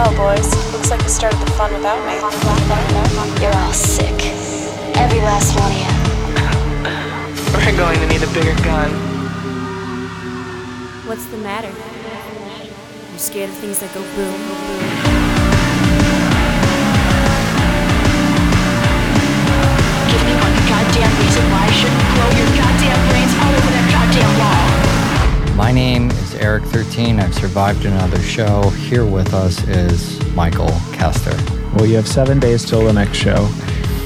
Well, 0.00 0.16
boys, 0.34 0.48
looks 0.72 0.90
like 0.90 1.02
you 1.02 1.10
started 1.10 1.38
the 1.40 1.50
fun 1.60 1.74
without 1.74 2.00
me. 2.08 2.14
You're 3.42 3.52
all 3.52 3.72
sick. 3.74 4.16
Every 4.96 5.20
last 5.20 5.52
one 5.60 5.68
of 5.68 5.76
you. 5.76 5.92
We're 7.52 7.76
going 7.76 8.00
to 8.00 8.06
need 8.06 8.22
a 8.22 8.32
bigger 8.32 8.56
gun. 8.64 8.88
What's 11.04 11.26
the 11.26 11.36
matter? 11.36 11.68
You 11.68 13.18
scared 13.18 13.50
of 13.50 13.56
things 13.56 13.80
that 13.80 13.92
go 13.92 14.00
boom, 14.16 14.40
boom? 14.40 14.80
Give 20.08 20.22
me 20.24 20.32
one 20.32 20.56
goddamn 20.64 21.12
reason 21.20 21.44
why 21.52 21.68
I 21.68 21.72
shouldn't 21.76 22.08
blow 22.16 22.30
your 22.40 22.48
goddamn 22.56 23.00
brains 23.12 23.36
all 23.36 23.52
over 23.52 23.68
that 23.68 23.84
goddamn 23.92 24.32
wall. 24.40 24.89
My 25.60 25.72
name 25.72 26.10
is 26.10 26.32
Eric13. 26.36 27.20
I've 27.20 27.34
survived 27.34 27.84
another 27.84 28.18
show. 28.20 28.70
Here 28.70 29.04
with 29.04 29.34
us 29.34 29.62
is 29.68 30.18
Michael 30.34 30.70
Kester. 30.90 31.36
Well, 31.74 31.84
you 31.84 31.96
have 31.96 32.08
seven 32.08 32.40
days 32.40 32.64
till 32.64 32.86
the 32.86 32.94
next 32.94 33.18
show. 33.18 33.46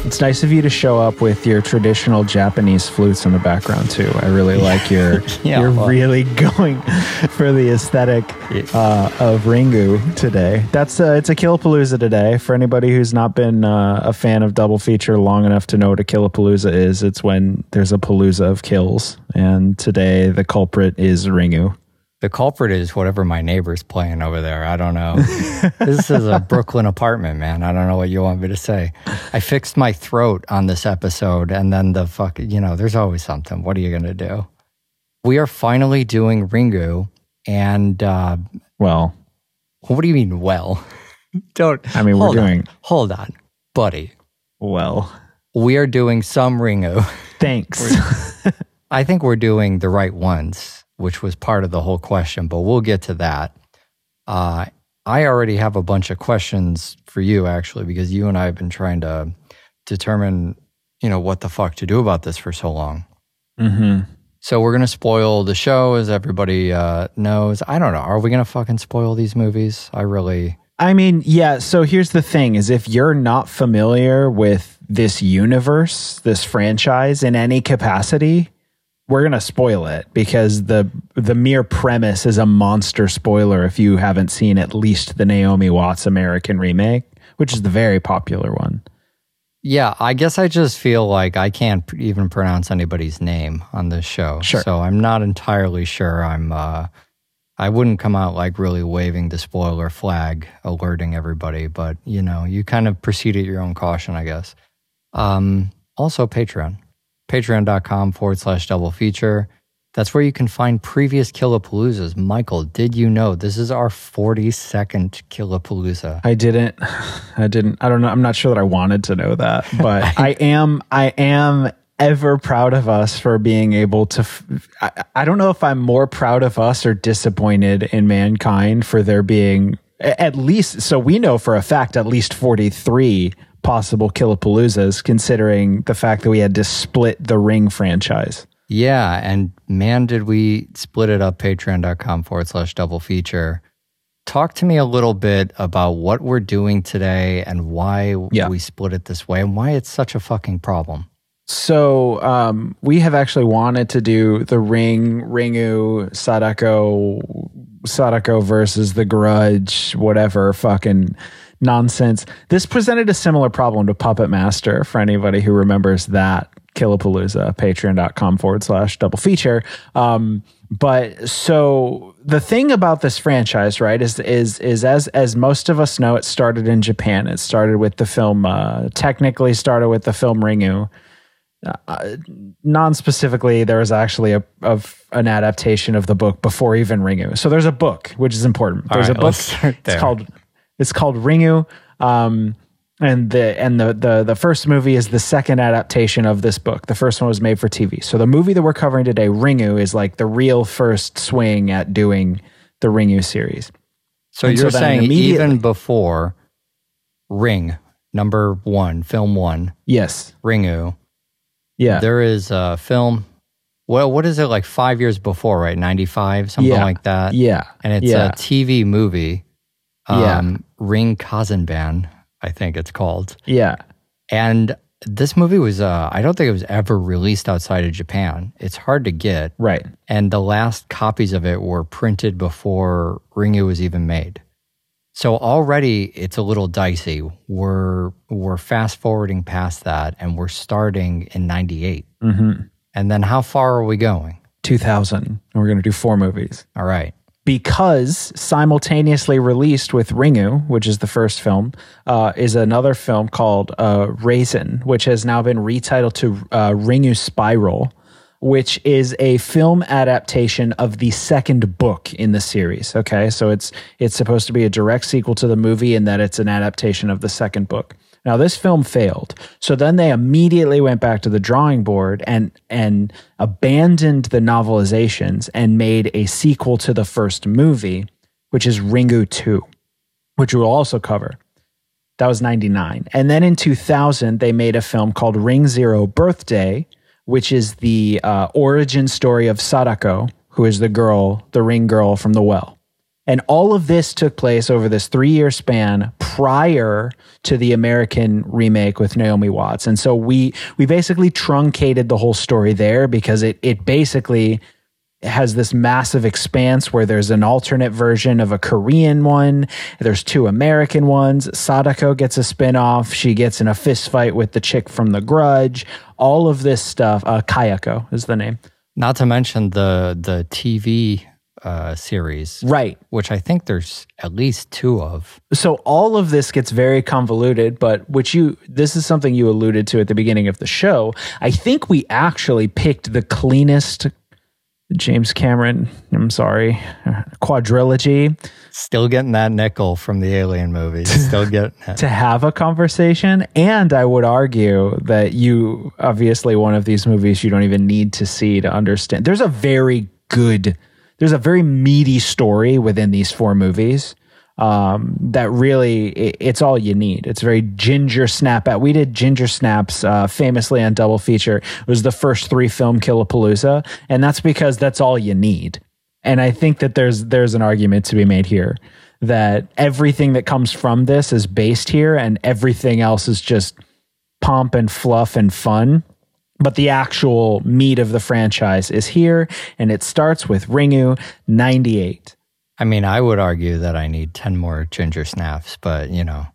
It's 0.07 0.21
nice 0.21 0.43
of 0.43 0.53
you 0.53 0.61
to 0.61 0.69
show 0.69 1.01
up 1.01 1.23
with 1.23 1.47
your 1.47 1.63
traditional 1.63 2.25
Japanese 2.25 2.89
flutes 2.89 3.25
in 3.25 3.33
the 3.33 3.39
background 3.39 3.91
too. 3.91 4.11
I 4.21 4.29
really 4.29 4.59
like 4.59 4.91
your. 4.91 5.23
Yeah, 5.43 5.61
you're 5.61 5.73
well- 5.73 5.87
really 5.89 6.25
going 6.55 6.81
for 7.31 7.53
the 7.53 7.71
aesthetic 7.71 8.25
uh, 8.75 9.11
of 9.19 9.43
Ringu 9.43 10.15
today. 10.15 10.65
That's 10.73 11.01
uh, 11.01 11.13
it's 11.13 11.29
a 11.29 11.35
Killapalooza 11.35 11.99
today. 11.99 12.39
For 12.39 12.55
anybody 12.55 12.91
who's 12.95 13.13
not 13.13 13.35
been 13.35 13.65
uh, 13.65 14.01
a 14.05 14.13
fan 14.13 14.43
of 14.43 14.55
double 14.55 14.79
feature 14.79 15.19
long 15.19 15.45
enough 15.45 15.67
to 15.69 15.79
know 15.79 15.91
what 15.91 16.01
a 16.01 16.05
Killapalooza 16.05 16.73
is, 16.73 17.03
it's 17.03 17.23
when 17.23 17.65
there's 17.73 17.93
a 17.93 17.99
palooza 17.99 18.43
of 18.51 18.63
kills, 18.63 19.17
and 19.35 19.79
today 19.79 20.31
the 20.31 20.45
culprit 20.45 20.99
is 20.99 21.27
Ringu. 21.27 21.77
The 22.25 22.31
culprit 22.31 22.73
is 22.73 22.97
whatever 22.97 23.23
my 23.23 23.43
neighbor's 23.43 23.83
playing 23.83 24.23
over 24.23 24.41
there. 24.41 24.65
I 24.65 24.79
don't 24.79 24.95
know. 24.95 25.17
this 25.79 26.11
is 26.11 26.27
a 26.27 26.39
Brooklyn 26.41 26.87
apartment, 26.87 27.39
man. 27.39 27.63
I 27.63 27.71
don't 27.71 27.87
know 27.87 27.99
what 27.99 28.09
you 28.09 28.23
want 28.23 28.41
me 28.41 28.49
to 28.49 28.57
say. 28.57 28.95
I 29.35 29.41
fixed 29.41 29.77
my 29.77 29.93
throat 29.93 30.43
on 30.49 30.67
this 30.67 30.87
episode, 30.87 31.51
and 31.53 31.71
then 31.71 31.93
the 31.93 32.07
fuck, 32.07 32.39
you 32.39 32.63
know, 32.63 32.77
there's 32.77 32.97
always 32.97 33.23
something. 33.23 33.63
What 33.63 33.77
are 33.77 33.81
you 33.81 33.91
going 33.91 34.05
to 34.05 34.15
do? 34.15 34.47
We 35.23 35.37
are 35.37 35.47
finally 35.47 36.03
doing 36.05 36.49
Ringu, 36.49 37.11
and 37.47 38.03
uh, 38.03 38.39
Well, 38.79 39.15
what 39.83 40.01
do 40.01 40.09
you 40.09 40.15
mean, 40.15 40.41
well? 40.41 40.83
don't. 41.55 41.95
I 41.95 42.03
mean, 42.03 42.19
we're 42.19 42.25
hold 42.29 42.39
on. 42.39 42.47
doing- 42.47 42.69
Hold 42.85 43.13
on, 43.13 43.33
buddy. 43.75 44.13
well, 44.61 45.13
We 45.55 45.77
are 45.77 45.87
doing 45.87 46.23
some 46.23 46.59
Ringu. 46.59 47.05
thanks. 47.39 47.95
I 48.91 49.05
think 49.05 49.23
we're 49.23 49.37
doing 49.37 49.81
the 49.81 49.91
right 49.91 50.15
ones, 50.15 50.84
which 50.97 51.23
was 51.23 51.35
part 51.35 51.65
of 51.65 51.71
the 51.71 51.81
whole 51.81 51.99
question, 51.99 52.47
but 52.49 52.61
we'll 52.61 52.81
get 52.81 53.03
to 53.03 53.15
that. 53.15 53.57
Uh, 54.27 54.67
I 55.07 55.27
already 55.27 55.57
have 55.57 55.77
a 55.77 55.83
bunch 55.83 56.11
of 56.11 56.19
questions 56.19 56.97
for 57.07 57.21
you, 57.21 57.47
actually, 57.47 57.85
because 57.85 58.13
you 58.13 58.29
and 58.29 58.39
I 58.39 58.47
have 58.47 58.55
been 58.55 58.71
trying 58.71 59.01
to 59.03 59.33
determine, 59.87 60.57
you 61.03 61.09
know, 61.09 61.21
what 61.21 61.41
the 61.41 61.49
fuck 61.49 61.75
to 61.77 61.87
do 61.87 62.01
about 62.01 62.23
this 62.23 62.39
for 62.39 62.53
so 62.53 62.73
long. 62.73 63.05
hmm 63.59 64.01
So 64.41 64.61
we're 64.61 64.73
gonna 64.73 64.87
spoil 64.87 65.45
the 65.45 65.55
show, 65.55 65.95
as 65.95 66.09
everybody 66.09 66.73
uh, 66.73 67.09
knows. 67.17 67.63
I 67.67 67.79
don't 67.79 67.93
know. 67.93 67.99
Are 67.99 68.19
we 68.19 68.31
gonna 68.31 68.45
fucking 68.45 68.79
spoil 68.79 69.15
these 69.15 69.37
movies? 69.37 69.91
I 69.93 70.03
really. 70.03 70.59
I 70.79 70.95
mean, 70.95 71.23
yeah. 71.25 71.59
So 71.59 71.83
here's 71.83 72.11
the 72.11 72.23
thing: 72.23 72.55
is 72.55 72.71
if 72.71 72.89
you're 72.89 73.15
not 73.15 73.49
familiar 73.49 74.31
with 74.31 74.79
this 74.89 75.21
universe, 75.23 76.21
this 76.21 76.45
franchise 76.45 77.23
in 77.23 77.37
any 77.37 77.61
capacity, 77.61 78.51
we're 79.09 79.23
gonna 79.23 79.41
spoil 79.41 79.87
it 79.87 80.07
because 80.13 80.65
the 80.65 80.91
the 81.15 81.35
mere 81.35 81.63
premise 81.63 82.27
is 82.27 82.39
a 82.39 82.47
monster 82.47 83.09
spoiler. 83.09 83.65
If 83.65 83.79
you 83.79 83.97
haven't 83.97 84.29
seen 84.29 84.59
at 84.59 84.75
least 84.75 85.19
the 85.19 85.27
Naomi 85.27 85.71
Watts 85.71 86.07
American 86.07 86.59
remake, 86.59 87.05
which 87.37 87.53
is 87.53 87.63
the 87.63 87.69
very 87.69 88.01
popular 88.01 88.53
one. 88.53 88.83
Yeah, 89.63 89.95
I 89.99 90.13
guess 90.13 90.39
I 90.39 90.49
just 90.49 90.79
feel 90.79 91.07
like 91.07 91.39
I 91.39 91.49
can't 91.49 91.85
even 91.95 92.29
pronounce 92.29 92.71
anybody's 92.71 93.21
name 93.23 93.65
on 93.73 93.89
this 93.89 94.05
show. 94.05 94.41
Sure. 94.43 94.61
So 94.61 94.81
I'm 94.81 95.01
not 95.01 95.23
entirely 95.23 95.85
sure 95.85 96.23
I'm 96.23 96.53
uh 96.53 96.89
I 97.57 97.69
wouldn't 97.69 98.01
come 98.01 98.17
out 98.17 98.35
like 98.35 98.59
really 98.59 98.83
waving 98.83 99.29
the 99.29 99.39
spoiler 99.39 99.89
flag, 99.89 100.49
alerting 100.65 101.15
everybody, 101.15 101.67
but 101.67 101.97
you 102.05 102.21
know, 102.21 102.45
you 102.45 102.65
kind 102.65 102.89
of 102.89 103.01
proceed 103.01 103.37
at 103.37 103.45
your 103.45 103.61
own 103.61 103.75
caution, 103.75 104.15
I 104.15 104.25
guess. 104.25 104.55
Um 105.13 105.71
also 105.97 106.27
Patreon. 106.27 106.79
Patreon.com 107.29 108.13
forward 108.13 108.39
slash 108.39 108.67
double 108.67 108.91
feature. 108.91 109.49
That's 109.95 110.13
where 110.13 110.25
you 110.25 110.33
can 110.33 110.49
find 110.49 110.83
previous 110.83 111.31
Killapaloozas. 111.31 112.17
Michael, 112.17 112.65
did 112.65 112.97
you 112.97 113.09
know 113.09 113.37
this 113.37 113.57
is 113.57 113.71
our 113.71 113.89
42nd 113.89 115.23
Killapalooza? 115.31 116.21
I 116.25 116.35
didn't. 116.35 116.77
I 117.37 117.47
didn't. 117.47 117.79
I 117.81 117.89
don't 117.89 118.01
know. 118.01 118.09
I'm 118.09 118.23
not 118.23 118.35
sure 118.35 118.53
that 118.53 118.59
I 118.59 118.65
wanted 118.65 119.05
to 119.05 119.17
know 119.17 119.37
that, 119.37 119.67
but 119.81 120.19
I 120.19 120.31
am. 120.41 120.83
I 120.91 121.07
am 121.17 121.71
ever 122.01 122.39
proud 122.39 122.75
of 122.75 122.89
us 122.89 123.19
for 123.21 123.39
being 123.39 123.73
able 123.73 124.07
to. 124.07 124.21
f- 124.21 124.45
I, 124.81 125.05
I 125.15 125.25
don't 125.25 125.39
know 125.39 125.51
if 125.51 125.63
I'm 125.63 125.79
more 125.79 126.09
proud 126.09 126.43
of 126.43 126.59
us 126.59 126.85
or 126.85 126.93
disappointed 126.93 127.85
in 127.85 128.09
mankind 128.09 128.85
for 128.85 129.01
there 129.01 129.23
being 129.23 129.79
at 130.01 130.35
least. 130.35 130.83
So 130.83 130.99
we 130.99 131.21
know 131.21 131.39
for 131.39 131.55
a 131.55 131.63
fact 131.63 131.97
at 131.97 132.07
least 132.07 132.35
43 132.35 133.33
possible 133.65 134.11
Killapaloozas, 134.11 135.03
considering 135.03 135.81
the 135.83 135.95
fact 135.95 136.23
that 136.23 136.31
we 136.31 136.39
had 136.39 136.55
to 136.55 136.63
split 136.63 137.17
the 137.27 137.39
Ring 137.39 137.69
franchise. 137.69 138.47
Yeah, 138.69 139.21
and 139.23 139.53
man, 139.69 140.07
did 140.07 140.23
we 140.23 140.69
split 140.75 141.11
it 141.11 141.21
up 141.21 141.39
patreon.com 141.39 142.23
forward 142.23 142.47
slash 142.49 142.75
double 142.75 143.01
feature. 143.01 143.61
Talk 144.27 144.55
to 144.55 144.65
me 144.65 144.79
a 144.79 144.85
little 144.87 145.13
bit 145.13 145.53
about 145.59 145.93
what 145.93 146.23
we're 146.23 146.41
doing 146.41 146.83
today 146.83 147.43
and 147.45 147.67
why 147.67 148.15
Yeah. 148.33 148.49
we 148.49 148.59
split 148.59 148.93
it 148.95 149.05
this 149.05 149.29
way 149.29 149.41
and 149.41 149.55
why 149.55 149.73
it's 149.73 149.91
such 149.91 150.15
a 150.15 150.21
fucking 150.21 150.61
problem. 150.61 151.05
So 151.47 152.23
um, 152.23 152.75
we 152.81 153.01
have 153.01 153.15
actually 153.15 153.45
wanted 153.45 153.91
to 153.91 154.01
do 154.01 154.45
the 154.45 154.59
Ring, 154.59 155.21
Ringu, 155.21 156.15
Sadako, 156.17 157.21
Sadako 157.85 158.41
versus 158.41 158.95
the 158.95 159.05
Grudge, 159.05 159.93
whatever 159.95 160.55
fucking 160.55 161.15
nonsense. 161.61 162.27
This 162.49 162.67
presented 162.67 163.09
a 163.09 163.15
similar 163.15 163.51
problem 163.51 163.87
to 163.87 163.95
Puppet 163.95 164.31
Master 164.31 164.85
for 164.85 165.01
anybody 165.01 165.41
who 165.41 165.53
remembers 165.53 166.07
that 166.07 166.51
Killapalooza, 166.75 167.57
patreon.com 167.57 168.37
forward 168.39 168.63
slash 168.63 168.99
double 168.99 169.17
feature. 169.17 169.63
Um, 169.95 170.43
but 170.71 171.29
so 171.29 172.17
the 172.25 172.41
thing 172.41 172.73
about 172.73 173.01
this 173.01 173.17
franchise, 173.17 173.81
right, 173.81 174.03
is 174.03 174.19
is 174.19 174.59
is 174.59 174.85
as 174.85 175.07
as 175.09 175.37
most 175.37 175.69
of 175.69 175.79
us 175.79 176.01
know, 176.01 176.17
it 176.17 176.25
started 176.25 176.67
in 176.67 176.83
Japan. 176.83 177.29
It 177.29 177.39
started 177.39 177.79
with 177.79 177.97
the 177.97 178.07
film, 178.07 178.45
uh, 178.45 178.89
technically 178.95 179.55
started 179.55 179.89
with 179.89 180.03
the 180.03 180.13
film 180.13 180.43
Ringu 180.43 180.89
non-specifically 182.63 183.65
there 183.65 183.79
was 183.79 183.93
actually 183.93 184.33
a 184.33 184.43
of 184.63 185.03
an 185.13 185.27
adaptation 185.27 185.95
of 185.95 186.07
the 186.07 186.15
book 186.15 186.43
before 186.43 186.77
even 186.77 187.01
Ringu. 187.01 187.37
So 187.39 187.49
there's 187.49 187.65
a 187.65 187.73
book 187.73 188.11
which 188.17 188.35
is 188.35 188.45
important. 188.45 188.89
There's 188.91 189.09
right, 189.09 189.17
a 189.17 189.21
book. 189.21 189.35
It's 189.87 189.95
called 189.97 190.27
it's 190.79 190.93
called 190.93 191.17
Ringu. 191.17 191.67
Um 192.01 192.55
and 193.01 193.31
the 193.31 193.61
and 193.61 193.81
the, 193.81 193.93
the 193.93 194.23
the 194.23 194.37
first 194.37 194.69
movie 194.69 194.95
is 194.95 195.09
the 195.09 195.19
second 195.19 195.59
adaptation 195.61 196.27
of 196.27 196.43
this 196.43 196.59
book. 196.59 196.87
The 196.87 196.95
first 196.95 197.21
one 197.21 197.27
was 197.29 197.41
made 197.41 197.59
for 197.59 197.69
TV. 197.69 198.03
So 198.05 198.19
the 198.19 198.27
movie 198.27 198.53
that 198.53 198.63
we're 198.63 198.73
covering 198.73 199.05
today, 199.05 199.27
Ringu, 199.27 199.81
is 199.81 199.95
like 199.95 200.17
the 200.17 200.27
real 200.27 200.65
first 200.65 201.19
swing 201.19 201.71
at 201.73 201.93
doing 201.93 202.41
the 202.81 202.89
Ringu 202.89 203.25
series. 203.25 203.73
So 204.31 204.47
And 204.49 204.57
you're 204.59 204.71
then 204.71 204.81
saying 205.01 205.13
even 205.13 205.59
before 205.59 206.37
Ring, 207.29 207.77
number 208.13 208.55
one, 208.65 209.03
film 209.03 209.35
one, 209.35 209.73
Yes. 209.87 210.35
Ringu, 210.45 210.97
Yeah. 211.79 211.99
there 212.01 212.21
is 212.21 212.51
a 212.53 212.77
film. 212.77 213.25
Well, 213.89 214.11
what 214.11 214.25
is 214.25 214.39
it 214.39 214.47
like 214.47 214.65
five 214.65 215.01
years 215.01 215.19
before, 215.19 215.61
right? 215.61 215.77
95, 215.77 216.51
something 216.53 216.73
Yeah. 216.73 216.85
like 216.85 217.03
that. 217.03 217.35
yeah. 217.35 217.65
and 217.83 217.93
it's 217.93 218.07
yeah. 218.07 218.29
a 218.29 218.33
TV 218.33 218.85
movie. 218.85 219.45
Yeah. 220.09 220.57
Ring 220.79 221.17
Kanzenban, 221.17 222.09
I 222.43 222.51
think 222.51 222.77
it's 222.77 222.91
called. 222.91 223.37
yeah. 223.47 223.77
And 224.31 224.75
this 225.07 225.37
movie 225.37 225.59
was, 225.59 225.83
uh, 225.83 226.09
I 226.11 226.23
don't 226.23 226.35
think 226.35 226.49
it 226.49 226.53
was 226.53 226.63
ever 226.65 226.99
released 226.99 227.47
outside 227.47 227.85
of 227.85 227.93
Japan. 227.93 228.55
It's 228.59 228.77
hard 228.77 229.05
to 229.05 229.13
get. 229.13 229.53
Right. 229.59 229.85
And 230.09 230.31
the 230.31 230.41
last 230.41 230.89
copies 230.89 231.35
of 231.35 231.45
it 231.45 231.61
were 231.61 231.85
printed 231.85 232.39
before 232.39 233.21
Ringu 233.37 233.67
was 233.67 233.83
even 233.83 234.07
made. 234.07 234.41
So 235.13 235.37
already 235.37 236.05
it's 236.17 236.39
a 236.39 236.43
little 236.43 236.67
dicey. 236.69 237.23
We're 237.49 238.11
we're 238.31 238.57
fast 238.57 238.97
forwarding 238.99 239.43
past 239.45 239.85
that 239.85 240.17
and 240.19 240.37
we're 240.39 240.49
starting 240.49 241.29
in 241.35 241.47
98. 241.47 242.07
Mhm. 242.23 242.71
And 242.95 243.11
then 243.11 243.23
how 243.23 243.43
far 243.43 243.75
are 243.77 243.85
we 243.85 243.97
going? 243.99 244.39
2000. 244.63 245.27
And 245.27 245.39
we're 245.55 245.67
going 245.67 245.79
to 245.79 245.83
do 245.83 245.93
four 245.93 246.17
movies. 246.17 246.67
All 246.75 246.85
right. 246.85 247.13
Because 247.45 248.33
simultaneously 248.35 249.39
released 249.39 249.93
with 249.93 250.11
Ringu, 250.13 250.67
which 250.67 250.87
is 250.87 250.99
the 250.99 251.07
first 251.07 251.43
film, 251.43 251.73
uh, 252.07 252.33
is 252.37 252.55
another 252.55 252.95
film 252.95 253.29
called 253.29 253.73
uh, 253.77 254.07
Rasen, 254.07 254.83
which 254.87 255.05
has 255.05 255.27
now 255.27 255.43
been 255.43 255.59
retitled 255.59 256.15
to 256.15 256.39
uh, 256.53 256.71
Ringu 256.71 257.15
Spiral, 257.15 257.93
which 258.41 258.81
is 258.85 259.15
a 259.19 259.37
film 259.39 259.83
adaptation 259.85 260.73
of 260.75 260.99
the 260.99 261.11
second 261.11 261.77
book 261.77 262.15
in 262.15 262.33
the 262.33 262.41
series. 262.41 262.97
Okay, 262.97 263.29
so 263.29 263.51
it's 263.51 263.73
it's 263.99 264.17
supposed 264.17 264.47
to 264.47 264.53
be 264.55 264.65
a 264.65 264.71
direct 264.71 265.05
sequel 265.05 265.35
to 265.35 265.47
the 265.47 265.57
movie, 265.57 265.95
and 265.95 266.07
that 266.09 266.21
it's 266.21 266.39
an 266.39 266.49
adaptation 266.49 267.11
of 267.11 267.21
the 267.21 267.29
second 267.29 267.69
book. 267.69 267.95
Now 268.25 268.37
this 268.37 268.57
film 268.57 268.85
failed, 268.85 269.35
so 269.61 269.77
then 269.77 269.97
they 269.97 270.11
immediately 270.11 270.81
went 270.81 271.01
back 271.01 271.21
to 271.23 271.29
the 271.29 271.41
drawing 271.41 271.85
board 271.85 272.23
and 272.27 272.51
and 272.71 273.13
abandoned 273.39 274.27
the 274.27 274.41
novelizations 274.41 275.51
and 275.53 275.77
made 275.77 276.11
a 276.15 276.27
sequel 276.27 276.79
to 276.79 276.95
the 276.95 277.05
first 277.05 277.47
movie, 277.47 278.07
which 278.51 278.67
is 278.67 278.81
Ringu 278.81 279.29
Two, 279.29 279.63
which 280.37 280.55
we'll 280.55 280.65
also 280.65 280.99
cover. 280.99 281.33
That 282.19 282.29
was 282.29 282.41
99. 282.41 283.09
And 283.13 283.29
then 283.29 283.43
in 283.43 283.57
2000, 283.57 284.39
they 284.39 284.53
made 284.53 284.77
a 284.77 284.83
film 284.83 285.13
called 285.13 285.37
Ring 285.37 285.67
Zero 285.67 286.07
Birthday, 286.07 286.87
which 287.25 287.51
is 287.51 287.75
the 287.77 288.21
uh, 288.23 288.49
origin 288.55 289.09
story 289.09 289.49
of 289.49 289.61
Sadako, 289.61 290.29
who 290.51 290.65
is 290.65 290.79
the 290.79 290.89
girl, 290.89 291.47
the 291.51 291.63
ring 291.63 291.87
girl 291.87 292.17
from 292.17 292.33
the 292.33 292.43
well. 292.43 292.74
And 293.27 293.41
all 293.49 293.73
of 293.73 293.87
this 293.87 294.13
took 294.13 294.37
place 294.37 294.69
over 294.69 294.89
this 294.89 295.09
three 295.09 295.31
year 295.31 295.51
span 295.51 296.13
prior 296.19 297.11
to 297.45 297.57
the 297.57 297.73
American 297.73 298.43
remake 298.47 299.01
with 299.01 299.17
Naomi 299.17 299.49
Watts. 299.49 299.87
And 299.87 299.99
so 299.99 300.15
we 300.15 300.53
we 300.77 300.87
basically 300.87 301.31
truncated 301.31 302.09
the 302.09 302.19
whole 302.19 302.35
story 302.35 302.73
there 302.73 303.09
because 303.09 303.43
it 303.43 303.59
it 303.63 303.85
basically 303.85 304.61
has 305.23 305.55
this 305.55 305.73
massive 305.73 306.27
expanse 306.27 306.93
where 306.93 307.07
there's 307.07 307.31
an 307.31 307.43
alternate 307.43 307.93
version 307.93 308.41
of 308.41 308.53
a 308.53 308.59
Korean 308.59 309.25
one. 309.25 309.67
There's 309.99 310.23
two 310.23 310.47
American 310.47 311.07
ones. 311.07 311.57
Sadako 311.59 312.15
gets 312.15 312.37
a 312.37 312.45
spin-off. 312.45 313.13
She 313.13 313.33
gets 313.33 313.61
in 313.61 313.67
a 313.67 313.75
fist 313.75 314.11
fight 314.11 314.37
with 314.37 314.53
the 314.53 314.61
chick 314.61 314.89
from 314.89 315.13
The 315.13 315.23
Grudge. 315.23 315.87
All 316.19 316.47
of 316.47 316.63
this 316.63 316.83
stuff. 316.83 317.23
Uh, 317.25 317.41
Kayako 317.41 318.13
is 318.13 318.27
the 318.27 318.37
name. 318.37 318.59
Not 318.97 319.17
to 319.17 319.27
mention 319.27 319.71
the 319.71 320.17
the 320.19 320.47
TV 320.51 321.25
uh, 321.65 321.95
series, 321.95 322.63
Right. 322.67 322.99
which 323.11 323.31
I 323.33 323.39
think 323.39 323.65
there's 323.65 324.07
at 324.23 324.35
least 324.35 324.71
two 324.71 325.01
of. 325.03 325.41
So 325.53 325.75
all 325.85 326.17
of 326.17 326.31
this 326.31 326.53
gets 326.53 326.71
very 326.71 327.03
convoluted, 327.03 327.79
but 327.79 328.09
which 328.09 328.35
you 328.35 328.57
this 328.69 328.95
is 328.97 329.07
something 329.07 329.35
you 329.35 329.49
alluded 329.49 329.87
to 329.89 330.01
at 330.01 330.09
the 330.09 330.15
beginning 330.15 330.47
of 330.49 330.59
the 330.59 330.67
show. 330.67 331.13
I 331.41 331.51
think 331.51 331.89
we 331.89 332.05
actually 332.11 332.69
picked 332.69 333.13
the 333.13 333.23
cleanest 333.23 334.07
James 334.99 335.33
Cameron, 335.33 335.89
I'm 336.13 336.29
sorry, 336.31 336.79
quadrilogy 337.43 338.39
Still 338.71 339.07
getting 339.09 339.33
that 339.33 339.53
nickel 339.53 339.95
from 339.97 340.19
the 340.21 340.35
Alien 340.35 340.73
movies. 340.73 341.09
Still 341.29 341.47
getting 341.49 341.73
it. 341.87 341.97
to 341.99 342.09
have 342.09 342.43
a 342.43 342.51
conversation. 342.51 343.47
And 343.55 343.93
I 343.93 344.05
would 344.05 344.25
argue 344.25 344.99
that 345.05 345.33
you, 345.33 345.93
obviously, 346.01 346.57
one 346.57 346.75
of 346.75 346.85
these 346.85 347.07
movies 347.07 347.45
you 347.45 347.51
don't 347.51 347.63
even 347.63 347.87
need 347.87 348.13
to 348.15 348.27
see 348.27 348.61
to 348.61 348.73
understand. 348.73 349.25
There's 349.25 349.41
a 349.41 349.47
very 349.49 350.09
good, 350.29 350.77
there's 351.19 351.33
a 351.33 351.39
very 351.39 351.63
meaty 351.63 352.19
story 352.19 352.79
within 352.79 353.11
these 353.11 353.31
four 353.31 353.55
movies 353.55 354.15
um, 354.59 355.17
that 355.21 355.51
really, 355.51 356.09
it, 356.11 356.37
it's 356.41 356.63
all 356.63 356.79
you 356.79 356.95
need. 356.95 357.27
It's 357.27 357.41
very 357.41 357.63
ginger 357.63 358.27
snap 358.29 358.69
at. 358.69 358.81
We 358.81 358.93
did 358.93 359.15
ginger 359.15 359.49
snaps 359.49 360.05
uh, 360.05 360.27
famously 360.27 360.83
on 360.83 360.95
Double 360.95 361.19
Feature. 361.19 361.57
It 361.59 361.87
was 361.87 362.03
the 362.03 362.13
first 362.13 362.49
three 362.49 362.69
film 362.69 363.01
Killapalooza. 363.01 363.87
And 364.09 364.23
that's 364.23 364.41
because 364.41 364.79
that's 364.79 365.01
all 365.01 365.19
you 365.19 365.35
need. 365.35 365.81
And 366.23 366.41
I 366.41 366.53
think 366.53 366.79
that 366.79 366.95
there's 366.95 367.27
there's 367.27 367.55
an 367.55 367.63
argument 367.63 368.07
to 368.07 368.17
be 368.17 368.25
made 368.25 368.47
here 368.47 368.77
that 369.21 369.67
everything 369.77 370.33
that 370.35 370.47
comes 370.47 370.73
from 370.73 371.05
this 371.05 371.33
is 371.33 371.47
based 371.47 371.89
here 371.89 372.17
and 372.17 372.39
everything 372.43 373.01
else 373.01 373.29
is 373.29 373.41
just 373.41 373.77
pomp 374.41 374.75
and 374.75 374.91
fluff 374.91 375.37
and 375.37 375.53
fun. 375.53 376.03
But 376.65 376.77
the 376.77 376.89
actual 376.89 377.61
meat 377.61 377.99
of 377.99 378.09
the 378.09 378.21
franchise 378.21 378.91
is 378.91 379.07
here 379.07 379.49
and 379.79 379.93
it 379.93 380.03
starts 380.03 380.49
with 380.49 380.67
Ringu 380.67 381.21
98. 381.47 382.37
I 382.79 382.85
mean, 382.85 383.05
I 383.05 383.21
would 383.21 383.39
argue 383.39 383.77
that 383.79 383.97
I 383.97 384.09
need 384.09 384.33
10 384.33 384.57
more 384.57 384.89
ginger 384.91 385.27
snaps, 385.27 385.77
but 385.83 386.09
you 386.09 386.25
know, 386.25 386.47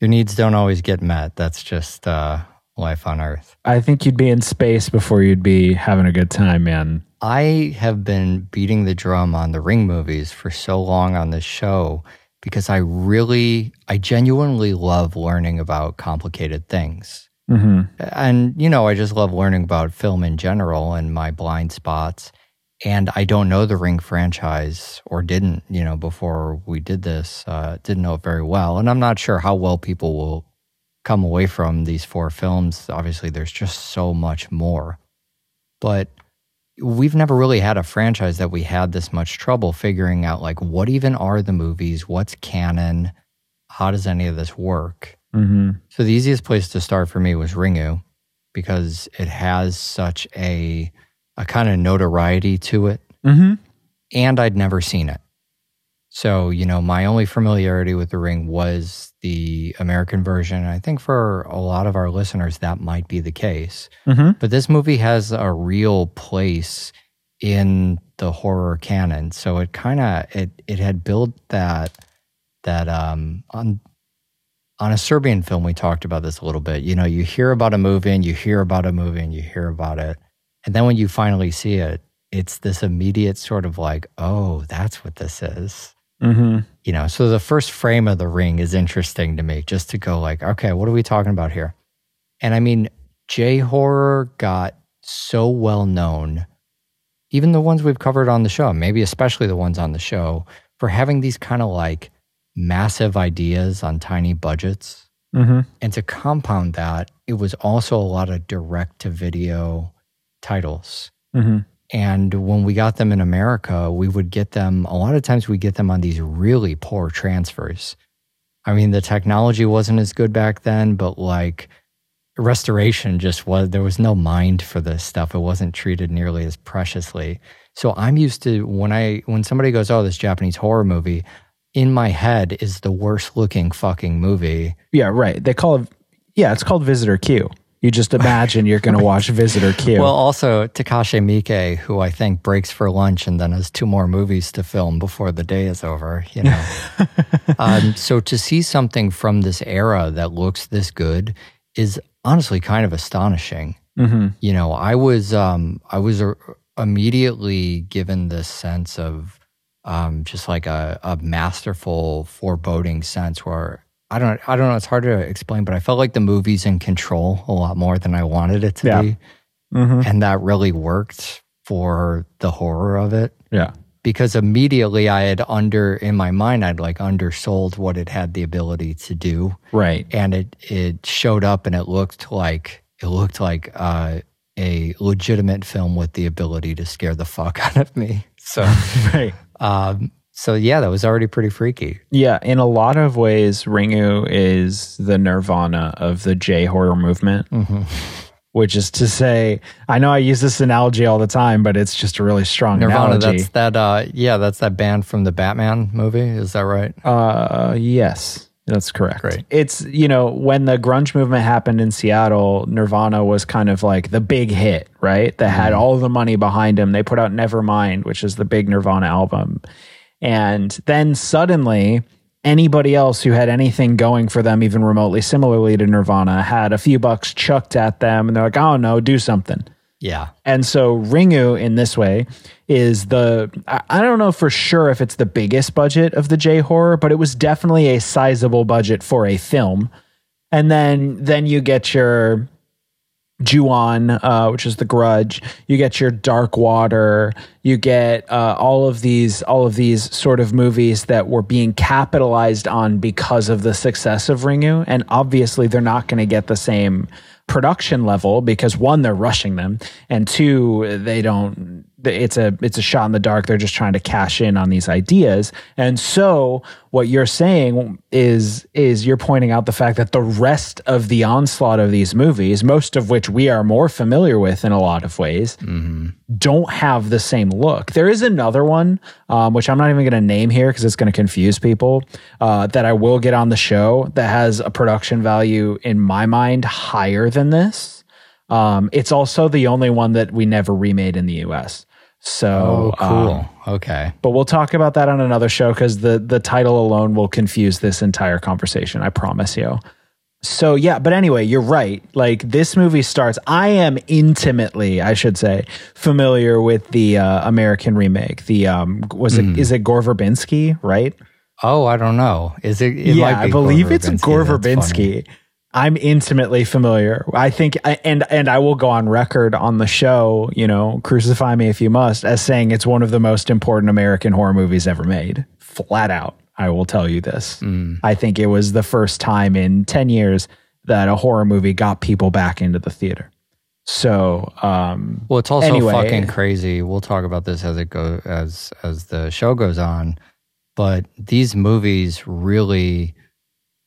your 0.00 0.08
needs 0.08 0.34
don't 0.34 0.54
always 0.54 0.82
get 0.82 1.00
met. 1.00 1.36
That's 1.36 1.62
just 1.62 2.08
uh, 2.08 2.40
life 2.76 3.06
on 3.06 3.20
Earth. 3.20 3.56
I 3.64 3.80
think 3.80 4.04
you'd 4.04 4.16
be 4.16 4.28
in 4.28 4.40
space 4.40 4.88
before 4.88 5.22
you'd 5.22 5.42
be 5.42 5.72
having 5.72 6.06
a 6.06 6.12
good 6.12 6.32
time, 6.32 6.64
man. 6.64 7.04
I 7.20 7.76
have 7.78 8.02
been 8.02 8.48
beating 8.50 8.86
the 8.86 8.94
drum 8.94 9.36
on 9.36 9.52
the 9.52 9.60
Ring 9.60 9.86
movies 9.86 10.32
for 10.32 10.50
so 10.50 10.82
long 10.82 11.14
on 11.14 11.30
this 11.30 11.44
show 11.44 12.02
because 12.42 12.68
I 12.68 12.78
really, 12.78 13.72
I 13.86 13.98
genuinely 13.98 14.74
love 14.74 15.14
learning 15.14 15.60
about 15.60 15.96
complicated 15.96 16.68
things. 16.68 17.27
Hmm 17.48 17.82
And, 17.98 18.54
you 18.60 18.68
know, 18.68 18.86
I 18.86 18.94
just 18.94 19.14
love 19.14 19.32
learning 19.32 19.64
about 19.64 19.92
film 19.92 20.22
in 20.22 20.36
general 20.36 20.94
and 20.94 21.14
my 21.14 21.30
blind 21.30 21.72
spots. 21.72 22.30
And 22.84 23.10
I 23.16 23.24
don't 23.24 23.48
know 23.48 23.66
the 23.66 23.76
Ring 23.76 23.98
franchise 23.98 25.02
or 25.06 25.22
didn't, 25.22 25.64
you 25.68 25.82
know, 25.82 25.96
before 25.96 26.62
we 26.66 26.78
did 26.78 27.02
this, 27.02 27.44
uh, 27.46 27.78
didn't 27.82 28.02
know 28.02 28.14
it 28.14 28.22
very 28.22 28.42
well. 28.42 28.78
And 28.78 28.88
I'm 28.88 29.00
not 29.00 29.18
sure 29.18 29.40
how 29.40 29.54
well 29.56 29.78
people 29.78 30.16
will 30.16 30.44
come 31.04 31.24
away 31.24 31.46
from 31.46 31.84
these 31.84 32.04
four 32.04 32.30
films. 32.30 32.88
Obviously, 32.90 33.30
there's 33.30 33.52
just 33.52 33.78
so 33.86 34.14
much 34.14 34.50
more. 34.50 34.98
But 35.80 36.10
we've 36.82 37.16
never 37.16 37.36
really 37.36 37.60
had 37.60 37.76
a 37.78 37.84
franchise 37.84 38.38
that 38.38 38.52
we 38.52 38.64
had 38.64 38.92
this 38.92 39.12
much 39.12 39.38
trouble 39.38 39.72
figuring 39.72 40.24
out 40.24 40.42
like 40.42 40.62
what 40.62 40.88
even 40.88 41.14
are 41.16 41.42
the 41.42 41.52
movies 41.52 42.08
what's 42.08 42.36
canon 42.36 43.12
how 43.70 43.90
does 43.92 44.06
any 44.06 44.28
of 44.28 44.36
this 44.36 44.58
work 44.58 45.17
hmm 45.44 45.70
so 45.88 46.02
the 46.04 46.12
easiest 46.12 46.44
place 46.44 46.68
to 46.68 46.80
start 46.80 47.08
for 47.08 47.20
me 47.20 47.34
was 47.34 47.54
ringu 47.54 48.02
because 48.54 49.08
it 49.18 49.28
has 49.28 49.78
such 49.78 50.26
a 50.36 50.90
a 51.36 51.44
kind 51.44 51.68
of 51.68 51.78
notoriety 51.78 52.58
to 52.58 52.88
it. 52.88 53.00
Hmm 53.24 53.54
and 54.14 54.40
i'd 54.40 54.56
never 54.56 54.80
seen 54.80 55.08
it. 55.10 55.20
So 56.08 56.50
you 56.50 56.64
know 56.64 56.80
my 56.80 57.04
only 57.04 57.26
familiarity 57.26 57.94
with 57.94 58.10
the 58.10 58.18
ring 58.18 58.46
was 58.46 59.12
the 59.20 59.76
american 59.78 60.24
version. 60.24 60.64
I 60.64 60.78
think 60.78 60.98
for 61.00 61.42
a 61.42 61.58
lot 61.60 61.86
of 61.86 61.94
our 61.96 62.10
listeners 62.10 62.58
that 62.58 62.80
might 62.80 63.06
be 63.08 63.20
the 63.20 63.32
case. 63.32 63.88
Hmm 64.04 64.30
but 64.40 64.50
this 64.50 64.68
movie 64.68 64.96
has 64.98 65.30
a 65.32 65.52
real 65.52 66.06
place 66.08 66.92
in 67.40 67.98
the 68.16 68.32
horror 68.32 68.78
canon. 68.80 69.30
So 69.30 69.58
it 69.58 69.72
kind 69.72 70.00
of 70.00 70.24
it 70.34 70.50
it 70.66 70.78
had 70.80 71.04
built 71.04 71.32
that 71.48 71.96
that 72.64 72.88
um 72.88 73.44
on 73.50 73.80
on 74.80 74.92
a 74.92 74.98
Serbian 74.98 75.42
film 75.42 75.64
we 75.64 75.74
talked 75.74 76.04
about 76.04 76.22
this 76.22 76.40
a 76.40 76.44
little 76.44 76.60
bit. 76.60 76.82
You 76.82 76.94
know, 76.94 77.04
you 77.04 77.24
hear 77.24 77.50
about 77.50 77.74
a 77.74 77.78
movie 77.78 78.10
and 78.10 78.24
you 78.24 78.34
hear 78.34 78.60
about 78.60 78.86
a 78.86 78.92
movie 78.92 79.20
and 79.20 79.34
you 79.34 79.42
hear 79.42 79.68
about 79.68 79.98
it. 79.98 80.16
And 80.64 80.74
then 80.74 80.84
when 80.84 80.96
you 80.96 81.08
finally 81.08 81.50
see 81.50 81.74
it, 81.74 82.02
it's 82.30 82.58
this 82.58 82.82
immediate 82.82 83.38
sort 83.38 83.64
of 83.64 83.78
like, 83.78 84.06
"Oh, 84.18 84.64
that's 84.68 85.04
what 85.04 85.16
this 85.16 85.42
is." 85.42 85.94
hmm 86.20 86.58
you 86.84 86.92
know 86.92 87.06
so 87.06 87.28
the 87.28 87.38
first 87.38 87.70
frame 87.70 88.08
of 88.08 88.18
the 88.18 88.26
ring 88.26 88.58
is 88.58 88.74
interesting 88.74 89.36
to 89.36 89.42
me 89.42 89.62
just 89.66 89.90
to 89.90 89.98
go 89.98 90.18
like 90.18 90.42
okay 90.42 90.72
what 90.72 90.88
are 90.88 90.92
we 90.92 91.02
talking 91.02 91.30
about 91.30 91.52
here 91.52 91.74
and 92.40 92.54
i 92.54 92.60
mean 92.60 92.88
j 93.28 93.58
horror 93.58 94.30
got 94.38 94.74
so 95.02 95.48
well 95.48 95.86
known 95.86 96.44
even 97.30 97.52
the 97.52 97.60
ones 97.60 97.82
we've 97.82 98.00
covered 98.00 98.28
on 98.28 98.42
the 98.42 98.48
show 98.48 98.72
maybe 98.72 99.00
especially 99.00 99.46
the 99.46 99.56
ones 99.56 99.78
on 99.78 99.92
the 99.92 99.98
show 99.98 100.44
for 100.80 100.88
having 100.88 101.20
these 101.20 101.38
kind 101.38 101.62
of 101.62 101.70
like 101.70 102.10
massive 102.58 103.16
ideas 103.16 103.82
on 103.82 103.98
tiny 103.98 104.32
budgets 104.32 105.08
hmm 105.34 105.60
and 105.80 105.92
to 105.92 106.02
compound 106.02 106.74
that 106.74 107.10
it 107.26 107.34
was 107.34 107.54
also 107.54 107.96
a 107.96 108.10
lot 108.16 108.28
of 108.28 108.46
direct 108.46 108.98
to 108.98 109.10
video 109.10 109.92
titles 110.42 111.10
hmm 111.34 111.58
and 111.92 112.34
when 112.34 112.64
we 112.64 112.74
got 112.74 112.96
them 112.96 113.12
in 113.12 113.20
America, 113.20 113.90
we 113.90 114.08
would 114.08 114.30
get 114.30 114.50
them, 114.50 114.84
a 114.86 114.96
lot 114.96 115.14
of 115.14 115.22
times 115.22 115.48
we 115.48 115.56
get 115.56 115.76
them 115.76 115.90
on 115.90 116.00
these 116.00 116.20
really 116.20 116.74
poor 116.74 117.08
transfers. 117.08 117.96
I 118.66 118.74
mean, 118.74 118.90
the 118.90 119.00
technology 119.00 119.64
wasn't 119.64 120.00
as 120.00 120.12
good 120.12 120.32
back 120.32 120.62
then, 120.62 120.96
but 120.96 121.18
like 121.18 121.68
restoration 122.36 123.18
just 123.18 123.46
was, 123.46 123.70
there 123.70 123.82
was 123.82 123.98
no 123.98 124.14
mind 124.14 124.60
for 124.60 124.80
this 124.82 125.02
stuff. 125.02 125.34
It 125.34 125.38
wasn't 125.38 125.74
treated 125.74 126.10
nearly 126.10 126.44
as 126.44 126.56
preciously. 126.56 127.40
So 127.74 127.94
I'm 127.96 128.18
used 128.18 128.42
to 128.42 128.66
when 128.66 128.92
I, 128.92 129.22
when 129.24 129.42
somebody 129.42 129.70
goes, 129.70 129.90
oh, 129.90 130.02
this 130.02 130.18
Japanese 130.18 130.56
horror 130.56 130.84
movie, 130.84 131.24
in 131.78 131.92
my 131.92 132.08
head 132.08 132.56
is 132.60 132.80
the 132.80 132.90
worst 132.90 133.36
looking 133.36 133.70
fucking 133.70 134.20
movie. 134.20 134.74
Yeah, 134.90 135.10
right. 135.14 135.42
They 135.42 135.54
call 135.54 135.76
it, 135.76 135.88
yeah, 136.34 136.52
it's 136.52 136.64
called 136.64 136.82
Visitor 136.82 137.16
Q. 137.16 137.48
You 137.82 137.92
just 137.92 138.12
imagine 138.12 138.66
you're 138.66 138.80
going 138.80 138.98
to 138.98 139.04
watch 139.04 139.28
Visitor 139.28 139.72
Q. 139.72 140.00
Well, 140.00 140.12
also 140.12 140.66
Takashi 140.66 141.20
Miike, 141.20 141.76
who 141.76 142.00
I 142.00 142.10
think 142.10 142.42
breaks 142.42 142.72
for 142.72 142.90
lunch 142.90 143.28
and 143.28 143.38
then 143.38 143.52
has 143.52 143.70
two 143.70 143.86
more 143.86 144.08
movies 144.08 144.50
to 144.52 144.64
film 144.64 144.98
before 144.98 145.30
the 145.30 145.44
day 145.44 145.66
is 145.66 145.84
over. 145.84 146.24
You 146.32 146.42
know, 146.42 146.64
um, 147.60 147.94
so 147.94 148.18
to 148.18 148.36
see 148.36 148.60
something 148.60 149.12
from 149.12 149.42
this 149.42 149.62
era 149.62 150.10
that 150.10 150.32
looks 150.32 150.66
this 150.66 150.90
good 150.90 151.32
is 151.76 152.00
honestly 152.24 152.58
kind 152.58 152.84
of 152.86 152.92
astonishing. 152.92 153.76
hmm 153.96 154.28
You 154.40 154.52
know, 154.52 154.72
I 154.72 154.96
was 154.96 155.32
um, 155.32 155.80
I 155.88 156.00
was 156.00 156.20
uh, 156.20 156.34
immediately 156.76 157.82
given 157.82 158.30
this 158.30 158.48
sense 158.48 158.98
of 158.98 159.37
um, 159.84 160.24
just 160.24 160.48
like 160.48 160.66
a, 160.66 160.98
a 161.02 161.16
masterful 161.18 162.24
foreboding 162.24 163.02
sense 163.02 163.44
where 163.46 163.84
I 164.10 164.18
don't 164.18 164.40
I 164.48 164.56
don't 164.56 164.68
know 164.68 164.76
it's 164.76 164.86
hard 164.86 165.04
to 165.04 165.18
explain, 165.18 165.64
but 165.64 165.74
I 165.74 165.80
felt 165.80 165.98
like 165.98 166.12
the 166.14 166.20
movie's 166.20 166.64
in 166.66 166.78
control 166.78 167.44
a 167.48 167.52
lot 167.52 167.76
more 167.76 167.98
than 167.98 168.14
I 168.14 168.24
wanted 168.24 168.64
it 168.64 168.74
to 168.76 168.86
Yeah. 168.86 169.02
be. 169.02 169.16
and 169.70 170.22
that 170.22 170.40
really 170.40 170.72
worked 170.72 171.42
for 171.66 172.26
the 172.38 172.50
horror 172.50 172.96
of 172.96 173.12
it 173.12 173.34
Yeah. 173.50 173.72
because 174.02 174.34
immediately 174.34 175.10
I 175.10 175.22
had 175.24 175.42
under 175.46 175.94
in 175.96 176.16
my 176.16 176.30
mind 176.30 176.64
I'd 176.64 176.80
like 176.80 177.00
undersold 177.02 177.76
what 177.76 177.98
it 177.98 178.08
had 178.08 178.32
the 178.32 178.42
ability 178.42 178.94
to 178.94 179.14
do, 179.14 179.56
Right. 179.72 180.06
and 180.10 180.32
it 180.34 180.56
it 180.62 181.04
showed 181.04 181.44
up 181.44 181.66
and 181.66 181.74
it 181.76 181.86
looked 181.88 182.32
like 182.32 182.82
it 183.02 183.08
looked 183.08 183.40
like 183.40 183.70
uh, 183.74 184.20
a 184.58 184.94
legitimate 184.98 185.64
film 185.64 185.94
with 185.94 186.14
the 186.14 186.24
ability 186.26 186.74
to 186.76 186.86
scare 186.86 187.14
the 187.14 187.24
fuck 187.26 187.58
out 187.64 187.76
of 187.76 187.94
me. 187.96 188.24
So, 188.38 188.62
Right. 189.14 189.34
Um, 189.60 190.12
so 190.32 190.54
yeah, 190.54 190.80
that 190.80 190.88
was 190.88 191.04
already 191.04 191.26
pretty 191.26 191.48
freaky. 191.50 192.00
Yeah, 192.10 192.38
in 192.42 192.58
a 192.58 192.66
lot 192.66 192.96
of 192.96 193.16
ways, 193.16 193.64
Ringu 193.64 194.26
is 194.30 194.96
the 194.98 195.18
nirvana 195.18 195.94
of 195.96 196.22
the 196.22 196.34
J 196.34 196.64
horror 196.64 196.94
movement. 196.96 197.50
Mm-hmm. 197.50 197.82
Which 198.52 198.74
is 198.74 198.90
to 198.92 199.06
say, 199.06 199.60
I 199.88 199.98
know 199.98 200.10
I 200.10 200.18
use 200.18 200.40
this 200.40 200.60
analogy 200.60 201.04
all 201.06 201.18
the 201.18 201.26
time, 201.26 201.62
but 201.62 201.76
it's 201.76 201.94
just 201.94 202.18
a 202.18 202.24
really 202.24 202.44
strong 202.46 202.78
Nirvana, 202.80 203.16
analogy. 203.16 203.38
that's 203.38 203.48
that. 203.50 203.76
Uh, 203.76 204.06
yeah, 204.14 204.36
that's 204.38 204.58
that 204.60 204.76
band 204.76 205.06
from 205.06 205.24
the 205.24 205.32
Batman 205.32 205.90
movie. 205.92 206.20
Is 206.20 206.54
that 206.54 206.62
right? 206.62 206.94
Uh, 207.04 207.74
yes, 207.78 208.47
that's 208.68 208.92
correct. 208.92 209.24
Right. 209.24 209.44
It's 209.50 209.82
you 209.86 210.06
know 210.08 210.30
when 210.30 210.66
the 210.66 210.76
grunge 210.78 211.14
movement 211.14 211.42
happened 211.42 211.80
in 211.80 211.90
Seattle, 211.90 212.66
Nirvana 212.68 213.24
was 213.24 213.44
kind 213.44 213.68
of 213.68 213.82
like 213.82 214.10
the 214.10 214.20
big 214.20 214.50
hit, 214.50 214.88
right? 215.00 215.36
That 215.38 215.48
had 215.48 215.72
Mm-hmm. 215.72 215.80
all 215.80 215.96
the 215.98 216.08
money 216.08 216.36
behind 216.36 216.78
them. 216.78 216.92
They 216.92 217.02
put 217.02 217.18
out 217.18 217.32
Nevermind, 217.32 218.04
which 218.04 218.22
is 218.22 218.36
the 218.36 218.44
big 218.44 218.68
Nirvana 218.68 219.06
album, 219.06 219.60
and 220.20 220.70
then 220.86 221.14
suddenly 221.14 222.02
anybody 222.44 222.94
else 222.94 223.22
who 223.22 223.32
had 223.32 223.48
anything 223.48 223.96
going 223.96 224.28
for 224.28 224.42
them, 224.42 224.62
even 224.62 224.84
remotely 224.84 225.20
similarly 225.20 225.76
to 225.76 225.86
Nirvana, 225.86 226.42
had 226.42 226.72
a 226.72 226.78
few 226.78 226.98
bucks 226.98 227.34
chucked 227.34 227.74
at 227.76 228.00
them, 228.00 228.28
and 228.28 228.36
they're 228.36 228.44
like, 228.44 228.56
"Oh 228.56 228.76
no, 228.76 229.00
do 229.00 229.18
something." 229.18 229.64
Yeah. 230.00 230.28
And 230.44 230.64
so 230.64 230.98
Ringu 230.98 231.60
in 231.60 231.74
this 231.74 231.98
way 231.98 232.26
is 232.68 233.06
the 233.06 233.50
I 233.66 234.00
don't 234.00 234.18
know 234.18 234.30
for 234.30 234.48
sure 234.48 234.90
if 234.90 235.00
it's 235.00 235.16
the 235.16 235.26
biggest 235.26 235.74
budget 235.74 236.14
of 236.14 236.28
the 236.28 236.36
J 236.36 236.60
horror, 236.60 236.96
but 236.96 237.10
it 237.10 237.16
was 237.16 237.34
definitely 237.34 237.88
a 237.88 238.00
sizable 238.00 238.64
budget 238.64 239.02
for 239.02 239.26
a 239.26 239.36
film. 239.36 239.90
And 240.52 240.70
then 240.70 241.22
then 241.24 241.46
you 241.46 241.60
get 241.60 241.94
your 241.94 242.48
Juon, 243.42 244.18
uh, 244.22 244.50
which 244.50 244.66
is 244.66 244.76
the 244.76 244.84
Grudge. 244.84 245.40
You 245.68 245.76
get 245.76 246.00
your 246.00 246.10
Dark 246.10 246.56
Water. 246.56 247.32
You 247.62 247.76
get 247.76 248.30
uh, 248.30 248.56
all 248.58 248.88
of 248.88 249.00
these, 249.00 249.42
all 249.42 249.64
of 249.66 249.76
these 249.76 250.12
sort 250.14 250.40
of 250.40 250.52
movies 250.52 251.04
that 251.04 251.28
were 251.28 251.42
being 251.42 251.72
capitalized 251.72 252.66
on 252.66 252.98
because 252.98 253.48
of 253.48 253.62
the 253.62 253.74
success 253.74 254.28
of 254.28 254.40
Ringu. 254.40 254.84
And 254.88 255.04
obviously, 255.08 255.68
they're 255.68 255.80
not 255.80 256.08
going 256.08 256.18
to 256.18 256.26
get 256.26 256.48
the 256.48 256.56
same 256.56 257.06
production 257.48 258.04
level 258.04 258.40
because 258.40 258.76
one, 258.76 259.02
they're 259.02 259.14
rushing 259.14 259.56
them, 259.56 259.80
and 260.08 260.28
two, 260.28 260.98
they 260.98 261.22
don't. 261.22 261.84
It's 262.04 262.36
a 262.36 262.56
it's 262.62 262.78
a 262.78 262.82
shot 262.82 263.06
in 263.06 263.12
the 263.12 263.18
dark. 263.18 263.46
They're 263.46 263.56
just 263.56 263.74
trying 263.74 263.92
to 263.92 264.00
cash 264.00 264.40
in 264.40 264.56
on 264.56 264.70
these 264.70 264.88
ideas. 264.88 265.50
And 265.76 265.98
so, 265.98 266.62
what 266.90 267.08
you're 267.08 267.26
saying 267.26 268.00
is 268.12 268.66
is 268.72 269.04
you're 269.04 269.16
pointing 269.16 269.50
out 269.50 269.66
the 269.66 269.72
fact 269.72 269.96
that 269.96 270.12
the 270.12 270.20
rest 270.22 270.80
of 270.86 271.08
the 271.08 271.24
onslaught 271.24 271.80
of 271.80 271.90
these 271.90 272.14
movies, 272.14 272.62
most 272.62 272.94
of 272.94 273.10
which 273.10 273.28
we 273.28 273.48
are 273.48 273.64
more 273.64 273.88
familiar 273.88 274.38
with 274.38 274.64
in 274.64 274.70
a 274.70 274.78
lot 274.78 275.02
of 275.02 275.18
ways, 275.18 275.56
don't 276.38 276.70
have 276.70 277.10
the 277.10 277.18
same 277.18 277.50
look. 277.50 277.92
There 277.92 278.08
is 278.08 278.22
another 278.22 278.64
one, 278.64 279.00
um, 279.28 279.52
which 279.52 279.68
I'm 279.68 279.78
not 279.78 279.90
even 279.90 280.04
going 280.04 280.12
to 280.12 280.20
name 280.20 280.50
here 280.50 280.68
because 280.68 280.84
it's 280.84 280.96
going 280.96 281.10
to 281.10 281.16
confuse 281.16 281.58
people, 281.58 282.04
uh, 282.40 282.68
that 282.68 282.84
I 282.84 282.92
will 282.92 283.18
get 283.18 283.34
on 283.34 283.48
the 283.48 283.56
show 283.56 284.08
that 284.14 284.28
has 284.28 284.60
a 284.60 284.70
production 284.70 285.20
value 285.20 285.78
in 285.82 285.98
my 285.98 286.26
mind 286.26 286.64
higher 286.64 287.28
than 287.28 287.50
this. 287.50 288.04
Um, 288.50 288.88
it's 288.92 289.12
also 289.12 289.48
the 289.48 289.66
only 289.66 289.90
one 289.90 290.12
that 290.12 290.32
we 290.32 290.46
never 290.46 290.74
remade 290.74 291.16
in 291.16 291.26
the 291.26 291.44
US. 291.44 291.86
So, 292.20 292.92
Oh, 292.98 293.06
cool. 293.06 293.30
um, 293.30 293.74
okay. 293.74 294.12
but 294.22 294.30
we'll 294.30 294.44
talk 294.44 294.74
about 294.74 294.94
that 294.94 295.08
on 295.08 295.20
another 295.20 295.48
show 295.48 295.72
because 295.72 295.98
the 296.00 296.18
the 296.18 296.40
title 296.40 296.84
alone 296.84 297.14
will 297.14 297.28
confuse 297.28 297.78
this 297.78 298.02
entire 298.02 298.38
conversation. 298.38 299.02
I 299.02 299.08
promise 299.10 299.56
you. 299.56 299.78
So 300.42 300.74
yeah, 300.76 300.98
but 301.00 301.12
anyway, 301.12 301.44
you're 301.44 301.60
right. 301.60 302.02
Like 302.14 302.42
this 302.48 302.76
movie 302.76 303.02
starts. 303.02 303.38
I 303.48 303.68
am 303.68 303.98
intimately, 304.06 305.00
I 305.00 305.14
should 305.14 305.36
say, 305.36 305.64
familiar 305.94 306.60
with 306.62 306.86
the 306.88 307.18
uh, 307.18 307.48
American 307.48 307.96
remake. 307.96 308.46
The 308.46 308.68
um, 308.68 309.02
was 309.12 309.36
it 309.38 309.58
is 309.58 309.72
it 309.72 309.80
Gore 309.82 310.02
Verbinski, 310.02 310.78
right? 310.82 311.12
Oh, 311.64 311.86
I 311.86 311.96
don't 311.96 312.16
know. 312.16 312.54
Is 312.62 312.80
it? 312.80 312.96
it 312.96 313.16
yeah, 313.16 313.40
I 313.40 313.46
be 313.46 313.50
believe 313.52 313.90
it's 313.90 314.08
Gore 314.22 314.44
That's 314.44 314.50
funny. 314.92 315.24
Verbinski. 315.24 315.28
I'm 315.78 315.96
intimately 315.96 316.64
familiar. 316.64 317.24
I 317.34 317.50
think, 317.50 317.76
and 318.04 318.24
and 318.30 318.48
I 318.48 318.58
will 318.58 318.74
go 318.74 318.88
on 318.88 319.08
record 319.08 319.54
on 319.54 319.78
the 319.78 319.86
show. 319.86 320.50
You 320.56 320.66
know, 320.66 321.00
crucify 321.04 321.54
me 321.54 321.68
if 321.68 321.80
you 321.80 321.90
must, 321.90 322.24
as 322.24 322.40
saying 322.42 322.70
it's 322.72 322.86
one 322.86 323.02
of 323.02 323.10
the 323.10 323.20
most 323.20 323.50
important 323.50 323.90
American 323.90 324.32
horror 324.32 324.54
movies 324.54 324.86
ever 324.86 325.04
made. 325.04 325.44
Flat 325.58 326.10
out, 326.10 326.38
I 326.56 326.70
will 326.70 326.84
tell 326.84 327.08
you 327.08 327.20
this. 327.20 327.60
Mm. 327.60 328.00
I 328.02 328.14
think 328.14 328.38
it 328.38 328.46
was 328.46 328.72
the 328.72 328.82
first 328.82 329.20
time 329.20 329.54
in 329.56 329.84
ten 329.84 330.08
years 330.08 330.48
that 330.84 331.08
a 331.08 331.16
horror 331.16 331.44
movie 331.44 331.74
got 331.74 332.00
people 332.00 332.30
back 332.30 332.60
into 332.62 332.78
the 332.78 332.90
theater. 332.90 333.30
So, 333.84 334.52
um, 334.62 335.22
Well, 335.28 335.38
it's 335.38 335.50
also 335.50 335.66
Anyway. 335.68 335.92
fucking 335.92 336.26
crazy. 336.26 336.82
We'll 336.82 337.00
talk 337.00 337.24
about 337.24 337.44
this 337.44 337.64
as 337.64 337.76
it 337.78 337.88
go 337.88 338.20
as 338.24 338.72
as 338.82 339.04
the 339.06 339.30
show 339.30 339.54
goes 339.54 339.78
on. 339.78 340.18
But 340.76 341.06
these 341.18 341.56
movies 341.56 342.26
really 342.26 343.14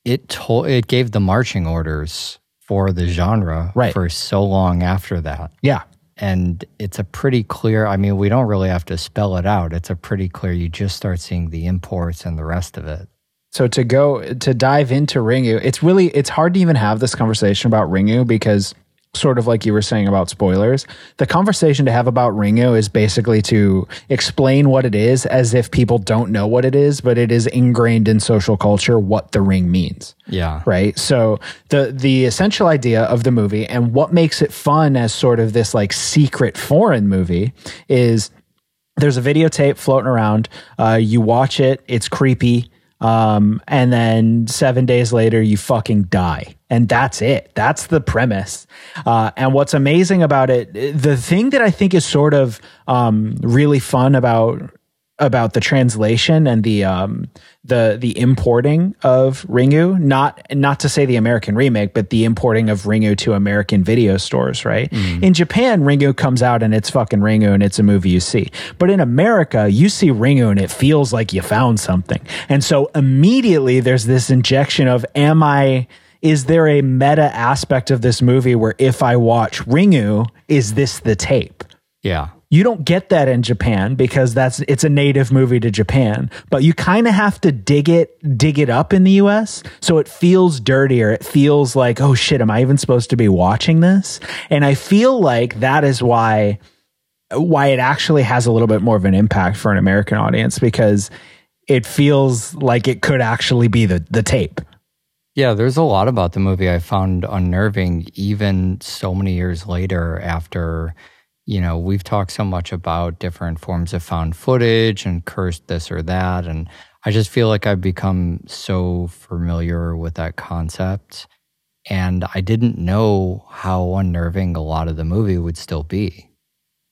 it 0.05 0.27
told 0.29 0.67
it 0.67 0.87
gave 0.87 1.11
the 1.11 1.19
marching 1.19 1.67
orders 1.67 2.39
for 2.59 2.91
the 2.91 3.07
genre 3.07 3.71
Right. 3.75 3.93
for 3.93 4.07
so 4.09 4.43
long 4.43 4.81
after 4.83 5.19
that. 5.21 5.51
yeah, 5.61 5.81
And 6.17 6.63
it's 6.79 6.99
a 6.99 7.03
pretty 7.03 7.43
clear 7.43 7.85
I 7.85 7.97
mean, 7.97 8.17
we 8.17 8.29
don't 8.29 8.47
really 8.47 8.69
have 8.69 8.85
to 8.85 8.97
spell 8.97 9.37
it 9.37 9.45
out. 9.45 9.73
It's 9.73 9.89
a 9.89 9.95
pretty 9.95 10.29
clear 10.29 10.53
you 10.53 10.69
just 10.69 10.95
start 10.95 11.19
seeing 11.19 11.49
the 11.49 11.65
imports 11.65 12.25
and 12.25 12.37
the 12.37 12.45
rest 12.45 12.77
of 12.77 12.87
it. 12.87 13.07
So 13.51 13.67
to 13.67 13.83
go 13.83 14.33
to 14.33 14.53
dive 14.53 14.91
into 14.93 15.19
Ringu, 15.19 15.59
it's 15.61 15.83
really 15.83 16.07
it's 16.07 16.29
hard 16.29 16.53
to 16.53 16.59
even 16.61 16.77
have 16.77 16.99
this 17.01 17.13
conversation 17.15 17.67
about 17.67 17.89
Ringu 17.89 18.25
because 18.25 18.73
sort 19.13 19.37
of 19.37 19.45
like 19.45 19.65
you 19.65 19.73
were 19.73 19.81
saying 19.81 20.07
about 20.07 20.29
spoilers, 20.29 20.87
the 21.17 21.25
conversation 21.25 21.85
to 21.85 21.91
have 21.91 22.07
about 22.07 22.33
Ringu 22.33 22.77
is 22.77 22.87
basically 22.87 23.41
to 23.43 23.87
explain 24.09 24.69
what 24.69 24.85
it 24.85 24.95
is 24.95 25.25
as 25.25 25.53
if 25.53 25.69
people 25.69 25.97
don't 25.97 26.31
know 26.31 26.47
what 26.47 26.63
it 26.63 26.75
is, 26.75 27.01
but 27.01 27.17
it 27.17 27.31
is 27.31 27.45
ingrained 27.47 28.07
in 28.07 28.19
social 28.21 28.55
culture 28.55 28.97
what 28.97 29.33
the 29.33 29.41
ring 29.41 29.69
means. 29.69 30.15
Yeah. 30.27 30.63
right? 30.65 30.97
So 30.97 31.39
the 31.69 31.91
the 31.91 32.25
essential 32.25 32.67
idea 32.67 33.03
of 33.03 33.23
the 33.23 33.31
movie 33.31 33.65
and 33.65 33.93
what 33.93 34.13
makes 34.13 34.41
it 34.41 34.53
fun 34.53 34.95
as 34.95 35.13
sort 35.13 35.39
of 35.39 35.51
this 35.51 35.73
like 35.73 35.91
secret 35.91 36.57
foreign 36.57 37.09
movie 37.09 37.53
is 37.89 38.31
there's 38.95 39.17
a 39.17 39.21
videotape 39.21 39.77
floating 39.77 40.07
around. 40.07 40.47
Uh, 40.79 40.99
you 41.01 41.19
watch 41.19 41.59
it. 41.59 41.83
It's 41.87 42.07
creepy 42.07 42.71
um, 43.01 43.61
and 43.67 43.91
then 43.91 44.47
seven 44.47 44.85
days 44.85 45.11
later 45.11 45.41
you 45.41 45.57
fucking 45.57 46.03
die. 46.03 46.55
And 46.69 46.87
that's 46.87 47.21
it. 47.21 47.51
That's 47.53 47.87
the 47.87 47.99
premise. 47.99 48.65
Uh, 49.05 49.31
and 49.35 49.53
what's 49.53 49.73
amazing 49.73 50.23
about 50.23 50.49
it 50.49 50.73
the 50.73 51.17
thing 51.17 51.49
that 51.51 51.61
i 51.61 51.69
think 51.71 51.93
is 51.93 52.05
sort 52.05 52.33
of 52.33 52.59
um, 52.87 53.35
really 53.41 53.79
fun 53.79 54.15
about 54.15 54.61
about 55.21 55.53
the 55.53 55.61
translation 55.61 56.47
and 56.47 56.63
the 56.63 56.83
um 56.83 57.25
the 57.63 57.95
the 57.99 58.17
importing 58.19 58.95
of 59.03 59.43
Ringu. 59.43 59.97
Not 59.99 60.45
not 60.51 60.79
to 60.81 60.89
say 60.89 61.05
the 61.05 61.15
American 61.15 61.55
remake 61.55 61.93
but 61.93 62.09
the 62.09 62.25
importing 62.25 62.69
of 62.69 62.81
Ringu 62.81 63.15
to 63.19 63.33
American 63.33 63.83
video 63.83 64.17
stores 64.17 64.65
right? 64.65 64.91
In 64.91 65.33
Japan 65.33 65.81
Ringu 65.83 66.17
comes 66.17 66.41
out 66.41 66.63
and 66.63 66.73
it's 66.73 66.89
fucking 66.89 67.19
Ringu 67.19 67.53
and 67.53 67.63
it's 67.63 67.79
a 67.79 67.83
movie 67.83 68.09
you 68.09 68.19
see. 68.19 68.49
But 68.79 68.89
in 68.89 68.99
America 68.99 69.69
you 69.69 69.87
see 69.87 70.09
Ringu 70.09 70.49
and 70.49 70.59
it 70.59 70.71
feels 70.71 71.13
like 71.13 71.31
you 71.31 71.41
found 71.41 71.79
something. 71.79 72.21
And 72.49 72.63
so 72.63 72.89
immediately 72.95 73.79
there's 73.79 74.05
this 74.05 74.29
injection 74.29 74.87
of 74.87 75.05
am 75.15 75.43
I 75.43 75.87
is 76.21 76.45
there 76.45 76.67
a 76.67 76.81
meta 76.81 77.33
aspect 77.35 77.91
of 77.91 78.01
this 78.01 78.21
movie 78.21 78.55
where 78.55 78.75
if 78.77 79.01
I 79.01 79.15
watch 79.15 79.63
Ringu 79.65 80.27
is 80.47 80.73
this 80.73 80.99
the 80.99 81.15
tape? 81.15 81.63
Yeah. 82.01 82.29
You 82.51 82.63
don't 82.63 82.83
get 82.83 83.09
that 83.09 83.29
in 83.29 83.41
Japan 83.41 83.95
because 83.95 84.33
that's 84.33 84.59
it's 84.67 84.83
a 84.83 84.89
native 84.89 85.31
movie 85.31 85.59
to 85.61 85.71
Japan, 85.71 86.29
but 86.49 86.63
you 86.63 86.73
kind 86.73 87.07
of 87.07 87.13
have 87.13 87.39
to 87.41 87.51
dig 87.51 87.89
it 87.89 88.37
dig 88.37 88.59
it 88.59 88.69
up 88.69 88.93
in 88.93 89.05
the 89.05 89.11
US, 89.11 89.63
so 89.79 89.97
it 89.97 90.07
feels 90.07 90.59
dirtier. 90.59 91.11
It 91.11 91.23
feels 91.23 91.75
like, 91.75 92.01
"Oh 92.01 92.13
shit, 92.13 92.41
am 92.41 92.51
I 92.51 92.61
even 92.61 92.77
supposed 92.77 93.09
to 93.11 93.15
be 93.15 93.29
watching 93.29 93.79
this?" 93.79 94.19
And 94.49 94.65
I 94.65 94.75
feel 94.75 95.19
like 95.19 95.61
that 95.61 95.85
is 95.85 96.03
why 96.03 96.59
why 97.33 97.67
it 97.67 97.79
actually 97.79 98.23
has 98.23 98.45
a 98.45 98.51
little 98.51 98.67
bit 98.67 98.81
more 98.81 98.97
of 98.97 99.05
an 99.05 99.13
impact 99.13 99.55
for 99.55 99.71
an 99.71 99.77
American 99.77 100.17
audience 100.17 100.59
because 100.59 101.09
it 101.69 101.85
feels 101.85 102.53
like 102.55 102.85
it 102.89 103.01
could 103.01 103.21
actually 103.21 103.69
be 103.69 103.85
the 103.85 104.05
the 104.11 104.21
tape. 104.21 104.59
Yeah, 105.35 105.53
there's 105.53 105.77
a 105.77 105.83
lot 105.83 106.09
about 106.09 106.33
the 106.33 106.41
movie 106.41 106.69
I 106.69 106.79
found 106.79 107.25
unnerving, 107.27 108.09
even 108.15 108.81
so 108.81 109.15
many 109.15 109.35
years 109.35 109.65
later 109.65 110.19
after, 110.19 110.93
you 111.45 111.59
know, 111.59 111.77
we've 111.77 112.03
talked 112.03 112.31
so 112.31 112.45
much 112.45 112.71
about 112.71 113.19
different 113.19 113.59
forms 113.59 113.93
of 113.93 114.03
found 114.03 114.35
footage 114.35 115.05
and 115.05 115.25
cursed 115.25 115.67
this 115.67 115.91
or 115.91 116.01
that. 116.03 116.45
And 116.45 116.69
I 117.03 117.11
just 117.11 117.29
feel 117.29 117.47
like 117.47 117.65
I've 117.65 117.81
become 117.81 118.41
so 118.47 119.07
familiar 119.07 119.95
with 119.95 120.15
that 120.15 120.35
concept 120.35 121.27
and 121.89 122.25
I 122.35 122.41
didn't 122.41 122.77
know 122.77 123.45
how 123.49 123.95
unnerving 123.95 124.55
a 124.55 124.61
lot 124.61 124.87
of 124.87 124.97
the 124.97 125.03
movie 125.03 125.37
would 125.37 125.57
still 125.57 125.83
be. 125.83 126.29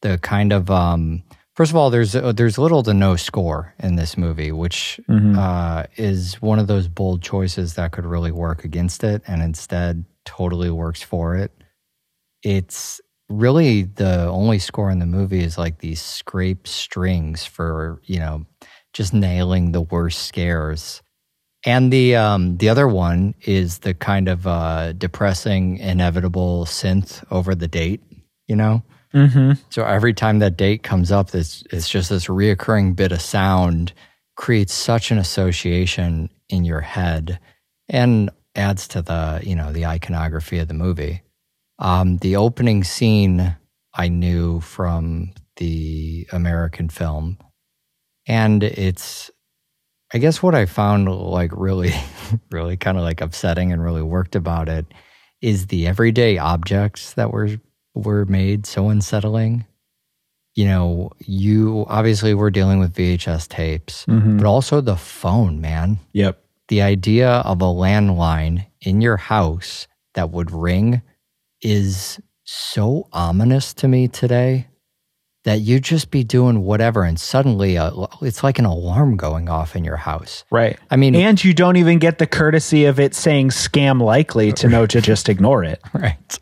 The 0.01 0.17
kind 0.17 0.51
of 0.51 0.71
um, 0.71 1.23
first 1.53 1.71
of 1.71 1.77
all, 1.77 1.89
there's 1.89 2.15
uh, 2.15 2.31
there's 2.31 2.57
little 2.57 2.81
to 2.83 2.93
no 2.93 3.15
score 3.15 3.75
in 3.79 3.97
this 3.97 4.17
movie, 4.17 4.51
which 4.51 4.99
uh, 5.37 5.83
is 5.97 6.41
one 6.41 6.57
of 6.57 6.67
those 6.67 6.87
bold 6.87 7.21
choices 7.21 7.75
that 7.75 7.91
could 7.91 8.05
really 8.05 8.31
work 8.31 8.63
against 8.63 9.03
it, 9.03 9.21
and 9.27 9.41
instead 9.41 10.05
totally 10.25 10.69
works 10.71 11.03
for 11.03 11.35
it. 11.35 11.51
It's 12.41 13.01
really 13.29 13.83
the 13.83 14.27
only 14.27 14.59
score 14.59 14.89
in 14.91 14.99
the 14.99 15.05
movie 15.05 15.43
is 15.43 15.57
like 15.57 15.79
these 15.79 16.01
scrape 16.01 16.67
strings 16.67 17.45
for 17.45 18.01
you 18.05 18.19
know 18.19 18.45
just 18.93 19.13
nailing 19.13 19.71
the 19.71 19.81
worst 19.81 20.23
scares. 20.25 21.01
And 21.65 21.91
the 21.91 22.15
um, 22.15 22.57
the 22.57 22.69
other 22.69 22.87
one 22.87 23.35
is 23.41 23.79
the 23.79 23.93
kind 23.93 24.29
of 24.29 24.47
uh, 24.47 24.93
depressing, 24.93 25.77
inevitable 25.77 26.65
synth 26.65 27.23
over 27.31 27.53
the 27.53 27.67
date. 27.67 28.01
You 28.47 28.55
know, 28.55 28.83
Mm-hmm. 29.13 29.53
so 29.69 29.83
every 29.83 30.13
time 30.13 30.39
that 30.39 30.57
date 30.57 30.83
comes 30.83 31.11
up, 31.11 31.33
it's 31.35 31.63
it's 31.71 31.89
just 31.89 32.09
this 32.09 32.27
reoccurring 32.27 32.95
bit 32.95 33.11
of 33.11 33.21
sound 33.21 33.93
creates 34.35 34.73
such 34.73 35.11
an 35.11 35.17
association 35.17 36.29
in 36.47 36.63
your 36.63 36.81
head, 36.81 37.39
and 37.89 38.29
adds 38.55 38.87
to 38.89 39.01
the 39.01 39.41
you 39.43 39.55
know 39.55 39.73
the 39.73 39.85
iconography 39.85 40.59
of 40.59 40.67
the 40.67 40.73
movie. 40.73 41.21
Um, 41.79 42.17
the 42.17 42.35
opening 42.35 42.83
scene 42.83 43.55
I 43.93 44.09
knew 44.09 44.59
from 44.59 45.33
the 45.55 46.27
American 46.31 46.89
film, 46.89 47.37
and 48.27 48.63
it's 48.63 49.31
I 50.13 50.17
guess 50.17 50.41
what 50.41 50.55
I 50.55 50.65
found 50.65 51.09
like 51.09 51.51
really, 51.53 51.93
really 52.51 52.77
kind 52.77 52.97
of 52.97 53.03
like 53.03 53.21
upsetting 53.21 53.71
and 53.71 53.83
really 53.83 54.01
worked 54.01 54.35
about 54.35 54.67
it 54.67 54.85
is 55.41 55.67
the 55.67 55.87
everyday 55.87 56.37
objects 56.37 57.13
that 57.13 57.31
were 57.31 57.49
were 57.93 58.25
made 58.25 58.65
so 58.65 58.89
unsettling. 58.89 59.65
You 60.55 60.65
know, 60.65 61.11
you 61.19 61.85
obviously 61.87 62.33
were 62.33 62.51
dealing 62.51 62.79
with 62.79 62.93
VHS 62.93 63.47
tapes, 63.47 64.05
but 64.37 64.45
also 64.45 64.81
the 64.81 64.97
phone, 64.97 65.61
man. 65.61 65.99
Yep. 66.11 66.43
The 66.67 66.81
idea 66.81 67.29
of 67.29 67.61
a 67.61 67.65
landline 67.65 68.65
in 68.81 68.99
your 68.99 69.17
house 69.17 69.87
that 70.15 70.31
would 70.31 70.51
ring 70.51 71.01
is 71.61 72.19
so 72.43 73.07
ominous 73.13 73.73
to 73.75 73.87
me 73.87 74.07
today 74.07 74.67
that 75.45 75.61
you'd 75.61 75.83
just 75.83 76.11
be 76.11 76.23
doing 76.23 76.63
whatever 76.63 77.03
and 77.03 77.19
suddenly 77.19 77.77
uh, 77.77 78.07
it's 78.21 78.43
like 78.43 78.59
an 78.59 78.65
alarm 78.65 79.15
going 79.15 79.47
off 79.47 79.75
in 79.75 79.85
your 79.85 79.95
house. 79.95 80.43
Right. 80.51 80.77
I 80.91 80.97
mean, 80.97 81.15
And 81.15 81.41
you 81.43 81.53
don't 81.53 81.77
even 81.77 81.97
get 81.97 82.17
the 82.17 82.27
courtesy 82.27 82.85
of 82.85 82.99
it 82.99 83.15
saying 83.15 83.49
scam 83.49 84.01
likely 84.01 84.51
to 84.53 84.67
know 84.67 84.85
to 84.87 84.99
just 84.99 85.29
ignore 85.29 85.63
it. 85.63 85.81
Right. 85.93 86.39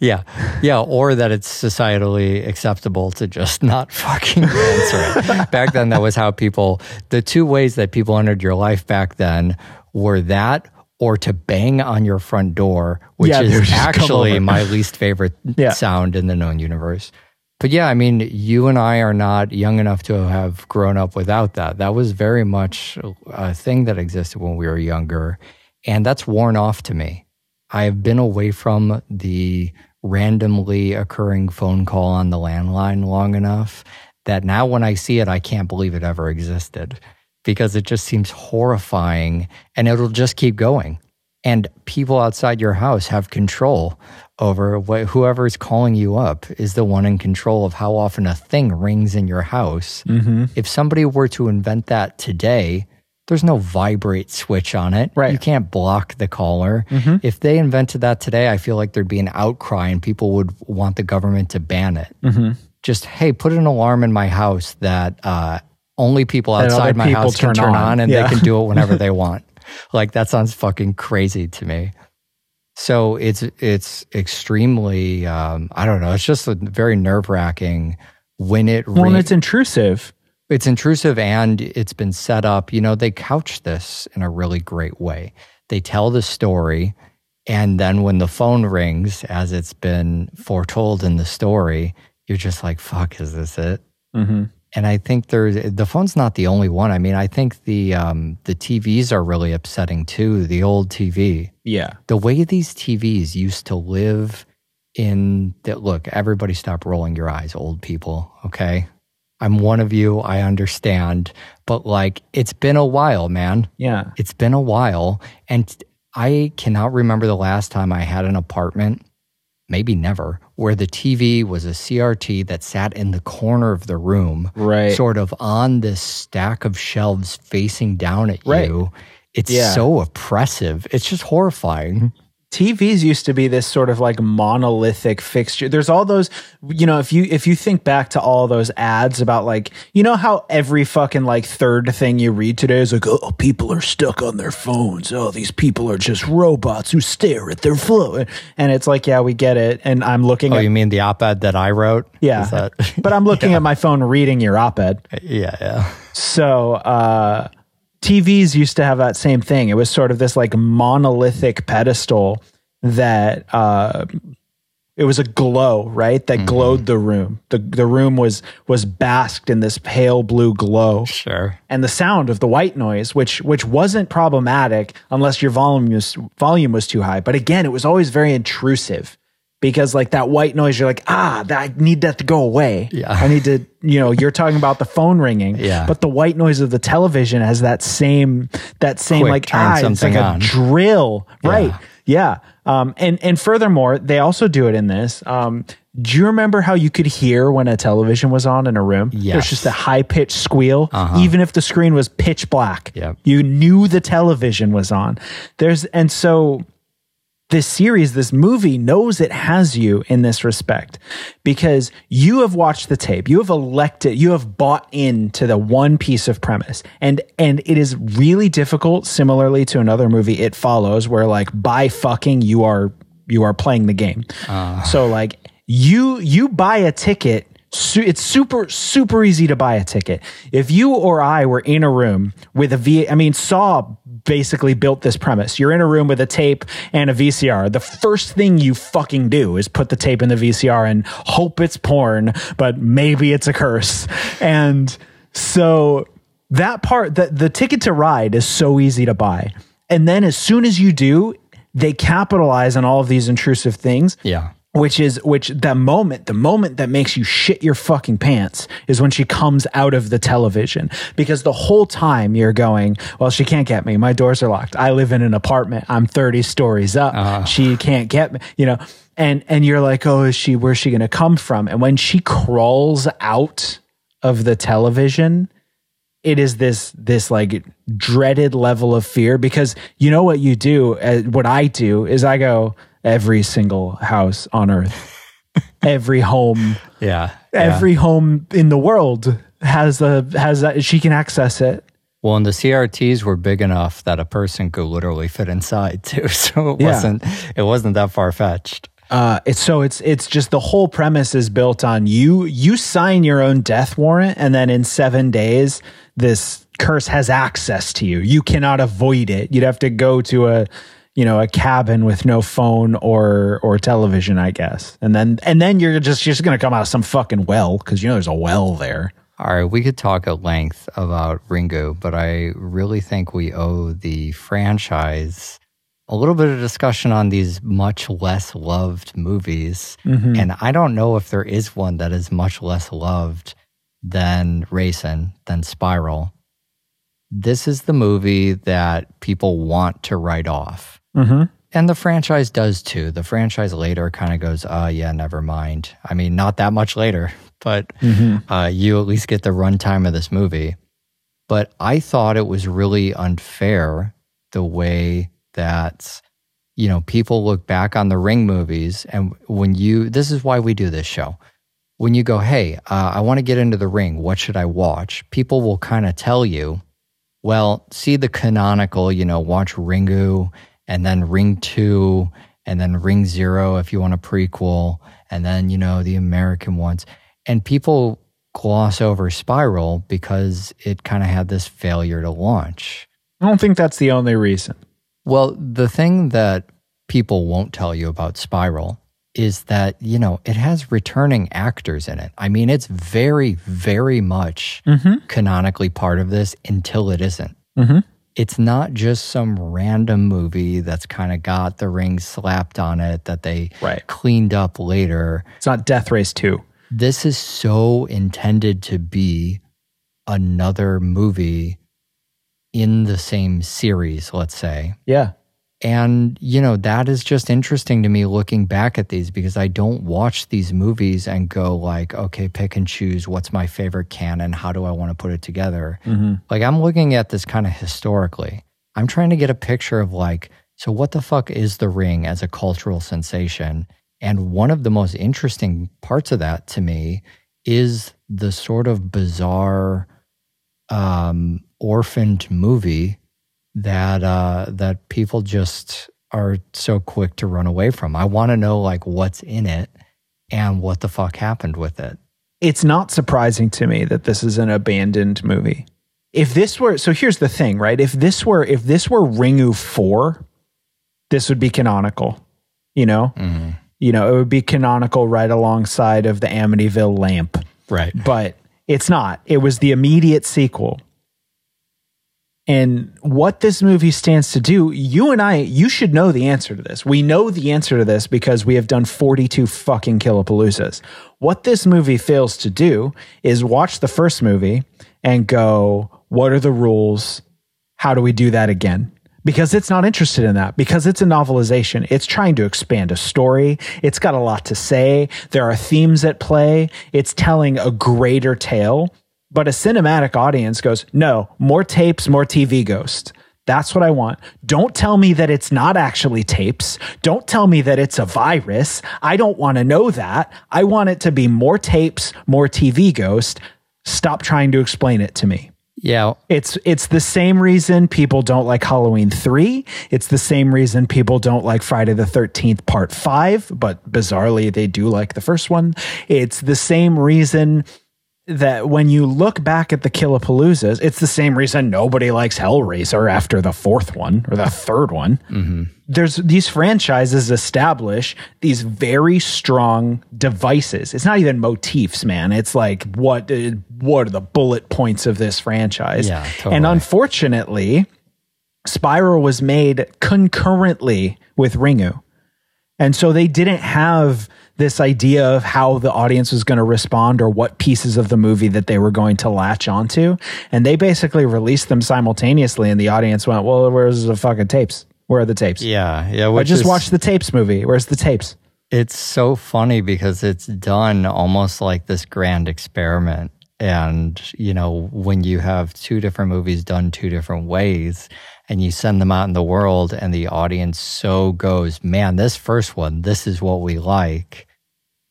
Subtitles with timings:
[0.00, 0.22] Yeah.
[0.62, 0.80] Yeah.
[0.80, 5.50] Or that it's societally acceptable to just not fucking answer it.
[5.50, 6.80] back then, that was how people,
[7.10, 9.56] the two ways that people entered your life back then
[9.92, 10.71] were that
[11.02, 15.72] or to bang on your front door, which Yeah, is actually my least favorite Yeah.
[15.72, 17.10] sound in the known universe.
[17.58, 21.16] But yeah, I mean, you and I are not young enough to have grown up
[21.16, 21.78] without that.
[21.78, 25.40] That was very much a thing that existed when we were younger.
[25.88, 27.26] And that's worn off to me.
[27.70, 29.72] I have been away from the
[30.04, 33.82] randomly occurring phone call on the landline long enough
[34.24, 37.00] that now when I see it, I can't believe it ever existed
[37.44, 40.98] because it just seems horrifying and it'll just keep going.
[41.44, 43.98] And people outside your house have control
[44.38, 48.26] over what, whoever is calling you up is the one in control of how often
[48.26, 50.04] a thing rings in your house.
[50.04, 50.44] Mm-hmm.
[50.54, 52.86] If somebody were to invent that today,
[53.26, 55.10] there's no vibrate switch on it.
[55.16, 55.32] Right.
[55.32, 56.84] You can't block the caller.
[56.90, 57.20] Mhm.
[57.22, 60.54] If they invented that today, I feel like there'd be an outcry and people would
[60.60, 62.14] want the government to ban it.
[62.22, 62.52] Mm-hmm.
[62.82, 65.60] Just, hey, put an alarm in my house that uh,
[65.98, 67.74] only people outside my people house can turn turn on.
[67.92, 68.22] on, and Yeah.
[68.22, 69.44] they can do it whenever they want.
[69.92, 71.92] Like that sounds fucking crazy to me.
[72.76, 76.12] So it's it's extremely um, I don't know.
[76.12, 77.96] It's just a very nerve wracking
[78.38, 80.12] when it Well, and it's intrusive.
[80.48, 82.72] it's intrusive and it's been set up.
[82.72, 85.32] You know, they couch this in a really great way.
[85.68, 86.94] They tell the story,
[87.46, 91.94] and then when the phone rings, as it's been foretold in the story,
[92.26, 93.80] you're just like, "Fuck, is this it?"
[94.16, 94.44] Mm-hmm.
[94.74, 96.90] And I think there's the phone's not the only one.
[96.90, 100.46] I mean, I think the um, the TVs are really upsetting too.
[100.46, 101.94] The old TV, Yeah.
[102.06, 104.46] the way these TVs used to live
[104.94, 105.82] in that.
[105.82, 108.32] Look, everybody, stop rolling your eyes, old people.
[108.46, 108.86] Okay,
[109.40, 110.20] I'm one of you.
[110.20, 111.32] I understand,
[111.66, 113.68] but like, it's been a while, man.
[113.76, 114.10] Yeah.
[114.16, 115.74] It's been a while, and
[116.14, 119.04] I cannot remember the last time I had an apartment,
[119.68, 123.96] maybe never, where the TV was a CRT that sat in the corner of the
[123.96, 124.92] room, Right.
[124.94, 128.68] sort of on this stack of shelves facing down at Right.
[128.68, 128.90] you.
[129.34, 129.72] It's Yeah.
[129.74, 130.86] so oppressive.
[130.90, 132.12] It's just horrifying.
[132.52, 135.70] TVs used to be this sort of like monolithic fixture.
[135.70, 136.28] There's all those,
[136.68, 140.02] you know, if you if you think back to all those ads about like, you
[140.02, 143.80] know how every fucking like third thing you read today is like, oh, people are
[143.80, 145.12] stuck on their phones.
[145.12, 148.26] Oh, these people are just robots who stare at their phone.
[148.58, 149.80] And it's like, yeah, we get it.
[149.82, 152.06] And I'm looking Oh, at you mean the op-ed that I wrote?
[152.20, 155.08] yeah, that- but I'm looking at my phone reading your op-ed.
[155.22, 155.92] yeah, yeah.
[156.12, 157.48] So uh,
[158.02, 159.68] TVs used to have that same thing.
[159.68, 162.42] It was sort of this like monolithic pedestal
[162.82, 164.06] that uh,
[164.96, 166.26] it was a glow, right?
[166.26, 167.40] That glowed the room.
[167.48, 171.04] The the room was was basked in this pale blue glow.
[171.06, 171.58] Sure.
[171.70, 176.16] And the sound of the white noise, which which wasn't problematic unless your volume was
[176.38, 177.20] volume was too high.
[177.20, 179.16] But again, it was always very intrusive
[179.62, 182.90] because like that white noise, you're like, ah, that, I need that to go away.
[182.92, 183.10] Yeah.
[183.10, 185.56] I need to, you know, you're talking about the phone ringing.
[185.56, 185.86] Yeah.
[185.86, 189.72] But the white noise of the television has that same that same Quick, like ah,
[189.76, 190.38] it's like something a on.
[190.40, 191.70] drill, right?
[191.70, 191.78] Yeah.
[192.04, 192.38] Yeah.
[192.66, 195.22] Um, and and furthermore, they also do it in this.
[195.26, 195.64] Um,
[196.00, 199.10] do you remember how you could hear when a television was on in a room?
[199.12, 201.18] Yeah, There's just a high pitched squeal, Uh-huh.
[201.20, 202.90] even if the screen was pitch black.
[202.94, 203.18] Yep.
[203.24, 205.18] You knew the television was on.
[205.58, 206.64] There's and so
[207.52, 210.98] this series, this movie knows it has you in this respect
[211.44, 215.98] because you have watched the tape, you have elected, you have bought into the one
[215.98, 219.06] piece of premise, and and it is really difficult.
[219.06, 222.92] Similarly to another movie, It Follows, where like by fucking you are
[223.28, 224.24] you are playing the game.
[224.48, 224.82] Ah.
[224.90, 227.46] So like you you buy a ticket
[227.96, 231.90] it's super super easy to buy a ticket if you or i were in a
[231.90, 235.58] room with a v i mean saw basically built this premise.
[235.58, 239.28] You're in a room with a tape and a vcr the first thing you fucking
[239.28, 243.46] do is put the tape in the vcr and hope it's porn but maybe it's
[243.46, 244.06] a curse.
[244.40, 244.96] And
[245.32, 246.06] so
[246.50, 249.54] that part the, the ticket to ride is so easy to buy.
[249.88, 251.34] And then as soon as you do
[251.74, 254.16] they capitalize on all of these intrusive things.
[254.22, 254.52] Yeah.
[254.72, 259.02] Which is which that moment the moment that makes you shit your fucking pants is
[259.02, 260.90] when she comes out of the television.
[261.14, 263.96] Because the whole time you're going well she can't get me.
[263.96, 264.74] My doors are locked.
[264.76, 265.84] I live in an apartment.
[265.88, 267.14] I'm 30 stories up.
[267.44, 268.78] She can't get me you know?
[269.16, 271.68] And and you're like oh is she where's she going to come from?
[271.68, 273.78] And when she crawls out
[274.22, 275.50] of the television
[276.22, 277.64] it is this this like
[277.96, 282.22] dreaded level of fear because you know what you do uh, what i do is
[282.22, 285.10] i go every single house on earth
[285.82, 287.30] every home Yeah.
[287.52, 291.84] every home in the world has a has that she can access it
[292.22, 296.28] Well, and the CRTs were big enough that a person could literally fit inside too.
[296.28, 296.86] So it Yeah.
[296.88, 297.22] wasn't
[297.56, 298.88] it wasn't that far fetched.
[299.10, 303.24] uh it's so it's it's just the whole premise is built on you you sign
[303.24, 305.82] your own death warrant and then in 7 days
[306.16, 310.46] this curse has access to you you cannot avoid it you'd have to go to
[310.48, 310.66] a
[311.14, 315.60] you know a cabin with no phone or or television i guess and then and
[315.60, 318.08] then you're just you're just going to come out of some fucking well cuz you
[318.08, 322.14] know there's a well there All right, we could talk at length about ringu but
[322.14, 325.58] I really think we owe the franchise
[326.08, 329.96] a little bit of discussion on these much less loved movies.
[330.04, 330.36] Mm-hmm.
[330.36, 333.54] And I don't know if there is one that is much less loved
[334.02, 336.32] than Rasen, than Spiral.
[337.30, 341.00] This is the movie that people want to write off.
[341.16, 343.10] Mhm And the franchise does too.
[343.10, 345.90] The franchise later kind of goes, uh, yeah, never mind.
[346.04, 347.92] I mean, not that much later, but
[348.48, 350.76] uh, you at least get the runtime of this movie.
[351.48, 354.14] But I thought it was really unfair
[354.52, 356.20] the way that,
[356.76, 359.04] you know, people look back on the Ring movies.
[359.06, 361.38] And when you, this is why we do this show.
[361.98, 364.64] When you go, hey, uh, I want to get into the ring, what should I
[364.64, 365.24] watch?
[365.30, 366.82] People will kind of tell you,
[367.42, 370.50] well, see the canonical, you know, watch Ringu
[370.88, 372.28] and then Ring 2
[372.66, 374.98] and then Ring 0 if you want a prequel
[375.30, 377.06] and then, you know, the American ones.
[377.46, 378.20] And people
[378.54, 383.08] gloss over Spiral because it kind of had this failure to launch.
[383.40, 384.76] i don't think that's the only reason
[385.24, 386.68] Well, the thing that
[387.08, 388.98] people won't tell you about Spiral
[389.34, 392.30] is that, you know, it has returning actors in it.
[392.36, 394.82] I mean, it's very, very much
[395.28, 397.56] canonically part of this until it isn't.
[397.78, 398.04] Mhm.
[398.34, 403.26] It's not just some random movie that's kind of got the ring slapped on it
[403.26, 404.06] that they Right.
[404.06, 405.44] cleaned up later.
[405.56, 409.60] it's not death race 2 This is so intended to be
[410.26, 411.78] another movie
[412.72, 414.94] in the same series, let's say.
[415.06, 415.32] yeah
[415.82, 419.66] And, you know, that is just interesting to me looking back at these because I
[419.66, 424.52] don't watch these movies and go like, okay, pick and choose what's my favorite canon,
[424.52, 425.98] how do I want to put it together?
[426.50, 428.62] Like I'm looking at this kind of historically.
[428.94, 432.26] I'm trying to get a picture of like, so what the fuck is the ring
[432.26, 433.88] as a cultural sensation?
[434.20, 437.22] And one of the most interesting parts of that to me
[437.64, 440.06] is the sort of bizarre
[440.90, 443.18] um, orphaned movie
[443.74, 448.16] that uh, that people just are so quick to run away from.
[448.16, 449.90] I want to know like what's in it
[450.50, 452.18] and what the fuck happened with it.
[452.60, 455.86] it's not surprising to me that this is an abandoned movie.
[456.32, 458.00] If this were so here's the thing, right?
[458.00, 460.44] If this were if this were Ringu 4,
[461.30, 462.46] this would be canonical.
[462.94, 463.34] You know?
[463.98, 467.64] You know, it would be canonical right alongside of the Amityville lamp.
[467.88, 468.12] Right.
[468.24, 468.56] But
[468.88, 469.40] it's not.
[469.46, 471.00] It was the immediate sequel.
[472.68, 476.76] And what this movie stands to do, you and I, you should know the answer
[476.76, 477.04] to this.
[477.04, 481.00] We know the answer to this because we have done 42 fucking Killapaloozas.
[481.38, 484.84] What this movie fails to do is watch the first movie
[485.24, 487.42] and go, what are the rules?
[487.96, 489.10] How do we do that again?
[489.44, 490.76] Because it's not interested in that.
[490.76, 492.06] Because it's a novelization.
[492.10, 493.78] It's trying to expand a story.
[494.04, 495.28] It's got a lot to say.
[495.50, 496.90] There are themes at play.
[497.12, 499.12] It's telling a greater tale.
[499.52, 503.32] But a cinematic audience goes, no, more tapes, more TV ghost.
[503.66, 504.40] That's what I want.
[504.66, 506.98] Don't tell me that it's not actually tapes.
[507.22, 509.02] Don't tell me that it's a virus.
[509.20, 510.52] I don't want to know that.
[510.70, 513.60] I want it to be more tapes, more TV ghost.
[514.04, 515.70] Stop trying to explain it to me.
[515.96, 519.84] Yeah, It's it's the same reason people don't like Halloween 3.
[520.10, 524.88] It's the same reason people don't like Friday the 13th part 5, but bizarrely they
[524.88, 525.94] do like the first one.
[526.26, 527.84] It's the same reason
[528.46, 533.30] that when you look back at the Killapaloozas, it's the same reason nobody likes Hellraiser
[533.30, 535.88] after the fourth one or the third one.
[536.08, 541.14] There's these franchises establish these very strong devices.
[541.14, 542.52] It's not even motifs, man.
[542.52, 546.28] It's like what uh, what are the bullet points of this franchise?
[546.28, 546.76] Yeah, totally.
[546.76, 548.06] And unfortunately,
[548.86, 552.20] Spiral was made concurrently with Ringu.
[552.98, 557.40] And so they didn't have this idea of how the audience was going to respond
[557.40, 560.36] or what pieces of the movie that they were going to latch onto.
[560.70, 565.06] And they basically released them simultaneously, and the audience went, Well, where's the fucking tapes?
[565.26, 565.82] Where are the tapes?
[565.82, 566.50] yeah, yeah.
[566.50, 567.84] I just is, watched the tapes movie.
[567.84, 568.56] Where's the tapes?
[568.90, 573.50] It's so funny because it's done almost like this grand experiment.
[573.80, 578.28] And, you know, when you have two different movies done two different ways
[578.72, 582.56] and you send them out in the world and the audience so goes, man, this
[582.56, 584.66] first one, this is what we like.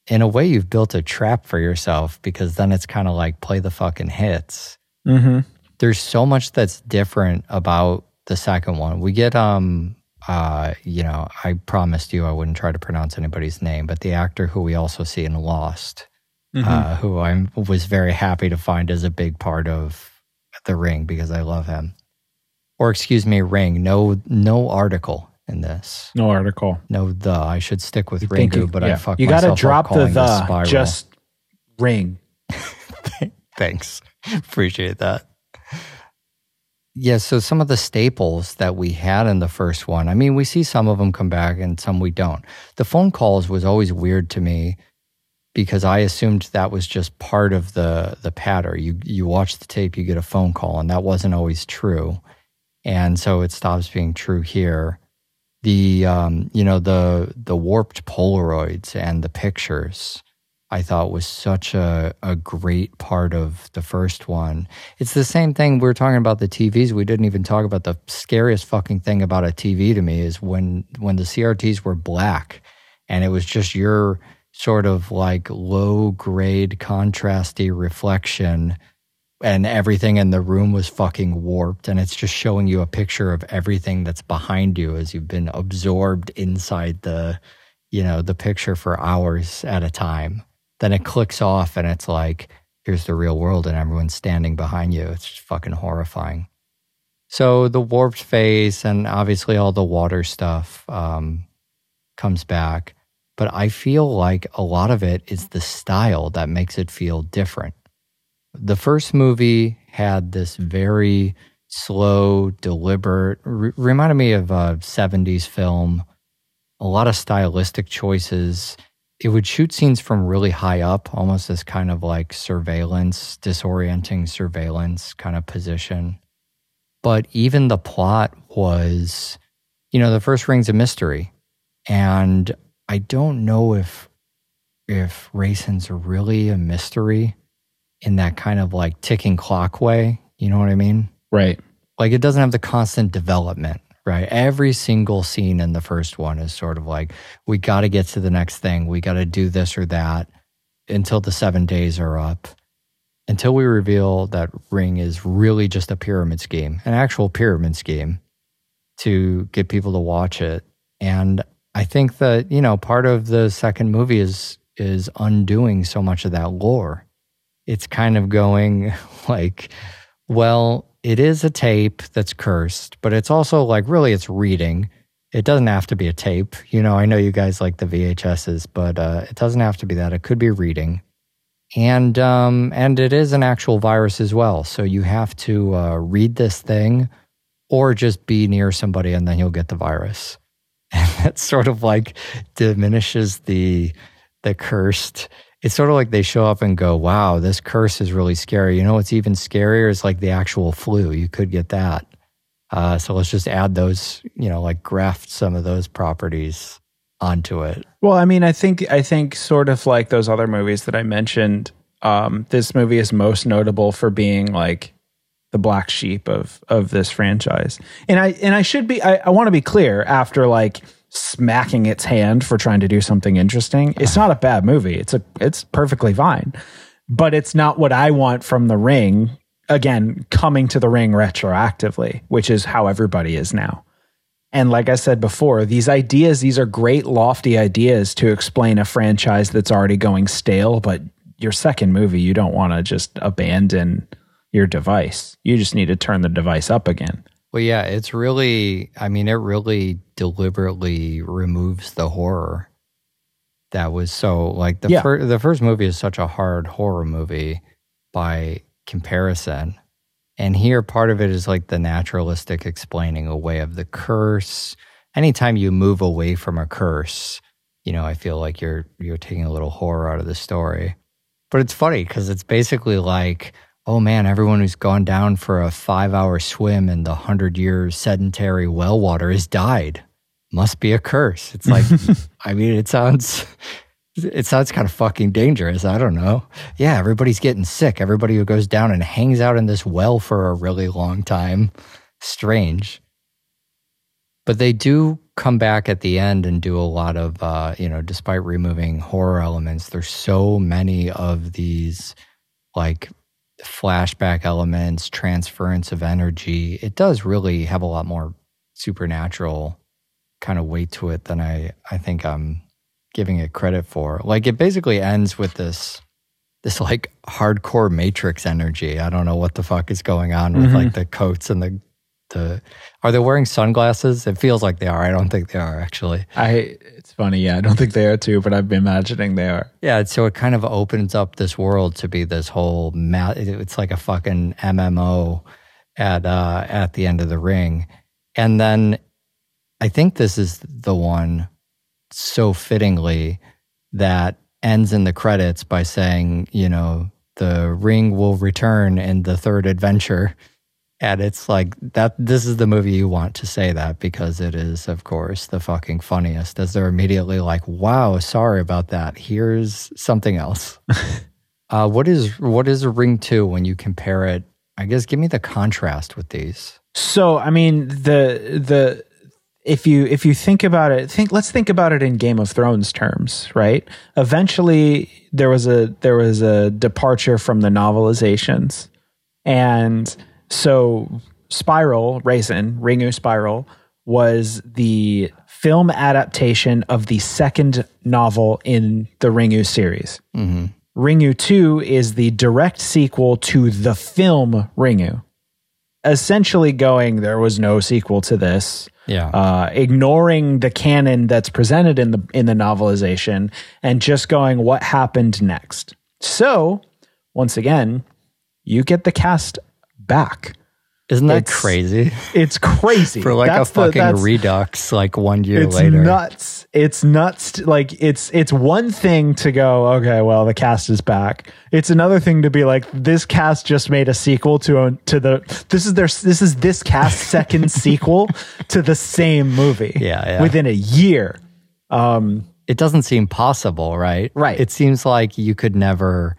[0.05, 3.41] In a way, you've built a trap for yourself because then it's kind of like
[3.41, 4.77] play the fucking hits.
[5.07, 5.39] Mm-hmm.
[5.79, 8.99] there's so much that's different about the second one.
[8.99, 9.95] We get um
[10.27, 14.13] uh you know, I promised you I wouldn't try to pronounce anybody's name, but the
[14.13, 16.07] actor who we also see in Lost,
[16.55, 20.21] uh, who I was very happy to find as a big part of
[20.65, 21.95] the ring because I love him.
[22.81, 23.83] Or excuse me, ring.
[23.83, 26.09] No no article in this.
[26.15, 26.79] No article.
[26.89, 27.29] No the.
[27.31, 28.65] I should stick with Thank you.
[28.65, 28.93] Ringu, but Yeah.
[28.93, 30.43] I fucked You myself up drop the the.
[30.43, 30.65] spiral.
[30.65, 31.07] Just
[31.77, 32.17] ring.
[33.57, 34.01] Thanks.
[34.33, 35.27] Appreciate that.
[36.95, 40.33] Yeah, so some of the staples that we had in the first one, I mean,
[40.35, 42.43] we see some of them come back and some we don't.
[42.77, 44.77] The phone calls was always weird to me
[45.53, 48.79] because I assumed that was just part of the the pattern.
[48.81, 52.19] You you watch the tape, you get a phone call, and that wasn't always true.
[52.83, 54.99] And so it stops being true here.
[55.63, 60.23] The um, you know, the the warped Polaroids and the pictures.
[60.73, 64.69] I thought was such a, a great part of the first one.
[64.99, 66.93] It's the same thing we are talking about the TVs.
[66.93, 70.41] We didn't even talk about the scariest fucking thing about a TV to me is
[70.41, 72.61] when when the CRTs were black
[73.09, 74.21] and it was just your
[74.53, 78.77] sort of like low grade contrasty reflection
[79.43, 83.33] and everything in the room was fucking warped and it's just showing you a picture
[83.33, 87.39] of everything that's behind you as you've been absorbed inside the
[87.89, 90.43] you know the picture for hours at a time.
[90.79, 92.49] Then it clicks off and it's like
[92.83, 95.03] here's the real world and everyone's standing behind you.
[95.03, 96.47] It's just fucking horrifying.
[97.27, 101.45] So the warped face and obviously all the water stuff um,
[102.17, 102.95] comes back
[103.37, 107.23] but i feel like a lot of it is the style that makes it feel
[107.23, 107.73] different
[108.53, 111.35] the first movie had this very
[111.67, 116.03] slow deliberate re- reminded me of a 70s film
[116.79, 118.75] a lot of stylistic choices
[119.23, 124.27] it would shoot scenes from really high up, almost as kind of like surveillance, disorienting
[124.27, 126.17] surveillance kind of position.
[127.03, 129.37] But even the plot was,
[129.91, 131.31] you know, the first ring's a mystery.
[131.87, 132.51] And
[132.89, 134.09] I don't know if
[134.87, 137.35] if Rasen's are really a mystery
[138.01, 140.19] in that kind of like ticking clock way.
[140.37, 141.09] You know what I mean?
[141.31, 141.59] Right.
[141.99, 146.39] like it doesn't have the constant development right every single scene in the first one
[146.39, 147.13] is sort of like
[147.47, 150.27] we got to get to the next thing we got to do this or that
[150.89, 152.47] until the seven days are up
[153.27, 158.19] until we reveal that ring is really just a pyramid scheme an actual pyramid scheme
[158.97, 160.63] to get people to watch it
[160.99, 161.43] and
[161.75, 166.25] i think that you know part of the second movie is is undoing so much
[166.25, 167.05] of that lore
[167.71, 168.93] it's kind of going
[169.29, 169.69] like
[170.27, 174.89] well, it is a tape that's cursed, but it's also like really it's reading.
[175.33, 176.55] It doesn't have to be a tape.
[176.69, 179.85] You know, I know you guys like the VHSs, but uh, it doesn't have to
[179.85, 180.13] be that.
[180.13, 181.01] It could be reading.
[181.75, 184.63] And um, and it is an actual virus as well.
[184.65, 187.09] So you have to uh, read this thing
[187.69, 190.37] or just be near somebody and then you'll get the virus.
[190.93, 192.17] And that sort of like
[192.55, 193.93] diminishes the
[194.43, 195.29] the cursed
[195.61, 198.77] it's sort of like they show up and go, wow, this curse is really scary.
[198.77, 201.11] You know what's even scarier is like the actual flu.
[201.11, 202.05] You could get that.
[202.71, 206.79] Uh, so let's just add those, you know, like graft some of those properties
[207.19, 207.85] onto it.
[208.01, 211.03] Well, I mean, I think I think sort of like those other movies that I
[211.03, 211.71] mentioned.
[212.01, 214.93] Um, this movie is most notable for being like
[215.51, 217.79] the black sheep of of this franchise.
[218.07, 221.85] And I and I should be I, I want to be clear after like smacking
[221.85, 223.93] its hand for trying to do something interesting.
[223.97, 224.95] It's not a bad movie.
[224.95, 226.53] It's a it's perfectly fine.
[227.09, 229.31] But it's not what I want from the ring.
[229.67, 233.83] Again, coming to the ring retroactively, which is how everybody is now.
[234.53, 238.85] And like I said before, these ideas, these are great, lofty ideas to explain a
[238.85, 240.79] franchise that's already going stale.
[240.79, 241.01] But
[241.37, 244.07] your second movie, you don't want to just abandon
[244.51, 245.37] your device.
[245.43, 247.23] You just need to turn the device up again.
[247.53, 252.69] Well, yeah, it's really, I mean, it really deliberately removes the horror
[253.71, 255.01] that was so like the Yeah.
[255.01, 257.61] fir- the first movie is such a hard horror movie
[258.13, 259.75] by comparison.
[260.37, 264.75] And here part of it is like the naturalistic explaining away of the curse.
[265.15, 267.41] Anytime you move away from a curse,
[267.83, 270.95] you know, I feel like you're you're taking a little horror out of the story.
[271.49, 273.53] But it's funny because it's basically like,
[273.85, 277.89] oh man, everyone who's gone down for a five hour swim in the hundred year
[277.91, 280.03] sedentary well water has died.
[280.53, 281.55] Must be a curse.
[281.55, 281.85] It's like,
[282.45, 283.45] I mean, it sounds,
[284.15, 285.85] it sounds kind of fucking dangerous.
[285.85, 286.43] I don't know.
[286.77, 288.01] Yeah, everybody's getting sick.
[288.01, 291.71] Everybody who goes down and hangs out in this well for a really long time.
[292.19, 293.01] Strange.
[294.45, 297.87] But they do come back at the end and do a lot of, uh, you
[297.87, 302.13] know, despite removing horror elements, there's so many of these
[302.75, 303.09] like
[303.63, 306.79] flashback elements, transference of energy.
[306.81, 308.33] It does really have a lot more
[308.73, 309.79] supernatural
[310.39, 312.61] kind of weight to it than I, I think I'm
[313.13, 314.21] giving it credit for.
[314.23, 316.01] Like it basically ends with this
[316.63, 318.99] this like hardcore matrix energy.
[318.99, 320.99] I don't know what the fuck is going on with like mm-hmm.
[320.99, 321.79] the coats and the
[322.33, 322.61] the
[323.03, 324.27] are they wearing sunglasses?
[324.27, 325.03] It feels like they are.
[325.03, 326.25] I don't think they are actually.
[326.35, 327.57] I it's funny, yeah.
[327.57, 329.71] I don't think they are too, but I'm imagining they are.
[329.81, 333.77] Yeah, so it kind of opens up this world to be this whole ma- it's
[333.77, 335.43] like a fucking MMO
[335.97, 337.87] at uh at the end of the ring.
[338.35, 338.99] And then
[339.79, 341.49] I think this is the one
[342.11, 343.39] so fittingly
[343.93, 349.37] that ends in the credits by saying, you know, the ring will return in the
[349.37, 350.35] third adventure.
[351.01, 354.53] And it's like that this is the movie you want to say that because it
[354.53, 356.59] is, of course, the fucking funniest.
[356.59, 359.17] As they're immediately like, Wow, sorry about that.
[359.17, 360.77] Here's something else.
[361.71, 364.43] uh, what is what is Ring Two when you compare it?
[364.77, 366.79] I guess give me the contrast with these.
[366.93, 369.03] So I mean the the
[369.65, 372.51] if you if you think about it, think let's think about it in Game of
[372.51, 373.87] Thrones terms, right?
[374.17, 378.87] Eventually there was a there was a departure from the novelizations.
[379.43, 380.15] And
[380.51, 383.67] so Spiral, Rasen, Ringu Spiral
[384.05, 390.19] was the film adaptation of the second novel in the Ringu series.
[390.97, 395.23] Ringu 2 is the direct sequel to the film Ringu.
[396.03, 398.89] Essentially going, there was no sequel to this.
[399.07, 399.27] Yeah.
[399.29, 403.51] Uh, ignoring the canon that's presented in the in the novelization
[403.83, 405.95] and just going what happened next.
[406.19, 406.81] So,
[407.33, 408.03] once again,
[408.63, 409.59] you get the cast
[410.11, 410.53] back.
[411.09, 412.09] Isn't that it's- crazy?
[412.33, 416.03] It's crazy For like That's a fucking that's- redux like one year it's later.
[416.03, 416.65] nuts.
[416.71, 417.51] It's nuts.
[417.53, 421.51] to- Like it's it's one thing to go, okay, well the cast is back.
[421.73, 425.19] It's another thing to be like, this cast just made a sequel to a, to
[425.19, 428.29] the this is their this is this cast's second sequel
[428.69, 429.91] to the same movie.
[429.99, 430.41] Yeah, yeah.
[430.41, 431.37] within a year.
[431.89, 434.31] Um, it doesn't seem possible, right?
[434.33, 434.57] Right.
[434.57, 436.37] It seems like you could never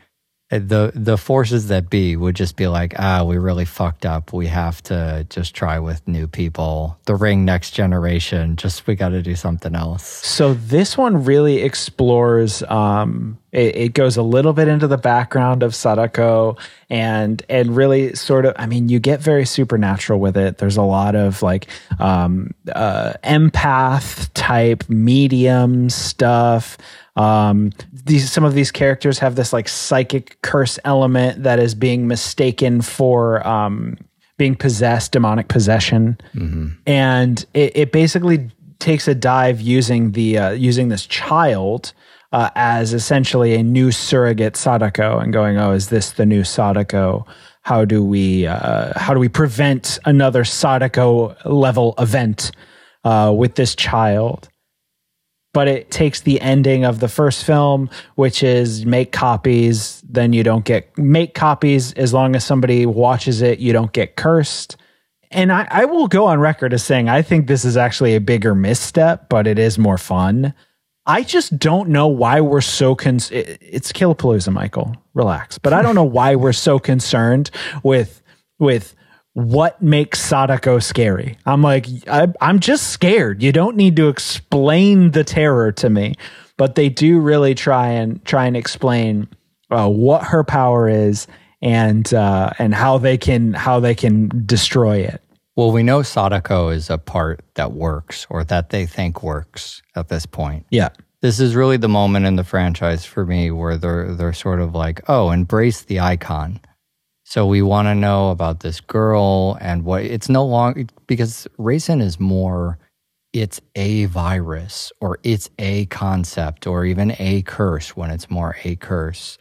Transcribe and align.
the 0.59 0.93
the 0.95 1.17
forces 1.17 1.69
that 1.69 1.88
be 1.88 2.15
would 2.15 2.37
just 2.37 2.57
be 2.57 2.67
like, 2.67 2.95
ah, 2.99 3.25
we 3.25 3.38
really 3.38 3.65
fucked 3.65 4.05
up. 4.05 4.33
We 4.33 4.49
have 4.49 4.83
to 4.85 5.27
just 5.31 5.55
try 5.55 5.79
with 5.79 6.07
new 6.07 6.27
people. 6.29 6.99
The 7.07 7.15
ring 7.15 7.47
next 7.47 7.71
generation. 7.71 8.57
Just 8.57 8.87
we 8.87 8.95
got 8.95 9.11
to 9.11 9.23
do 9.23 9.35
something 9.35 9.75
else. 9.75 10.05
So 10.05 10.53
this 10.53 10.99
one 10.99 11.25
really 11.25 11.62
explores. 11.62 12.62
Um, 12.65 13.38
it, 13.51 13.77
it 13.77 13.95
goes 13.95 14.19
a 14.19 14.23
little 14.23 14.53
bit 14.53 14.69
into 14.69 14.87
the 14.87 14.99
background 14.99 15.62
of 15.62 15.75
Sadako, 15.75 16.59
and 16.91 17.43
and 17.49 17.75
really 17.75 18.15
sort 18.15 18.45
of. 18.45 18.55
I 18.59 18.67
mean, 18.67 18.91
you 18.91 19.01
get 19.01 19.21
very 19.21 19.47
supernatural 19.47 20.21
with 20.21 20.37
it. 20.37 20.59
There's 20.59 20.77
a 20.77 20.83
lot 20.83 21.15
of 21.15 21.43
like 21.43 21.69
um, 21.99 22.53
uh, 22.71 23.15
empath 23.25 24.29
type 24.35 24.87
medium 24.88 25.88
stuff. 25.88 26.77
Um, 27.16 27.72
these 27.92 28.31
some 28.31 28.44
of 28.44 28.55
these 28.55 28.70
characters 28.70 29.18
have 29.18 29.35
this 29.35 29.53
like 29.53 29.68
psychic 29.68 30.40
curse 30.42 30.79
element 30.85 31.42
that 31.42 31.59
is 31.59 31.75
being 31.75 32.09
mistaken 32.09 32.81
for 32.81 33.46
um, 33.46 33.98
being 34.38 34.55
possessed, 34.57 35.12
demonic 35.12 35.48
possession, 35.48 36.18
and 36.87 37.44
it, 37.53 37.77
it 37.77 37.92
basically 37.92 38.51
takes 38.79 39.07
a 39.07 39.14
dive 39.14 39.61
using 39.61 40.12
the 40.12 40.38
uh, 40.38 40.51
using 40.53 40.88
this 40.88 41.07
child 41.07 41.92
uh, 42.33 42.48
as 42.57 42.94
essentially 42.94 43.55
a 43.55 43.62
new 43.62 43.92
surrogate 43.92 44.57
Sadako, 44.57 45.18
and 45.18 45.33
going, 45.33 45.59
oh, 45.59 45.72
is 45.72 45.90
this 45.90 46.12
the 46.12 46.25
new 46.27 46.44
Sadako? 46.44 47.27
How 47.60 47.85
do 47.85 48.02
we 48.02 48.46
uh, 48.46 48.98
how 48.98 49.13
do 49.13 49.21
we 49.21 49.29
prevent 49.29 49.98
another 50.06 50.44
Sadako 50.44 51.37
level 51.44 51.94
event 51.98 52.52
uh, 53.04 53.33
with 53.37 53.56
this 53.56 53.75
child? 53.75 54.48
But 55.55 55.69
it 55.69 55.90
takes 55.90 56.21
the 56.23 56.40
ending 56.40 56.85
of 56.85 57.00
the 57.00 57.09
first 57.09 57.44
film, 57.44 57.90
which 58.15 58.42
is 58.42 58.87
make 58.87 59.13
copies, 59.13 60.03
then 60.09 60.33
you 60.33 60.42
don't 60.42 60.65
get 60.65 60.96
make 60.96 61.35
copies 61.35 61.92
as 61.94 62.13
long 62.15 62.35
as 62.35 62.44
somebody 62.44 62.87
watches 62.87 63.42
it, 63.42 63.59
you 63.59 63.73
don't 63.73 63.92
get 63.92 64.17
cursed. 64.17 64.77
And 65.31 65.50
I, 65.53 65.67
I 65.71 65.85
will 65.87 66.09
go 66.09 66.27
on 66.27 66.40
record 66.40 66.73
as 66.75 66.83
saying 66.85 67.09
I 67.09 67.23
think 67.23 67.46
this 67.46 67.65
is 67.65 67.77
actually 67.77 68.15
a 68.15 68.21
bigger 68.21 68.55
misstep, 68.55 69.29
but 69.29 69.46
it 69.46 69.59
is 69.59 69.79
more 69.79 69.98
fun. 69.98 70.53
I 71.05 71.23
just 71.23 71.59
don't 71.59 71.88
know 71.88 72.07
why 72.07 72.40
we're 72.40 72.61
so 72.61 72.94
con- 72.94 73.19
it- 73.31 73.59
it's 73.61 73.92
Killapalooza, 73.92 74.53
Michael. 74.53 74.94
Relax. 75.15 75.59
But 75.59 75.73
I 75.73 75.83
don't 75.83 75.94
know 75.94 76.05
why 76.05 76.37
we're 76.37 76.53
so 76.53 76.79
concerned 76.79 77.50
with 77.83 78.23
with 78.59 78.94
what 79.35 79.81
makes 79.81 80.21
Sadako 80.21 80.79
scary. 80.79 81.39
I'm 81.47 81.63
like, 81.63 81.87
I, 82.09 82.29
I'm 82.41 82.61
just 82.61 82.89
scared. 82.91 83.43
You 83.43 83.53
don't 83.53 83.77
need 83.77 83.97
to 83.97 84.09
explain 84.09 85.13
the 85.13 85.25
terror 85.25 85.73
to 85.73 85.89
me, 85.89 86.15
but 86.57 86.75
they 86.75 86.89
do 86.89 87.19
really 87.19 87.55
try 87.55 87.89
and 87.89 88.23
try 88.25 88.47
and 88.47 88.57
explain 88.57 89.29
uh, 89.71 89.89
what 89.89 90.25
her 90.25 90.45
power 90.45 90.89
is 90.89 91.27
and 91.63 92.13
uh, 92.13 92.51
and 92.59 92.75
how 92.75 92.99
they 92.99 93.17
can 93.17 93.55
how 93.55 93.81
they 93.81 93.95
can 93.95 94.45
destroy 94.45 94.99
it. 94.99 95.23
Well, 95.57 95.73
we 95.73 95.83
know 95.83 96.03
Sadako 96.03 96.69
is 96.69 96.91
a 96.91 96.99
part 96.99 97.45
that 97.55 97.73
works 97.73 98.27
or 98.31 98.43
that 98.45 98.71
they 98.71 98.87
think 98.87 99.23
works 99.23 99.83
at 99.95 100.09
this 100.09 100.27
point. 100.27 100.67
Yeah. 100.71 100.89
This 101.21 101.39
is 101.39 101.55
really 101.55 101.77
the 101.77 101.89
moment 101.89 102.27
in 102.27 102.37
the 102.37 102.45
franchise 102.45 103.05
for 103.05 103.25
me 103.25 103.51
where 103.51 103.79
they're 103.79 104.13
they're 104.15 104.33
sort 104.33 104.61
of 104.61 104.75
like, 104.75 105.09
oh, 105.09 105.31
embrace 105.31 105.83
the 105.83 106.01
icon. 106.01 106.61
So 107.33 107.47
we 107.47 107.63
want 107.63 107.89
to 107.89 107.95
know 107.95 108.29
about 108.29 108.61
this 108.61 108.83
girl 108.83 109.57
and 109.59 109.87
what 109.87 110.05
it's 110.05 110.29
no 110.29 110.45
longer 110.45 110.85
because 111.07 111.49
Rasen 111.59 112.03
is 112.03 112.21
more 112.21 112.79
it's 113.33 113.59
a 113.75 114.05
virus 114.05 114.93
or 115.01 115.19
it's 115.23 115.49
a 115.59 115.87
concept 115.87 116.67
or 116.67 116.85
even 116.85 117.17
a 117.19 117.41
curse 117.41 117.97
when 117.97 118.11
it's 118.11 118.29
more 118.29 118.55
a 118.65 118.77
curse 118.77 119.39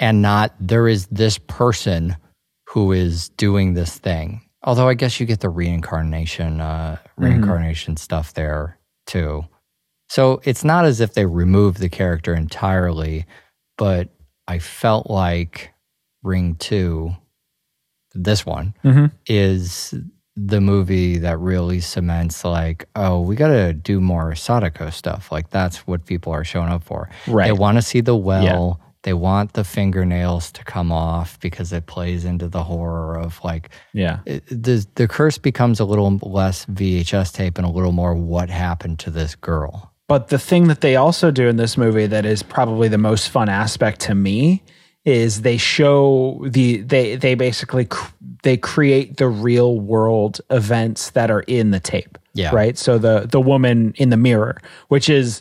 and 0.00 0.22
not 0.22 0.54
there 0.58 0.88
is 0.88 1.06
this 1.08 1.36
person 1.36 2.16
who 2.66 2.92
is 2.92 3.28
doing 3.36 3.74
this 3.74 3.98
thing. 3.98 4.40
Although 4.62 4.88
I 4.88 4.94
guess 4.94 5.20
you 5.20 5.26
get 5.26 5.40
the 5.40 5.50
reincarnation 5.50 6.62
uh, 6.62 6.96
reincarnation 7.18 7.98
stuff 7.98 8.32
there 8.32 8.78
too. 9.06 9.44
So 10.08 10.40
it's 10.44 10.64
not 10.64 10.86
as 10.86 11.02
if 11.02 11.12
they 11.12 11.26
removed 11.26 11.80
the 11.80 11.90
character 11.90 12.32
entirely, 12.34 13.26
but 13.76 14.08
I 14.46 14.60
felt 14.60 15.10
like 15.10 15.74
Ring 16.22 16.56
2, 16.56 17.14
this 18.14 18.44
one, 18.44 18.74
mm-hmm. 18.84 19.06
is 19.26 19.94
the 20.36 20.60
movie 20.60 21.18
that 21.18 21.38
really 21.38 21.80
cements 21.80 22.44
like, 22.44 22.86
oh, 22.94 23.20
we 23.20 23.34
got 23.34 23.48
to 23.48 23.72
do 23.72 24.00
more 24.00 24.34
Sadako 24.34 24.90
stuff. 24.90 25.32
Like 25.32 25.50
that's 25.50 25.78
what 25.86 26.06
people 26.06 26.32
are 26.32 26.44
showing 26.44 26.68
up 26.68 26.84
for. 26.84 27.10
Right. 27.26 27.46
They 27.46 27.52
want 27.52 27.76
to 27.78 27.82
see 27.82 28.00
the 28.00 28.16
well. 28.16 28.80
They 29.02 29.12
want 29.14 29.52
the 29.54 29.64
fingernails 29.64 30.52
to 30.52 30.64
come 30.64 30.92
off 30.92 31.38
because 31.40 31.72
it 31.72 31.86
plays 31.86 32.24
into 32.24 32.48
the 32.48 32.62
horror 32.64 33.16
of 33.18 33.40
like 33.42 33.70
Yeah. 33.92 34.20
it- 34.26 34.44
the 34.48 34.84
the 34.96 35.08
curse 35.08 35.38
becomes 35.38 35.80
a 35.80 35.84
little 35.84 36.18
less 36.22 36.64
VHS 36.66 37.32
tape 37.32 37.58
and 37.58 37.66
a 37.66 37.70
little 37.70 37.92
more 37.92 38.14
what 38.14 38.50
happened 38.50 38.98
to 39.00 39.10
this 39.10 39.34
girl. 39.34 39.92
But 40.08 40.28
the 40.28 40.38
thing 40.38 40.68
that 40.68 40.80
they 40.80 40.96
also 40.96 41.30
do 41.30 41.48
in 41.48 41.56
this 41.56 41.76
movie 41.76 42.06
that 42.06 42.24
is 42.24 42.42
probably 42.42 42.88
the 42.88 42.98
most 42.98 43.28
fun 43.28 43.48
aspect 43.48 44.00
to 44.02 44.14
me 44.14 44.62
is 45.08 45.40
they 45.40 45.56
show 45.56 46.44
the 46.46 46.82
they 46.82 47.16
they 47.16 47.34
basically 47.34 47.86
cr- 47.86 48.12
they 48.42 48.58
create 48.58 49.16
the 49.16 49.26
real 49.26 49.80
world 49.80 50.38
events 50.50 51.10
that 51.10 51.30
are 51.30 51.40
in 51.40 51.70
the 51.70 51.80
tape. 51.80 52.18
Yeah. 52.34 52.54
Right? 52.54 52.76
So 52.76 52.98
the 52.98 53.26
the 53.26 53.40
woman 53.40 53.94
in 53.96 54.10
the 54.10 54.18
mirror, 54.18 54.60
which 54.88 55.08
is 55.08 55.40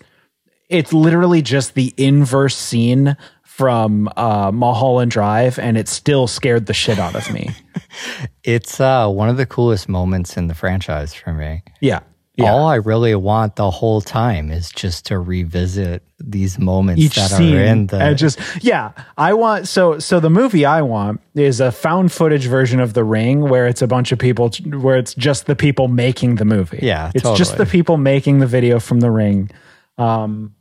it's 0.70 0.94
literally 0.94 1.42
just 1.42 1.74
the 1.74 1.94
inverse 1.98 2.56
scene 2.56 3.18
from 3.44 4.10
uh, 4.16 4.52
Mulholland 4.54 5.12
Drive, 5.12 5.60
and 5.60 5.78
it 5.78 5.90
still 5.90 6.28
scared 6.28 6.68
the 6.68 6.74
shit 6.74 6.98
out 6.98 7.16
of 7.16 7.32
me. 7.32 7.50
It's 8.44 8.80
uh, 8.80 9.08
one 9.10 9.30
of 9.30 9.38
the 9.38 9.46
coolest 9.46 9.90
moments 9.90 10.38
in 10.38 10.48
the 10.48 10.54
franchise 10.54 11.14
for 11.14 11.34
me. 11.34 11.64
yeah. 11.82 12.02
Yeah. 12.38 12.52
All 12.54 12.68
I 12.68 12.76
really 12.76 13.16
want 13.16 13.56
the 13.56 13.72
whole 13.72 14.00
time 14.00 14.52
is 14.52 14.70
just 14.70 15.08
to 15.08 15.18
revisit 15.18 16.04
these 16.20 16.60
moments 16.60 17.02
each 17.02 17.16
that 17.16 17.30
scene 17.32 17.56
are 17.56 17.64
in 17.64 17.88
the. 17.88 17.98
and 17.98 18.18
just 18.18 18.40
yeah 18.62 18.92
i 19.20 19.34
want 19.34 19.68
so 19.68 20.00
so 20.00 20.20
the 20.20 20.32
movie 20.32 20.66
i 20.66 20.82
want 20.82 21.22
is 21.36 21.60
a 21.60 21.72
found 21.72 22.12
footage 22.12 22.48
version 22.48 22.80
of 22.80 22.94
the 22.96 23.04
ring 23.04 23.42
where 23.42 23.68
it's 23.68 23.84
a 23.84 23.88
bunch 23.88 24.12
of 24.12 24.18
people 24.18 24.50
where 24.82 24.98
it's 24.98 25.14
just 25.14 25.46
the 25.46 25.56
people 25.56 25.88
making 25.88 26.36
the 26.36 26.46
movie 26.46 26.80
Yeah, 26.82 27.12
it's 27.14 27.38
just 27.38 27.58
the 27.58 27.68
people 27.68 27.98
making 27.98 28.40
the 28.40 28.48
video 28.48 28.80
from 28.80 29.00
the 29.00 29.12
ring 29.12 29.52
um 30.00 30.56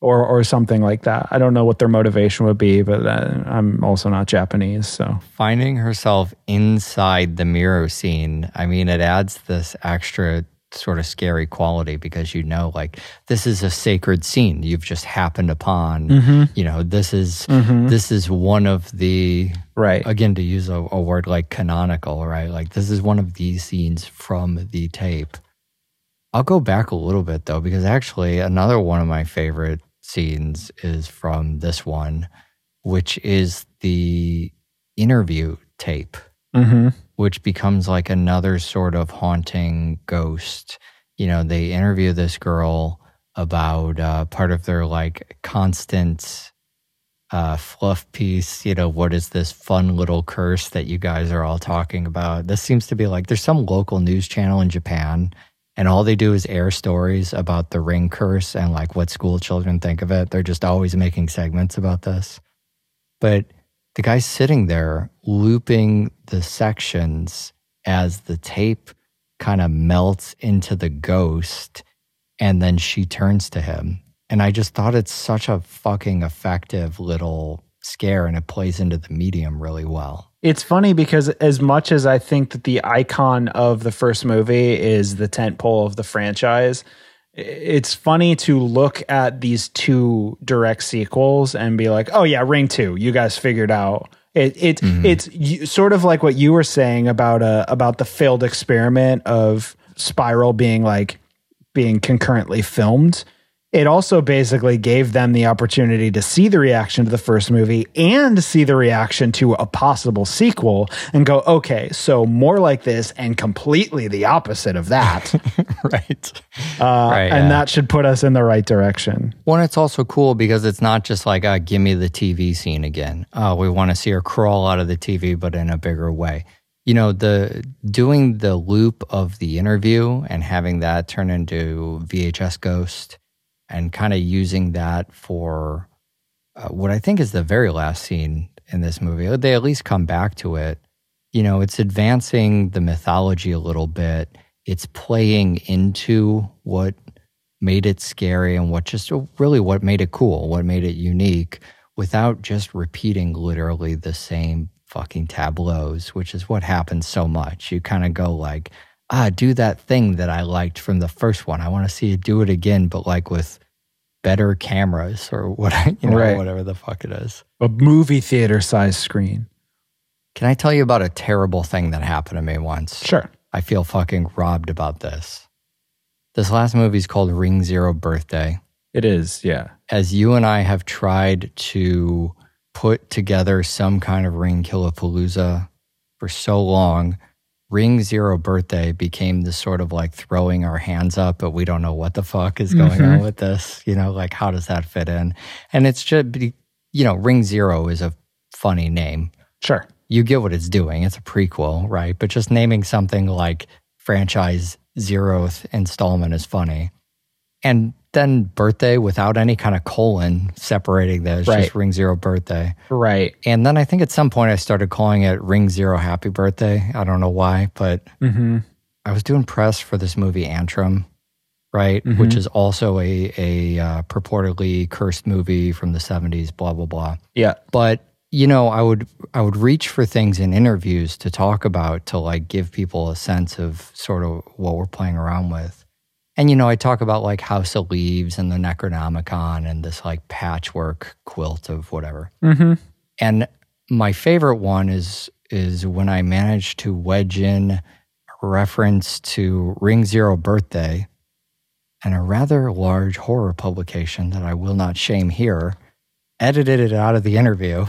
or 0.00 0.24
or 0.24 0.44
something 0.44 0.80
like 0.80 1.02
that 1.02 1.26
i 1.32 1.38
don't 1.38 1.54
know 1.54 1.64
what 1.64 1.80
their 1.80 1.88
motivation 1.88 2.46
would 2.46 2.56
be 2.58 2.82
but 2.82 3.04
uh, 3.04 3.42
i'm 3.46 3.82
also 3.82 4.08
not 4.08 4.28
japanese 4.28 4.86
so 4.86 5.18
finding 5.34 5.74
herself 5.76 6.32
inside 6.46 7.36
the 7.36 7.44
mirror 7.44 7.88
scene, 7.88 8.48
I 8.54 8.66
mean, 8.66 8.88
it 8.88 9.00
adds 9.00 9.38
this 9.48 9.74
extra 9.82 10.44
sort 10.72 10.98
of 10.98 11.06
scary 11.06 11.46
quality 11.46 11.96
because 11.96 12.34
you 12.34 12.42
know, 12.42 12.72
like, 12.74 12.98
this 13.26 13.46
is 13.46 13.62
a 13.62 13.70
sacred 13.70 14.24
scene 14.24 14.62
you've 14.62 14.84
just 14.84 15.04
happened 15.04 15.50
upon. 15.50 16.08
Mm-hmm. 16.08 16.44
You 16.54 16.64
know, 16.64 16.82
this 16.82 17.12
is 17.12 17.46
this 17.88 18.12
is 18.12 18.30
one 18.30 18.66
of 18.66 18.90
the 18.92 19.50
right 19.76 20.02
again 20.06 20.34
to 20.34 20.42
use 20.42 20.68
a, 20.68 20.86
a 20.90 21.00
word 21.00 21.26
like 21.26 21.50
canonical, 21.50 22.26
right? 22.26 22.50
Like 22.50 22.70
this 22.70 22.90
is 22.90 23.02
one 23.02 23.18
of 23.18 23.34
these 23.34 23.64
scenes 23.64 24.04
from 24.04 24.68
the 24.70 24.88
tape. 24.88 25.36
I'll 26.32 26.42
go 26.44 26.60
back 26.60 26.90
a 26.90 26.96
little 26.96 27.22
bit 27.22 27.46
though, 27.46 27.60
because 27.60 27.84
actually 27.84 28.38
another 28.38 28.78
one 28.78 29.00
of 29.00 29.08
my 29.08 29.24
favorite 29.24 29.80
scenes 30.00 30.70
is 30.82 31.06
from 31.06 31.58
this 31.58 31.84
one, 31.84 32.28
which 32.82 33.18
is 33.18 33.66
the 33.80 34.52
interview 34.96 35.56
tape, 35.78 36.16
mm-hmm. 36.54 36.88
Which 37.20 37.42
becomes 37.42 37.86
like 37.86 38.08
another 38.08 38.58
sort 38.58 38.94
of 38.94 39.10
haunting 39.10 40.00
ghost. 40.06 40.78
You 41.18 41.26
know, 41.26 41.42
they 41.42 41.70
interview 41.70 42.14
this 42.14 42.38
girl 42.38 42.98
about 43.34 44.00
uh, 44.00 44.24
part 44.24 44.50
of 44.50 44.64
their 44.64 44.86
like 44.86 45.36
constant 45.42 46.50
uh, 47.30 47.58
fluff 47.58 48.10
piece. 48.12 48.64
You 48.64 48.74
know, 48.74 48.88
what 48.88 49.12
is 49.12 49.28
this 49.28 49.52
fun 49.52 49.96
little 49.96 50.22
curse 50.22 50.70
that 50.70 50.86
you 50.86 50.96
guys 50.96 51.30
are 51.30 51.44
all 51.44 51.58
talking 51.58 52.06
about? 52.06 52.46
This 52.46 52.62
seems 52.62 52.86
to 52.86 52.96
be 52.96 53.06
like 53.06 53.26
there's 53.26 53.42
some 53.42 53.66
local 53.66 54.00
news 54.00 54.26
channel 54.26 54.62
in 54.62 54.70
Japan, 54.70 55.34
and 55.76 55.88
all 55.88 56.04
they 56.04 56.16
do 56.16 56.32
is 56.32 56.46
air 56.46 56.70
stories 56.70 57.34
about 57.34 57.70
the 57.70 57.80
ring 57.80 58.08
curse 58.08 58.56
and 58.56 58.72
like 58.72 58.96
what 58.96 59.10
school 59.10 59.38
children 59.38 59.78
think 59.78 60.00
of 60.00 60.10
it. 60.10 60.30
They're 60.30 60.42
just 60.42 60.64
always 60.64 60.96
making 60.96 61.28
segments 61.28 61.76
about 61.76 62.00
this. 62.00 62.40
But 63.20 63.44
the 64.00 64.04
guy's 64.04 64.24
sitting 64.24 64.64
there 64.64 65.10
looping 65.24 66.10
the 66.28 66.40
sections 66.40 67.52
as 67.84 68.20
the 68.22 68.38
tape 68.38 68.92
kind 69.38 69.60
of 69.60 69.70
melts 69.70 70.34
into 70.38 70.74
the 70.74 70.88
ghost 70.88 71.84
and 72.38 72.62
then 72.62 72.78
she 72.78 73.04
turns 73.04 73.50
to 73.50 73.60
him. 73.60 74.00
And 74.30 74.42
I 74.42 74.52
just 74.52 74.72
thought 74.72 74.94
it's 74.94 75.12
such 75.12 75.50
a 75.50 75.60
fucking 75.60 76.22
effective 76.22 76.98
little 76.98 77.62
scare 77.82 78.24
and 78.24 78.38
it 78.38 78.46
plays 78.46 78.80
into 78.80 78.96
the 78.96 79.12
medium 79.12 79.62
really 79.62 79.84
well. 79.84 80.32
It's 80.40 80.62
funny 80.62 80.94
because 80.94 81.28
as 81.28 81.60
much 81.60 81.92
as 81.92 82.06
I 82.06 82.18
think 82.18 82.52
that 82.52 82.64
the 82.64 82.82
icon 82.82 83.48
of 83.48 83.82
the 83.82 83.92
first 83.92 84.24
movie 84.24 84.80
is 84.80 85.16
the 85.16 85.28
tent 85.28 85.58
pole 85.58 85.86
of 85.86 85.96
the 85.96 86.04
franchise, 86.04 86.84
it's 87.34 87.94
funny 87.94 88.34
to 88.36 88.58
look 88.58 89.02
at 89.08 89.40
these 89.40 89.68
two 89.68 90.36
direct 90.44 90.82
sequels 90.82 91.54
and 91.54 91.78
be 91.78 91.88
like, 91.88 92.10
"Oh 92.12 92.24
yeah, 92.24 92.42
Ring 92.46 92.68
2, 92.68 92.96
you 92.96 93.12
guys 93.12 93.38
figured 93.38 93.70
out." 93.70 94.08
It, 94.34 94.56
it 94.62 94.80
it's 95.04 95.28
you, 95.28 95.66
sort 95.66 95.92
of 95.92 96.04
like 96.04 96.22
what 96.22 96.36
you 96.36 96.52
were 96.52 96.62
saying 96.62 97.08
about 97.08 97.42
uh 97.42 97.64
about 97.68 97.98
the 97.98 98.04
failed 98.04 98.44
experiment 98.44 99.22
of 99.26 99.76
Spiral 99.96 100.52
being 100.52 100.84
like 100.84 101.18
being 101.72 102.00
concurrently 102.00 102.62
filmed. 102.62 103.24
It 103.72 103.86
also 103.86 104.20
basically 104.20 104.78
gave 104.78 105.12
them 105.12 105.32
the 105.32 105.46
opportunity 105.46 106.10
to 106.10 106.22
see 106.22 106.48
the 106.48 106.58
reaction 106.58 107.04
to 107.04 107.10
the 107.10 107.18
first 107.18 107.52
movie 107.52 107.86
and 107.94 108.42
see 108.42 108.64
the 108.64 108.74
reaction 108.74 109.30
to 109.32 109.52
a 109.52 109.66
possible 109.66 110.24
sequel 110.24 110.88
and 111.12 111.24
go, 111.24 111.44
okay, 111.46 111.88
so 111.92 112.26
more 112.26 112.58
like 112.58 112.82
this 112.82 113.12
and 113.12 113.36
completely 113.36 114.08
the 114.08 114.24
opposite 114.24 114.74
of 114.74 114.88
that. 114.88 115.32
right. 115.92 116.42
Uh, 116.80 117.08
Right, 117.10 117.30
and 117.32 117.44
yeah. 117.44 117.48
that 117.48 117.68
should 117.68 117.88
put 117.88 118.04
us 118.04 118.24
in 118.24 118.32
the 118.32 118.42
right 118.42 118.64
direction. 118.64 119.34
One, 119.44 119.60
it's 119.60 119.76
also 119.76 120.04
cool 120.04 120.34
because 120.34 120.64
it's 120.64 120.80
not 120.80 121.04
just 121.04 121.24
like, 121.24 121.44
uh, 121.44 121.58
give 121.58 121.80
me 121.80 121.94
the 121.94 122.10
TV 122.10 122.56
scene 122.56 122.82
again. 122.84 123.26
Oh, 123.32 123.54
we 123.54 123.68
want 123.68 123.90
to 123.90 123.96
see 123.96 124.10
her 124.10 124.20
crawl 124.20 124.66
out 124.66 124.80
of 124.80 124.88
the 124.88 124.96
TV, 124.96 125.38
but 125.38 125.54
in 125.54 125.70
a 125.70 125.78
bigger 125.78 126.12
way. 126.12 126.44
You 126.86 126.94
know, 126.94 127.12
the 127.12 127.64
doing 127.84 128.38
the 128.38 128.56
loop 128.56 129.04
of 129.10 129.38
the 129.38 129.58
interview 129.58 130.24
and 130.28 130.42
having 130.42 130.80
that 130.80 131.06
turn 131.06 131.30
into 131.30 132.00
VHS 132.06 132.60
Ghost 132.60 133.18
and 133.70 133.92
kind 133.92 134.12
of 134.12 134.18
using 134.18 134.72
that 134.72 135.12
for 135.12 135.88
uh, 136.56 136.68
what 136.68 136.90
I 136.90 136.98
think 136.98 137.20
is 137.20 137.32
the 137.32 137.42
very 137.42 137.70
last 137.70 138.02
scene 138.02 138.48
in 138.72 138.80
this 138.80 139.00
movie. 139.00 139.34
They 139.36 139.54
at 139.54 139.62
least 139.62 139.84
come 139.84 140.04
back 140.04 140.34
to 140.36 140.56
it. 140.56 140.78
You 141.32 141.42
know, 141.42 141.60
it's 141.60 141.78
advancing 141.78 142.70
the 142.70 142.80
mythology 142.80 143.52
a 143.52 143.58
little 143.58 143.86
bit. 143.86 144.36
It's 144.66 144.86
playing 144.86 145.58
into 145.66 146.48
what 146.64 146.94
made 147.60 147.86
it 147.86 148.00
scary 148.00 148.56
and 148.56 148.70
what 148.70 148.84
just 148.84 149.12
really 149.38 149.60
what 149.60 149.82
made 149.82 150.00
it 150.00 150.10
cool, 150.10 150.48
what 150.48 150.64
made 150.64 150.84
it 150.84 150.96
unique 150.96 151.60
without 151.96 152.42
just 152.42 152.74
repeating 152.74 153.32
literally 153.32 153.94
the 153.94 154.14
same 154.14 154.68
fucking 154.86 155.26
tableaus, 155.26 156.08
which 156.14 156.34
is 156.34 156.48
what 156.48 156.62
happens 156.62 157.06
so 157.06 157.28
much. 157.28 157.70
You 157.70 157.80
kind 157.80 158.04
of 158.04 158.12
go 158.12 158.34
like, 158.34 158.70
ah, 159.10 159.30
do 159.30 159.54
that 159.54 159.80
thing 159.80 160.16
that 160.16 160.30
I 160.30 160.42
liked 160.42 160.78
from 160.78 161.00
the 161.00 161.08
first 161.08 161.46
one. 161.46 161.60
I 161.60 161.68
want 161.68 161.88
to 161.88 161.94
see 161.94 162.06
you 162.08 162.16
do 162.16 162.40
it 162.42 162.50
again, 162.50 162.86
but 162.88 163.06
like 163.06 163.30
with 163.30 163.58
better 164.22 164.54
cameras 164.54 165.30
or 165.32 165.50
what, 165.50 165.72
you 166.02 166.10
know, 166.10 166.16
Right. 166.18 166.36
whatever 166.36 166.62
the 166.62 166.74
fuck 166.74 167.04
it 167.04 167.12
is. 167.12 167.42
A 167.60 167.68
movie 167.68 168.20
theater 168.20 168.60
size 168.60 168.96
screen. 168.96 169.46
Can 170.34 170.46
I 170.48 170.54
tell 170.54 170.72
you 170.72 170.82
about 170.82 171.02
a 171.02 171.08
terrible 171.08 171.62
thing 171.64 171.90
that 171.90 172.02
happened 172.02 172.36
to 172.38 172.42
me 172.42 172.58
once? 172.58 173.04
Sure. 173.04 173.30
I 173.52 173.60
feel 173.62 173.82
fucking 173.82 174.30
robbed 174.36 174.70
about 174.70 175.00
this. 175.00 175.48
This 176.34 176.50
last 176.52 176.74
movie 176.76 176.98
is 176.98 177.08
called 177.08 177.32
Ring 177.32 177.64
Zero 177.64 177.92
Birthday. 177.92 178.60
It 178.94 179.04
is. 179.04 179.44
Yeah. 179.44 179.68
As 179.90 180.14
you 180.14 180.34
and 180.34 180.46
I 180.46 180.60
have 180.60 180.84
tried 180.84 181.50
to 181.56 182.32
put 182.74 183.10
together 183.10 183.62
some 183.64 183.98
kind 183.98 184.26
of 184.26 184.34
Ring 184.34 184.62
Killapalooza 184.62 185.68
for 186.18 186.28
so 186.28 186.62
long, 186.62 187.18
Ring 187.70 188.02
Zero 188.02 188.36
Birthday 188.36 188.92
became 188.92 189.42
this 189.42 189.56
sort 189.56 189.80
of 189.80 189.92
like 189.92 190.12
throwing 190.12 190.64
our 190.64 190.78
hands 190.78 191.16
up, 191.16 191.38
but 191.38 191.50
we 191.50 191.64
don't 191.64 191.82
know 191.82 191.94
what 191.94 192.14
the 192.14 192.22
fuck 192.22 192.60
is 192.60 192.74
going 192.74 192.90
on 192.92 192.98
mm-hmm. 192.98 193.22
with 193.24 193.36
this. 193.36 193.82
You 193.86 193.94
know, 193.94 194.10
like 194.12 194.34
how 194.34 194.50
does 194.50 194.66
that 194.66 194.84
fit 194.84 195.08
in? 195.08 195.34
And 195.72 195.86
it's 195.86 196.02
just, 196.02 196.36
you 196.36 197.04
know, 197.04 197.14
Ring 197.14 197.44
Zero 197.44 197.88
is 197.88 198.02
a 198.02 198.12
funny 198.52 198.88
name 198.88 199.30
Sure. 199.62 199.86
you 200.08 200.22
get 200.22 200.42
what 200.42 200.52
it's 200.52 200.68
doing. 200.68 201.04
It's 201.04 201.16
a 201.16 201.22
prequel, 201.22 201.88
right? 201.88 202.18
But 202.18 202.30
just 202.30 202.50
naming 202.50 202.82
something 202.82 203.26
like 203.26 203.66
franchise 203.96 204.76
zeroth 204.98 205.64
installment 205.72 206.34
is 206.34 206.44
funny. 206.44 206.90
And 207.62 207.94
then 208.12 208.44
birthday 208.44 208.98
without 208.98 209.36
any 209.36 209.54
kind 209.54 209.76
of 209.76 209.84
colon 209.84 210.50
separating 210.56 211.22
those, 211.22 211.46
Right. 211.46 211.62
just 211.62 211.74
ring 211.74 211.92
zero 211.92 212.16
birthday. 212.16 212.74
Right. 212.88 213.34
And 213.46 213.64
then 213.64 213.76
I 213.76 213.84
think 213.84 214.02
at 214.02 214.10
some 214.10 214.30
point 214.30 214.50
I 214.50 214.56
started 214.56 214.90
calling 214.90 215.22
it 215.22 215.40
ring 215.42 215.68
zero 215.68 215.96
happy 215.96 216.28
birthday. 216.28 216.90
I 216.94 217.04
don't 217.04 217.20
know 217.20 217.28
why, 217.30 217.70
but 217.74 218.04
Mm-hmm. 218.20 218.58
I 219.04 219.12
was 219.12 219.22
doing 219.22 219.44
press 219.44 219.78
for 219.80 219.96
this 219.96 220.16
movie 220.16 220.44
Antrum, 220.44 221.04
right? 221.72 222.04
Mhm. 222.04 222.18
Which 222.18 222.34
is 222.34 222.46
also 222.48 222.98
a, 222.98 223.32
a 223.38 223.78
uh, 223.78 224.02
purportedly 224.02 224.90
cursed 224.90 225.26
movie 225.26 225.72
from 225.72 225.92
the 225.92 225.98
70s, 226.00 226.54
blah, 226.54 226.72
blah, 226.72 226.86
blah 226.86 227.16
Yeah. 227.34 227.54
but 227.72 228.04
you 228.32 228.46
know 228.46 228.68
i 228.68 228.80
would 228.80 229.08
i 229.34 229.40
would 229.40 229.56
reach 229.56 229.88
for 229.88 230.06
things 230.06 230.38
in 230.38 230.52
interviews 230.52 231.16
to 231.16 231.28
talk 231.32 231.64
about 231.64 232.06
to 232.06 232.16
like 232.16 232.46
give 232.46 232.70
people 232.70 233.10
a 233.10 233.16
sense 233.16 233.58
of 233.58 233.90
sort 233.92 234.22
of 234.22 234.42
what 234.56 234.76
we're 234.76 234.86
playing 234.86 235.16
around 235.16 235.50
with 235.50 235.79
and 236.40 236.48
you 236.50 236.56
know 236.56 236.68
i 236.68 236.74
talk 236.74 237.00
about 237.00 237.22
like 237.22 237.40
house 237.40 237.76
of 237.76 237.90
leaves 237.90 238.38
and 238.38 238.50
the 238.50 238.56
necronomicon 238.56 239.68
and 239.70 239.84
this 239.84 240.04
like 240.04 240.26
patchwork 240.28 241.16
quilt 241.26 241.68
of 241.68 241.92
whatever 241.92 242.32
Mm-hmm. 242.42 242.74
and 243.20 243.46
my 243.90 244.12
favorite 244.12 244.56
one 244.56 244.88
is 244.88 245.30
is 245.50 245.86
when 245.86 246.08
i 246.08 246.22
managed 246.22 246.78
to 246.80 246.94
wedge 246.94 247.38
in 247.38 247.70
a 247.72 247.82
reference 248.46 249.20
to 249.20 249.76
ring 249.80 250.04
zero 250.04 250.36
birthday 250.36 251.06
and 252.04 252.14
a 252.14 252.20
rather 252.20 252.72
large 252.72 253.18
horror 253.18 253.52
publication 253.52 254.30
that 254.30 254.42
i 254.42 254.54
will 254.54 254.74
not 254.74 254.96
shame 254.96 255.28
here 255.28 255.74
edited 256.40 256.80
it 256.80 256.92
out 256.92 257.14
of 257.14 257.22
the 257.22 257.36
interview 257.36 257.84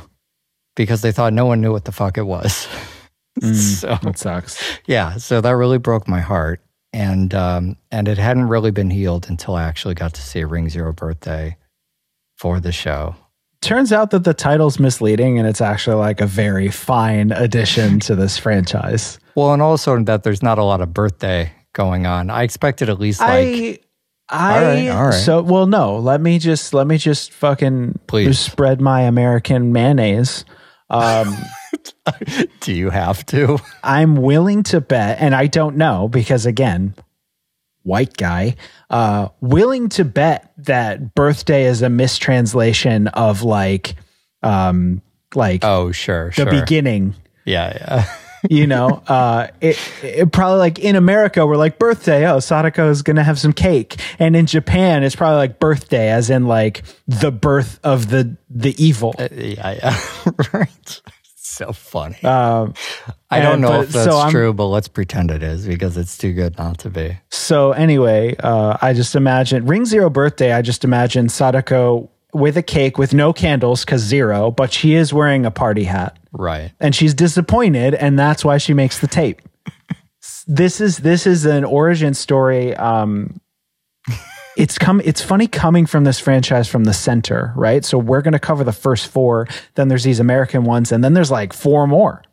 because 0.76 1.02
they 1.02 1.12
thought 1.14 1.32
no 1.34 1.46
one 1.46 1.62
knew 1.62 1.72
what 1.72 1.86
the 1.86 1.92
fuck 1.92 2.18
it 2.18 2.24
was. 2.24 2.68
so 3.42 3.98
That 4.02 4.18
sucks. 4.18 4.62
yeah, 4.86 5.16
so 5.18 5.40
that 5.42 5.52
really 5.56 5.78
broke 5.78 6.08
my 6.08 6.20
heart, 6.22 6.62
and 6.94 7.34
um, 7.34 7.78
and 7.92 8.08
it 8.08 8.18
hadn't 8.18 8.48
really 8.48 8.72
been 8.72 8.90
healed 8.90 9.30
until 9.30 9.56
I 9.56 9.64
actually 9.64 9.96
got 9.96 10.14
to 10.16 10.22
see 10.22 10.44
Ring 10.44 10.70
Zero 10.70 10.94
Birthday 10.94 11.58
for 12.38 12.60
the 12.60 12.72
show. 12.72 13.16
Turns 13.62 13.94
out 13.94 14.10
that 14.12 14.24
the 14.24 14.34
title's 14.34 14.80
misleading 14.80 15.38
and 15.38 15.48
it's 15.48 15.62
actually 15.62 15.98
like 15.98 16.20
a 16.20 16.26
very 16.26 16.70
fine 16.70 17.32
addition 17.32 18.00
to 18.02 18.16
this 18.16 18.38
franchise. 18.38 19.20
Well, 19.36 19.54
and 19.54 19.62
also 19.62 20.02
that 20.04 20.24
there's 20.24 20.42
not 20.42 20.58
a 20.58 20.64
lot 20.64 20.82
of 20.82 20.94
birthday 20.94 21.52
going 21.74 22.08
on. 22.08 22.30
I 22.32 22.42
expected 22.44 22.90
at 22.90 23.00
least 23.00 23.22
like 23.22 23.30
I 23.30 23.80
I 24.30 24.56
All 24.56 24.62
right, 24.64 24.88
all 24.90 25.04
right. 25.10 25.14
so 25.14 25.42
well 25.44 25.68
no, 25.68 25.98
let 26.00 26.22
me 26.22 26.40
just 26.40 26.74
let 26.74 26.88
me 26.88 26.98
just 26.98 27.32
fucking 27.34 28.00
Please. 28.08 28.40
spread 28.40 28.82
my 28.82 29.02
American 29.02 29.72
mayonnaise. 29.72 30.44
Um 30.90 31.38
do 32.62 32.74
you 32.74 32.90
have 32.90 33.26
to? 33.28 33.58
I'm 33.84 34.16
willing 34.16 34.64
to 34.64 34.82
bet, 34.82 35.20
and 35.20 35.34
I 35.36 35.48
don't 35.48 35.78
know 35.78 36.08
because 36.08 36.46
again, 36.46 36.96
white 37.84 38.16
guy, 38.18 38.56
uh, 38.90 39.30
willing 39.42 39.90
to 39.90 40.06
bet 40.06 40.52
that 40.58 41.14
birthday 41.16 41.66
is 41.66 41.82
a 41.82 41.90
mistranslation 41.90 43.08
of 43.10 43.44
like, 43.44 43.96
um, 44.44 45.02
like 45.36 45.64
Oh, 45.64 45.92
sure, 45.92 46.28
the 46.30 46.44
sure. 46.44 46.52
beginning. 46.52 47.16
yeah, 47.46 47.74
yeah. 47.80 48.06
You 48.50 48.66
know, 48.66 49.04
uh, 49.08 49.50
it, 49.62 49.78
it 50.02 50.32
probably 50.32 50.58
like 50.58 50.80
in 50.80 50.96
America, 50.96 51.46
we're 51.46 51.58
like 51.58 51.78
birthday. 51.78 52.28
Oh, 52.28 52.40
Sadako 52.40 52.90
is 52.90 53.04
gonna 53.04 53.24
have 53.24 53.38
some 53.38 53.54
cake, 53.54 54.02
and 54.18 54.36
in 54.36 54.48
Japan, 54.48 55.04
it's 55.04 55.16
probably 55.16 55.38
like 55.38 55.60
birthday, 55.60 56.10
as 56.10 56.32
in 56.32 56.48
like 56.48 56.82
the 57.08 57.30
birth 57.32 57.80
of 57.84 58.10
the 58.10 58.36
the 58.50 58.74
evil. 58.84 59.14
yeah, 59.20 59.28
yeah. 59.74 60.00
right. 60.54 61.02
So 61.52 61.74
funny. 61.74 62.16
Um, 62.24 62.74
I 63.30 63.40
don't 63.42 63.54
and- 63.54 63.62
know 63.62 63.68
but- 63.70 63.82
if 63.82 63.90
that's 63.92 64.06
so 64.10 64.30
true, 64.30 64.54
but 64.54 64.68
let's 64.68 64.88
pretend 64.88 65.32
it 65.32 65.44
is 65.44 65.68
because 65.68 65.98
it's 65.98 66.18
too 66.18 66.32
good 66.34 66.58
not 66.58 66.78
to 66.80 66.90
be. 66.90 67.18
So 67.30 67.74
anyway, 67.74 68.36
uh, 68.40 68.78
I 68.82 68.94
just 68.94 69.16
imagine 69.16 69.66
Ring 69.66 69.84
Zero 69.86 70.10
birthday. 70.10 70.54
I 70.54 70.62
just 70.62 70.84
imagine 70.86 71.28
Sadako 71.28 72.10
with 72.34 72.56
a 72.56 72.64
cake 72.64 72.98
with 72.98 73.14
no 73.14 73.34
candles 73.34 73.84
because 73.84 74.02
zero, 74.02 74.50
but 74.52 74.72
she 74.72 74.94
is 74.94 75.14
wearing 75.14 75.46
a 75.46 75.52
party 75.52 75.84
hat 75.84 76.18
Right. 76.32 76.72
and 76.80 76.96
she's 76.96 77.14
disappointed, 77.14 77.94
and 77.96 78.18
that's 78.18 78.46
why 78.46 78.58
she 78.58 78.74
makes 78.74 79.00
the 79.00 79.08
tape. 79.08 79.42
this 80.48 80.80
is 80.80 81.00
this 81.00 81.28
is 81.28 81.46
an 81.46 81.66
origin 81.66 82.14
story. 82.14 82.74
Um, 82.78 83.42
it's 84.58 84.78
come. 84.78 85.02
It's 85.04 85.22
funny 85.22 85.48
coming 85.48 85.86
from 85.86 86.04
this 86.04 86.20
franchise 86.20 86.68
from 86.68 86.84
the 86.84 86.94
center, 86.94 87.54
right? 87.56 87.86
So 87.86 87.98
we're 87.98 88.22
going 88.22 88.34
to 88.34 88.40
cover 88.40 88.64
the 88.64 88.74
first 88.74 89.08
four. 89.08 89.48
Then 89.76 89.88
there's 89.88 90.04
these 90.04 90.20
American 90.20 90.64
ones, 90.64 90.92
and 90.92 91.04
then 91.04 91.14
there's 91.14 91.32
like 91.32 91.54
four 91.54 91.88
more. 91.88 92.24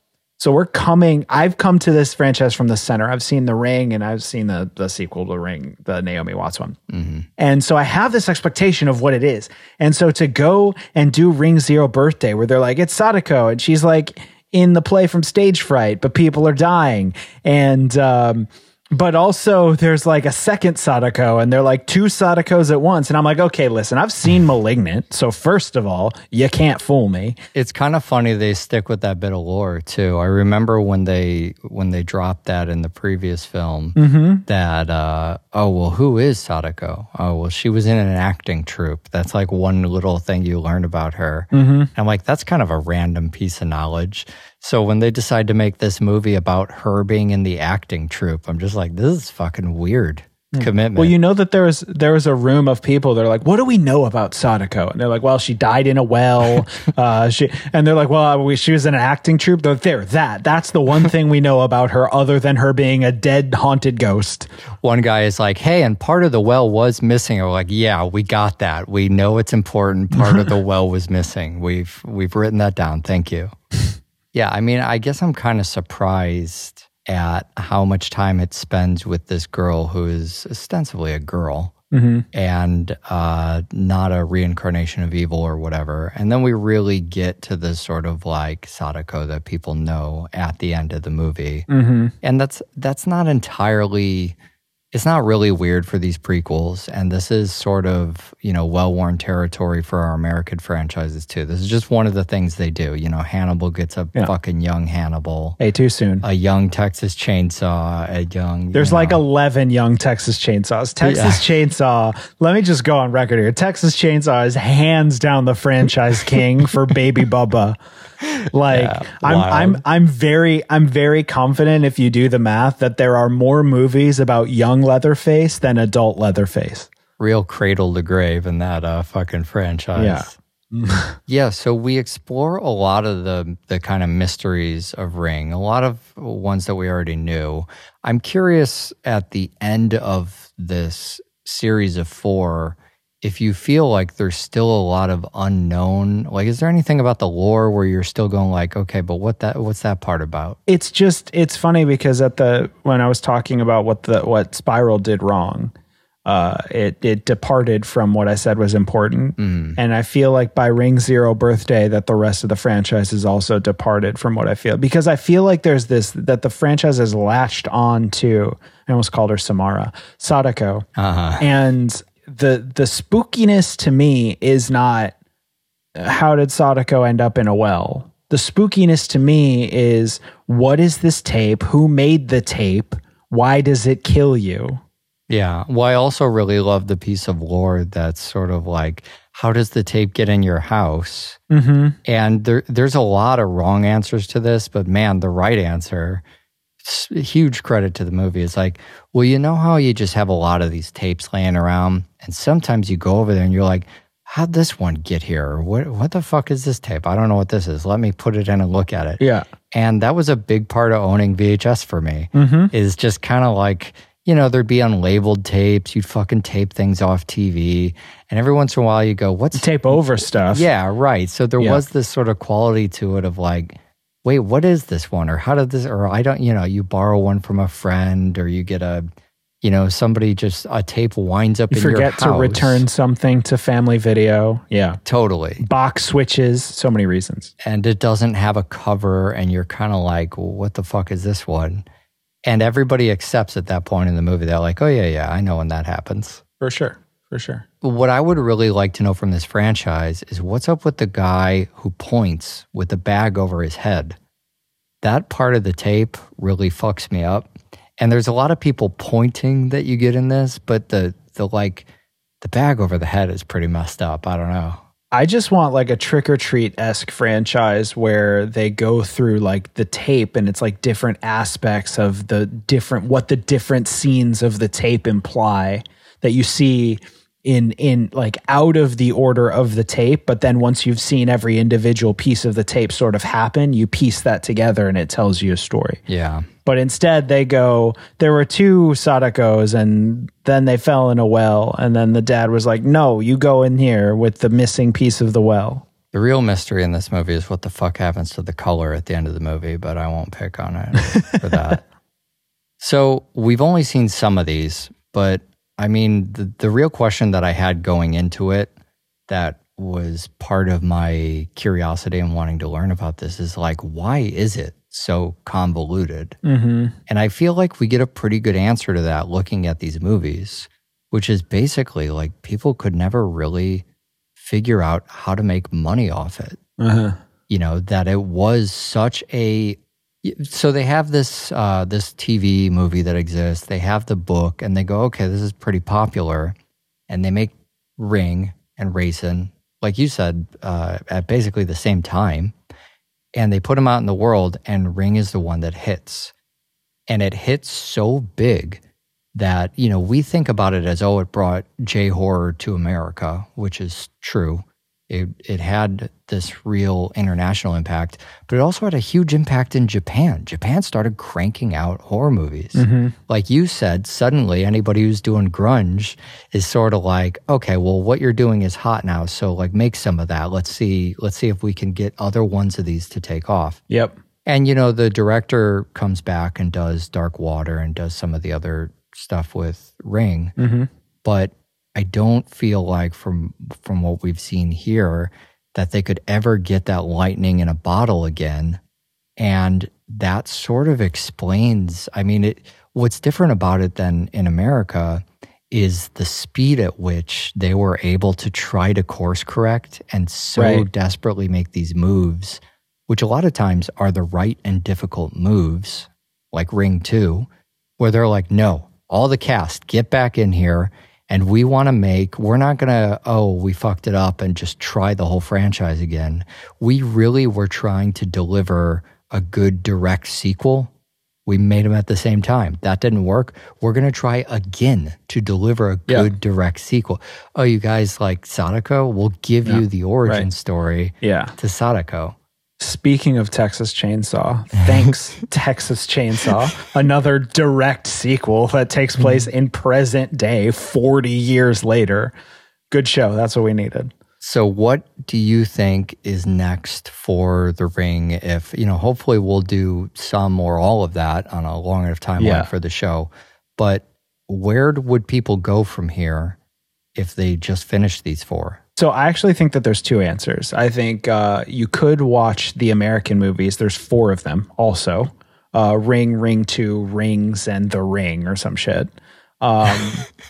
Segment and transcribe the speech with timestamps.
[0.41, 1.27] So we're coming.
[1.29, 3.11] I've come to this franchise from the center.
[3.11, 6.35] I've seen The Ring, and I've seen the the sequel to The Ring, the Naomi
[6.35, 6.77] Watts one.
[7.37, 9.49] And so I have this expectation of what it is.
[9.81, 13.61] And so to go and do Ring Zero Birthday, where they're like, it's Sadako, and
[13.61, 14.19] she's like
[14.53, 17.14] in the play from Stage Fright, but people are dying.
[17.45, 18.49] And, um,
[18.91, 23.11] but also there's like a second Sadako, and they're like two Sadakos at once.
[23.11, 25.12] And I'm like, okay, listen, I've seen Malignant.
[25.12, 27.34] So first of all, you can't fool me.
[27.55, 30.16] It's kind of funny they stick with that bit of lore too.
[30.16, 33.93] I remember when they when they dropped that in the previous film
[34.47, 37.09] that uh oh well who is Sadako?
[37.18, 39.09] Oh well she was in an acting troupe.
[39.11, 41.47] That's like one little thing you learn about her.
[41.97, 44.26] I'm like that's kind of a random piece of knowledge.
[44.61, 48.49] So when they decide to make this movie about her being in the acting troupe,
[48.49, 50.99] I'm just like this is fucking weird commitment.
[50.99, 53.15] Well, you know that there was there was a room of people.
[53.15, 55.99] They're like, "What do we know about Sadako?" And they're like, "Well, she died in
[55.99, 59.63] a well." uh, she and they're like, "Well, we, she was in an acting troupe."
[59.63, 60.05] They're there.
[60.07, 63.55] That that's the one thing we know about her, other than her being a dead
[63.55, 64.49] haunted ghost.
[64.81, 68.05] one guy is like, "Hey, and part of the well was missing." We're like, "Yeah,
[68.05, 68.89] we got that.
[68.89, 70.11] We know it's important.
[70.13, 71.61] Part of the well was missing.
[71.61, 73.03] We've we've written that down.
[73.03, 73.51] Thank you."
[74.39, 79.05] yeah, I mean, I guess I'm kind of surprised at how much time it spends
[79.05, 81.74] with this girl who is ostensibly a girl
[82.34, 86.12] and uh, not a reincarnation of evil or whatever.
[86.14, 90.59] And then we really get to this sort of like Sadako that people know at
[90.61, 91.64] the end of the movie.
[92.22, 94.36] And that's that's not entirely
[94.93, 99.18] it's not really weird for these prequels and this is sort of you know well-worn
[99.18, 102.95] territory for our american franchises too this is just one of the things they do
[102.95, 104.24] you know hannibal gets a Yeah.
[104.24, 106.20] fucking young hannibal Hey, too soon.
[106.24, 110.95] a young texas chainsaw a young There's you like know, eleven young Texas chainsaws.
[110.95, 112.16] Texas Chainsaw.
[112.41, 113.53] Let me just go on record here.
[113.53, 117.74] Texas Chainsaw is hands down the franchise king for Baby Bubba.
[118.59, 119.74] Like Yeah, I'm.
[119.74, 123.62] I'm I'm very I'm very confident if you do the math that there are more
[123.62, 126.90] movies about young Leatherface than adult Leatherface.
[127.18, 130.05] Real cradle to grave in that uh, fucking franchise.
[130.05, 130.22] Yeah.
[131.26, 135.61] yeah, so we explore a lot of the the kind of mysteries of Ring, a
[135.61, 137.64] lot of ones that we already knew.
[138.05, 142.76] I'm curious at the end of this series of 4
[143.21, 146.25] if you feel like there's still a lot of unknown.
[146.25, 149.41] Like is there anything about the lore where you're still going like, okay, but what
[149.41, 150.59] that what's that part about?
[150.66, 154.55] It's just it's funny because at the when I was talking about what the what
[154.55, 155.73] Spiral did wrong,
[156.27, 160.66] uh, it it departed from what I said was important, and I feel like by
[160.66, 164.55] Ring Zero birthday that the rest of the franchise has also departed from what I
[164.55, 168.57] feel because I feel like there's this that the franchise has latched on to.
[168.87, 171.39] I almost called her Samara Sadako, Uh-huh.
[171.43, 172.03] and
[172.37, 175.14] the the spookiness to me is not
[175.97, 178.12] how did Sadako end up in a well?
[178.31, 181.62] The spookiness to me is what is this tape?
[181.64, 182.95] Who made the tape?
[183.31, 184.79] Why does it kill you?
[185.29, 185.64] Yeah.
[185.68, 189.03] Well, I also really love the piece of lore that's sort of like,
[189.33, 191.39] how does the tape get in your house?
[191.51, 191.89] Mm-hmm.
[192.07, 196.22] And there, there's a lot of wrong answers to this, but man, the right answer,
[197.11, 198.43] huge credit to the movie.
[198.43, 198.78] It's like,
[199.12, 202.34] well, you know how you just have a lot of these tapes laying around, and
[202.34, 203.84] sometimes you go over there and you're like,
[204.22, 205.59] how'd this one get here?
[205.61, 207.07] What, what the fuck is this tape?
[207.07, 207.86] I don't know what this is.
[207.86, 209.18] Let me put it in and look at it.
[209.22, 209.45] Yeah.
[209.74, 212.28] And that was a big part of owning VHS for me.
[212.34, 212.76] Mm-hmm.
[212.76, 213.95] Is just kind of like,
[214.26, 215.97] you know, there'd be unlabeled tapes.
[215.97, 217.95] You'd fucking tape things off TV.
[218.30, 220.59] And every once in a while you go, what's Tape over stuff.
[220.59, 221.30] Yeah, right.
[221.30, 221.72] So there Yeah.
[221.72, 223.78] was this sort of quality to it of like,
[224.29, 225.31] wait, what is this one?
[225.31, 228.39] Or how did this, or I don't, you know, you borrow one from a friend
[228.39, 229.03] or you get a,
[229.62, 233.41] you know, somebody just, a tape winds up You in your forget to return something
[233.43, 234.61] to family video.
[234.68, 234.97] Yeah.
[235.05, 235.64] Totally.
[235.68, 237.57] Box switches, so many reasons.
[237.64, 241.11] and it doesn't have a cover and you're kind of like well, what the fuck
[241.11, 241.85] is this one
[242.45, 245.41] and everybody accepts at that point in the movie they're like oh yeah yeah i
[245.41, 246.97] know when that happens For sure.
[247.29, 247.68] For sure.
[247.81, 251.07] What i would really like to know from this franchise is what's up with the
[251.07, 254.16] guy who points with the bag over his head.
[255.03, 257.57] That part of the tape really fucks me up.
[257.99, 261.49] And there's a lot of people pointing that you get in this but the the
[261.49, 261.87] like
[262.41, 264.26] the bag over the head is pretty messed up.
[264.26, 264.74] I don't know.
[265.11, 269.72] I just want like a trick or treat esque franchise where they go through like
[269.74, 274.59] the tape and it's like different aspects of the different what the different scenes of
[274.59, 275.83] the tape imply
[276.20, 276.99] that you see
[277.45, 281.28] in in like out of the order of the tape but then once you've seen
[281.28, 285.09] every individual piece of the tape sort of happen you piece that together and it
[285.09, 286.01] tells you a story.
[286.07, 286.43] Yeah.
[286.64, 291.74] But instead they go there were two sadakos and then they fell in a well.
[291.78, 295.20] And then the dad was like no you go in here with the missing piece
[295.20, 295.89] of the well.
[296.11, 299.07] The real mystery in this movie is what the fuck happens to the color at
[299.07, 300.99] the end of the movie, but I won't pick on it
[301.41, 301.86] for that.
[302.78, 305.43] So we've only seen some of these, but
[305.79, 308.76] I mean, the, the real question that I had going into it
[309.29, 314.18] that was part of my curiosity and wanting to learn about this is like, why
[314.18, 316.37] is it so convoluted?
[316.43, 316.87] mm-hmm.
[317.09, 320.01] And I feel like we get a pretty good answer to that looking at these
[320.01, 320.68] movies,
[321.11, 323.85] which is basically like people could never really
[324.35, 326.59] figure out how to make money off it.
[326.81, 327.12] uh-huh.
[327.49, 329.79] You know, that it was such a
[330.43, 333.66] so they have this uh this TV movie that exists.
[333.66, 336.55] They have the book and they go, "Okay, this is pretty popular."
[337.09, 337.51] And they make
[337.99, 339.53] Ring and Rasen,
[339.83, 342.55] like you said, uh at basically the same time.
[343.35, 346.33] And they put them out in the world and Ring is the one that hits
[347.09, 348.81] and it hits so big
[349.35, 353.47] that you know we think about it as oh it brought J horror to America,
[353.55, 354.64] which is true.
[355.09, 359.87] It it had this real international impact, but it also had a huge impact in
[359.87, 360.45] Japan.
[360.45, 362.77] Japan started cranking out horror movies.
[363.29, 366.17] Like you said, suddenly anybody who's doing grunge
[366.53, 369.97] is sort of like, okay, well what you're doing is hot now, so like make
[369.97, 370.51] some of that.
[370.51, 373.83] Let's see let's see if we can get other ones of these to take off.
[373.89, 378.35] yep And you know, the director comes back and does Dark Water and does some
[378.35, 380.53] of the other stuff with Ring.
[380.57, 380.85] mm-hmm.
[381.23, 381.53] But
[381.99, 385.32] I don't feel like from from what we've seen here
[385.74, 388.78] that they could ever get that lightning in a bottle again.
[389.36, 392.61] And that sort of explains, I mean, it
[392.92, 395.24] what's different about it than in America
[395.72, 400.62] is the speed at which they were able to try to course correct and so
[400.62, 400.92] Right.
[400.92, 402.61] desperately make these moves,
[403.09, 406.09] which a lot of times are the right and difficult moves,
[406.53, 407.49] like Ring 2,
[407.96, 410.92] where they're like, no, all the cast, get back in here
[411.31, 414.57] And we want to make, we're not going to, oh, we fucked it up and
[414.57, 416.45] just try the whole franchise again.
[416.81, 420.91] We really were trying to deliver a good direct sequel.
[421.45, 422.79] We made them at the same time.
[422.81, 423.55] That didn't work.
[423.81, 426.22] We're going to try again to deliver a Yeah.
[426.22, 427.20] good direct sequel.
[427.55, 429.09] Oh, you guys like Sadako?
[429.09, 430.53] We'll give you the origin Right.
[430.53, 431.45] story Yeah.
[431.59, 432.37] to Sadako.
[432.81, 439.22] Speaking of Texas Chainsaw, thanks Texas Chainsaw, another direct sequel that takes mm-hmm.
[439.22, 442.33] place in present day 40 years later.
[442.91, 443.35] Good show.
[443.35, 444.14] That's what we needed.
[444.41, 448.31] So, what do you think is next for the ring?
[448.31, 452.20] If you know, hopefully, we'll do some or all of that on a long enough
[452.20, 452.62] timeline Yeah.
[452.62, 453.31] for the show.
[453.76, 454.09] But
[454.47, 456.59] where would people go from here
[457.16, 458.81] if they just finished these four?
[458.99, 460.72] So I actually think that there's two answers.
[460.72, 463.76] I think uh, you could watch the American movies.
[463.76, 465.32] There's four of them also.
[465.72, 469.07] Uh, Ring, Ring Two, Rings, and The Ring, or some shit.
[469.61, 469.96] Um,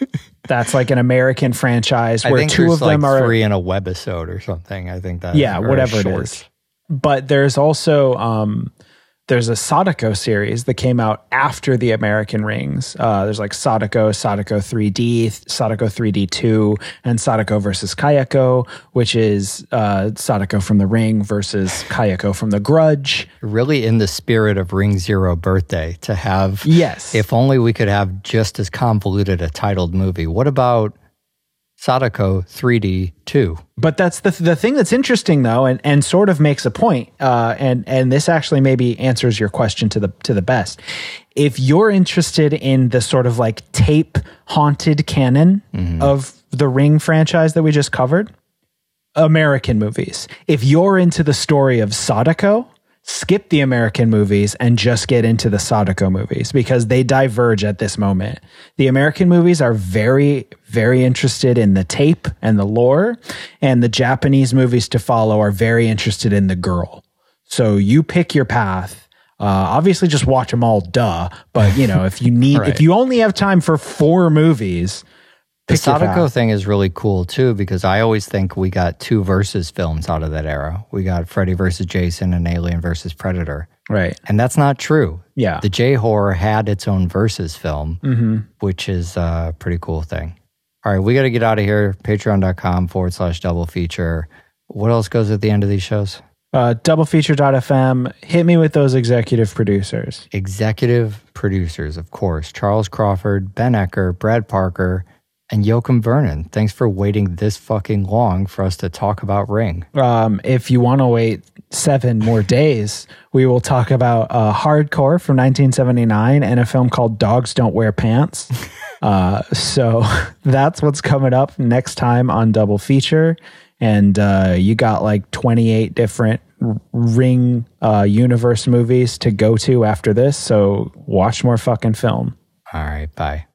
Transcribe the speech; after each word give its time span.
that's 0.49 0.72
like 0.72 0.90
an 0.90 0.96
American 0.96 1.53
franchise 1.53 2.24
I 2.24 2.30
where 2.30 2.40
think 2.40 2.51
two 2.51 2.68
there's 2.68 2.80
of 2.80 2.88
them 2.88 3.05
are 3.05 3.20
three 3.20 3.42
in 3.42 3.53
a 3.53 3.61
webisode 3.61 4.34
or 4.34 4.40
something. 4.40 4.88
I 4.88 5.01
think 5.01 5.20
that 5.20 5.34
yeah, 5.34 5.59
whatever 5.59 6.01
it 6.01 6.07
is. 6.07 6.46
But 6.88 7.28
there's 7.28 7.59
also 7.59 8.14
um, 8.14 8.72
there's 9.29 9.49
a 9.49 9.57
Sadako 9.57 10.14
series 10.14 10.64
that 10.64 10.74
came 10.74 10.99
out 10.99 11.26
after 11.33 11.76
the 11.76 11.93
American 11.93 12.45
Rings. 12.45 12.97
Uh, 12.99 13.24
there's 13.26 13.39
like 13.39 13.53
Sadako, 13.55 14.11
Sadako 14.11 14.59
3D, 14.59 15.31
Sadako 15.49 15.87
3D 15.87 16.29
2, 16.31 16.76
and 17.05 17.20
Sadako 17.20 17.59
versus 17.59 17.95
Kayako, 17.95 18.66
which 18.93 19.14
is 19.14 19.66
uh, 19.70 20.11
Sadako 20.16 20.61
from 20.61 20.79
the 20.79 20.87
Ring 20.87 21.22
versus 21.22 21.85
Kayako 21.85 22.35
from 22.35 22.51
the 22.51 22.61
Grudge. 22.61 23.29
Really, 23.43 23.85
in 23.85 23.99
the 23.99 24.09
spirit 24.09 24.57
of 24.57 24.72
Ring 24.72 24.99
Zero 24.99 25.37
Birthday, 25.37 25.97
to 26.01 26.14
have 26.14 26.64
Yes. 26.64 27.14
if 27.14 27.33
only 27.33 27.59
we 27.59 27.72
could 27.74 27.89
have 27.89 28.22
just 28.22 28.59
as 28.59 28.70
convoluted 28.70 29.43
a 29.43 29.51
titled 29.51 29.95
movie. 29.95 30.26
What 30.26 30.47
about 30.47 30.95
Sadako 31.81 32.43
3D 32.43 33.12
2? 33.24 33.57
But 33.76 33.97
that's 33.97 34.20
the 34.20 34.33
the 34.33 34.57
thing 34.57 34.74
that's 34.74 34.93
interesting 34.93 35.45
though, 35.45 35.64
and, 35.64 35.81
and 35.85 36.05
sort 36.05 36.29
of 36.29 36.41
makes 36.41 36.66
a 36.66 36.72
point. 36.72 37.09
Uh, 37.20 37.55
and 37.57 37.85
and 37.87 38.11
this 38.11 38.29
actually 38.29 38.61
maybe 38.61 38.99
answers 38.99 39.39
your 39.39 39.49
question 39.49 39.89
to 39.91 40.01
the 40.01 40.09
to 40.24 40.35
the 40.35 40.43
best. 40.43 40.81
If 41.37 41.61
you're 41.61 41.89
interested 41.89 42.53
in 42.53 42.89
the 42.89 43.01
sort 43.01 43.26
of 43.26 43.39
like 43.39 43.70
tape 43.70 44.18
haunted 44.47 45.07
canon 45.07 45.62
of 46.03 46.43
the 46.51 46.66
Ring 46.66 46.99
franchise 46.99 47.55
that 47.55 47.62
we 47.62 47.70
just 47.70 47.93
covered, 47.93 48.35
American 49.14 49.79
movies. 49.79 50.26
If 50.49 50.64
you're 50.64 50.99
into 50.99 51.22
the 51.22 51.35
story 51.35 51.79
of 51.79 51.95
Sadako, 51.95 52.66
skip 53.11 53.49
the 53.49 53.61
American 53.61 54.11
movies 54.11 54.55
and 54.57 54.79
just 54.79 55.09
get 55.09 55.25
into 55.25 55.49
the 55.49 55.59
Sadako 55.59 56.11
movies 56.11 56.53
because 56.53 56.89
they 56.89 57.03
diverge 57.03 57.65
at 57.65 57.79
this 57.79 57.97
moment. 57.97 58.39
The 58.77 58.87
American 58.87 59.31
movies 59.31 59.63
are 59.63 59.73
very, 59.73 60.47
very 60.67 61.05
interested 61.05 61.57
in 61.57 61.73
the 61.73 61.85
tape 61.85 62.29
and 62.43 62.59
the 62.59 62.67
lore, 62.67 63.17
and 63.63 63.83
the 63.83 63.89
Japanese 63.89 64.53
movies 64.53 64.91
to 64.91 64.99
follow 64.99 65.41
are 65.41 65.51
very 65.51 65.89
interested 65.89 66.35
in 66.35 66.49
the 66.49 66.55
girl. 66.57 67.03
So 67.45 67.77
you 67.79 68.03
pick 68.03 68.35
your 68.35 68.45
path. 68.45 69.09
Uh, 69.41 69.45
obviously, 69.47 70.07
just 70.09 70.27
watch 70.27 70.51
them 70.51 70.63
all, 70.63 70.83
duh. 70.83 71.31
But 71.55 71.79
you 71.79 71.87
know, 71.87 72.05
if 72.05 72.21
you 72.21 72.31
need, 72.31 72.59
Right. 72.59 72.69
if 72.69 72.79
you 72.81 72.93
only 72.93 73.19
have 73.19 73.33
time 73.33 73.63
for 73.63 73.79
four 73.79 74.29
movies, 74.29 75.03
The 75.69 75.77
Sadako 75.77 76.29
thing 76.29 76.49
is 76.51 76.66
really 76.66 76.91
cool 76.91 77.25
too 77.25 77.55
because 77.55 77.85
I 77.85 78.01
always 78.01 78.27
think 78.27 78.57
we 78.57 78.71
got 78.71 78.99
two 79.01 79.23
versus 79.23 79.71
films 79.71 80.09
out 80.09 80.23
of 80.23 80.31
that 80.31 80.47
era. 80.47 80.85
We 80.91 81.05
got 81.05 81.29
Freddy 81.29 81.53
versus 81.53 81.85
Jason 81.87 82.33
and 82.33 82.49
Alien 82.49 82.81
versus 82.81 83.12
Predator. 83.12 83.69
right? 83.91 84.19
And 84.29 84.41
that's 84.41 84.57
not 84.57 84.79
true. 84.79 85.23
Yeah. 85.35 85.61
The 85.61 85.69
J 85.69 85.95
horror 85.95 86.33
had 86.33 86.69
its 86.69 86.89
own 86.89 87.07
versus 87.09 87.55
film, 87.57 87.99
Mm-hmm. 88.03 88.39
which 88.61 88.89
is 88.89 89.16
a 89.16 89.55
pretty 89.59 89.79
cool 89.81 90.03
thing. 90.03 90.35
All 90.85 90.93
right, 90.93 91.01
we 91.01 91.12
got 91.14 91.23
to 91.23 91.31
get 91.31 91.43
out 91.43 91.59
of 91.59 91.64
here. 91.64 91.95
Patreon.com 92.05 92.89
forward 92.89 93.12
slash 93.12 93.41
double 93.41 93.66
feature. 93.66 94.27
What 94.69 94.91
else 94.91 95.09
goes 95.09 95.31
at 95.31 95.41
the 95.43 95.51
end 95.51 95.62
of 95.64 95.69
these 95.71 95.83
shows? 95.83 96.23
uh, 96.55 96.75
doublefeature.fm. 96.83 98.12
Hit 98.25 98.45
me 98.47 98.57
with 98.57 98.73
those 98.73 98.95
executive 98.95 99.55
producers. 99.55 100.29
Executive 100.33 101.23
producers, 101.35 101.97
of 101.97 102.11
course, 102.11 102.53
Charles 102.53 102.89
Crawford, 102.89 103.55
Ben 103.55 103.73
Ecker, 103.75 104.19
Brad 104.19 104.49
Parker, 104.49 105.05
and 105.51 105.64
Joachim 105.64 106.03
Vernon. 106.03 106.44
Thanks 106.44 106.72
for 106.72 106.88
waiting 106.88 107.36
this 107.36 107.57
fucking 107.57 108.05
long 108.05 108.46
for 108.46 108.64
us 108.64 108.76
to 108.78 108.88
talk 108.88 109.22
about 109.22 109.49
Ring. 109.49 109.86
Um, 109.94 110.40
if 110.44 110.70
you 110.70 110.80
want 110.80 111.01
to 111.01 111.07
wait 111.07 111.42
seven 111.70 112.18
more 112.18 112.42
days, 112.42 113.07
we 113.32 113.46
will 113.46 113.61
talk 113.61 113.90
about 113.90 114.26
uh, 114.30 114.53
Hardcore 114.53 115.20
from 115.20 115.36
1979 115.36 116.42
and 116.42 116.61
a 116.61 116.66
film 116.66 116.90
called 116.90 117.18
Dogs 117.18 117.55
Don't 117.55 117.74
Wear 117.74 117.92
Pants. 117.92 118.51
uh, 119.03 119.42
so 119.53 120.05
that's 120.44 120.82
what's 120.82 121.01
coming 121.01 121.32
up 121.32 121.59
next 121.59 121.94
time 121.94 122.30
on 122.30 122.53
Double 122.53 122.78
Feature. 122.78 123.36
And 123.80 124.18
uh, 124.18 124.55
you 124.59 124.74
got 124.74 125.03
like 125.03 125.30
28 125.30 125.94
different 125.94 126.40
Ring 126.92 127.64
uh, 127.80 128.05
universe 128.09 128.66
movies 128.66 129.16
to 129.18 129.30
go 129.30 129.57
to 129.59 129.84
after 129.84 130.12
this. 130.12 130.36
So 130.36 130.92
watch 131.07 131.44
more 131.44 131.57
fucking 131.57 131.94
film. 131.94 132.36
All 132.72 132.82
right, 132.82 133.14
bye. 133.14 133.47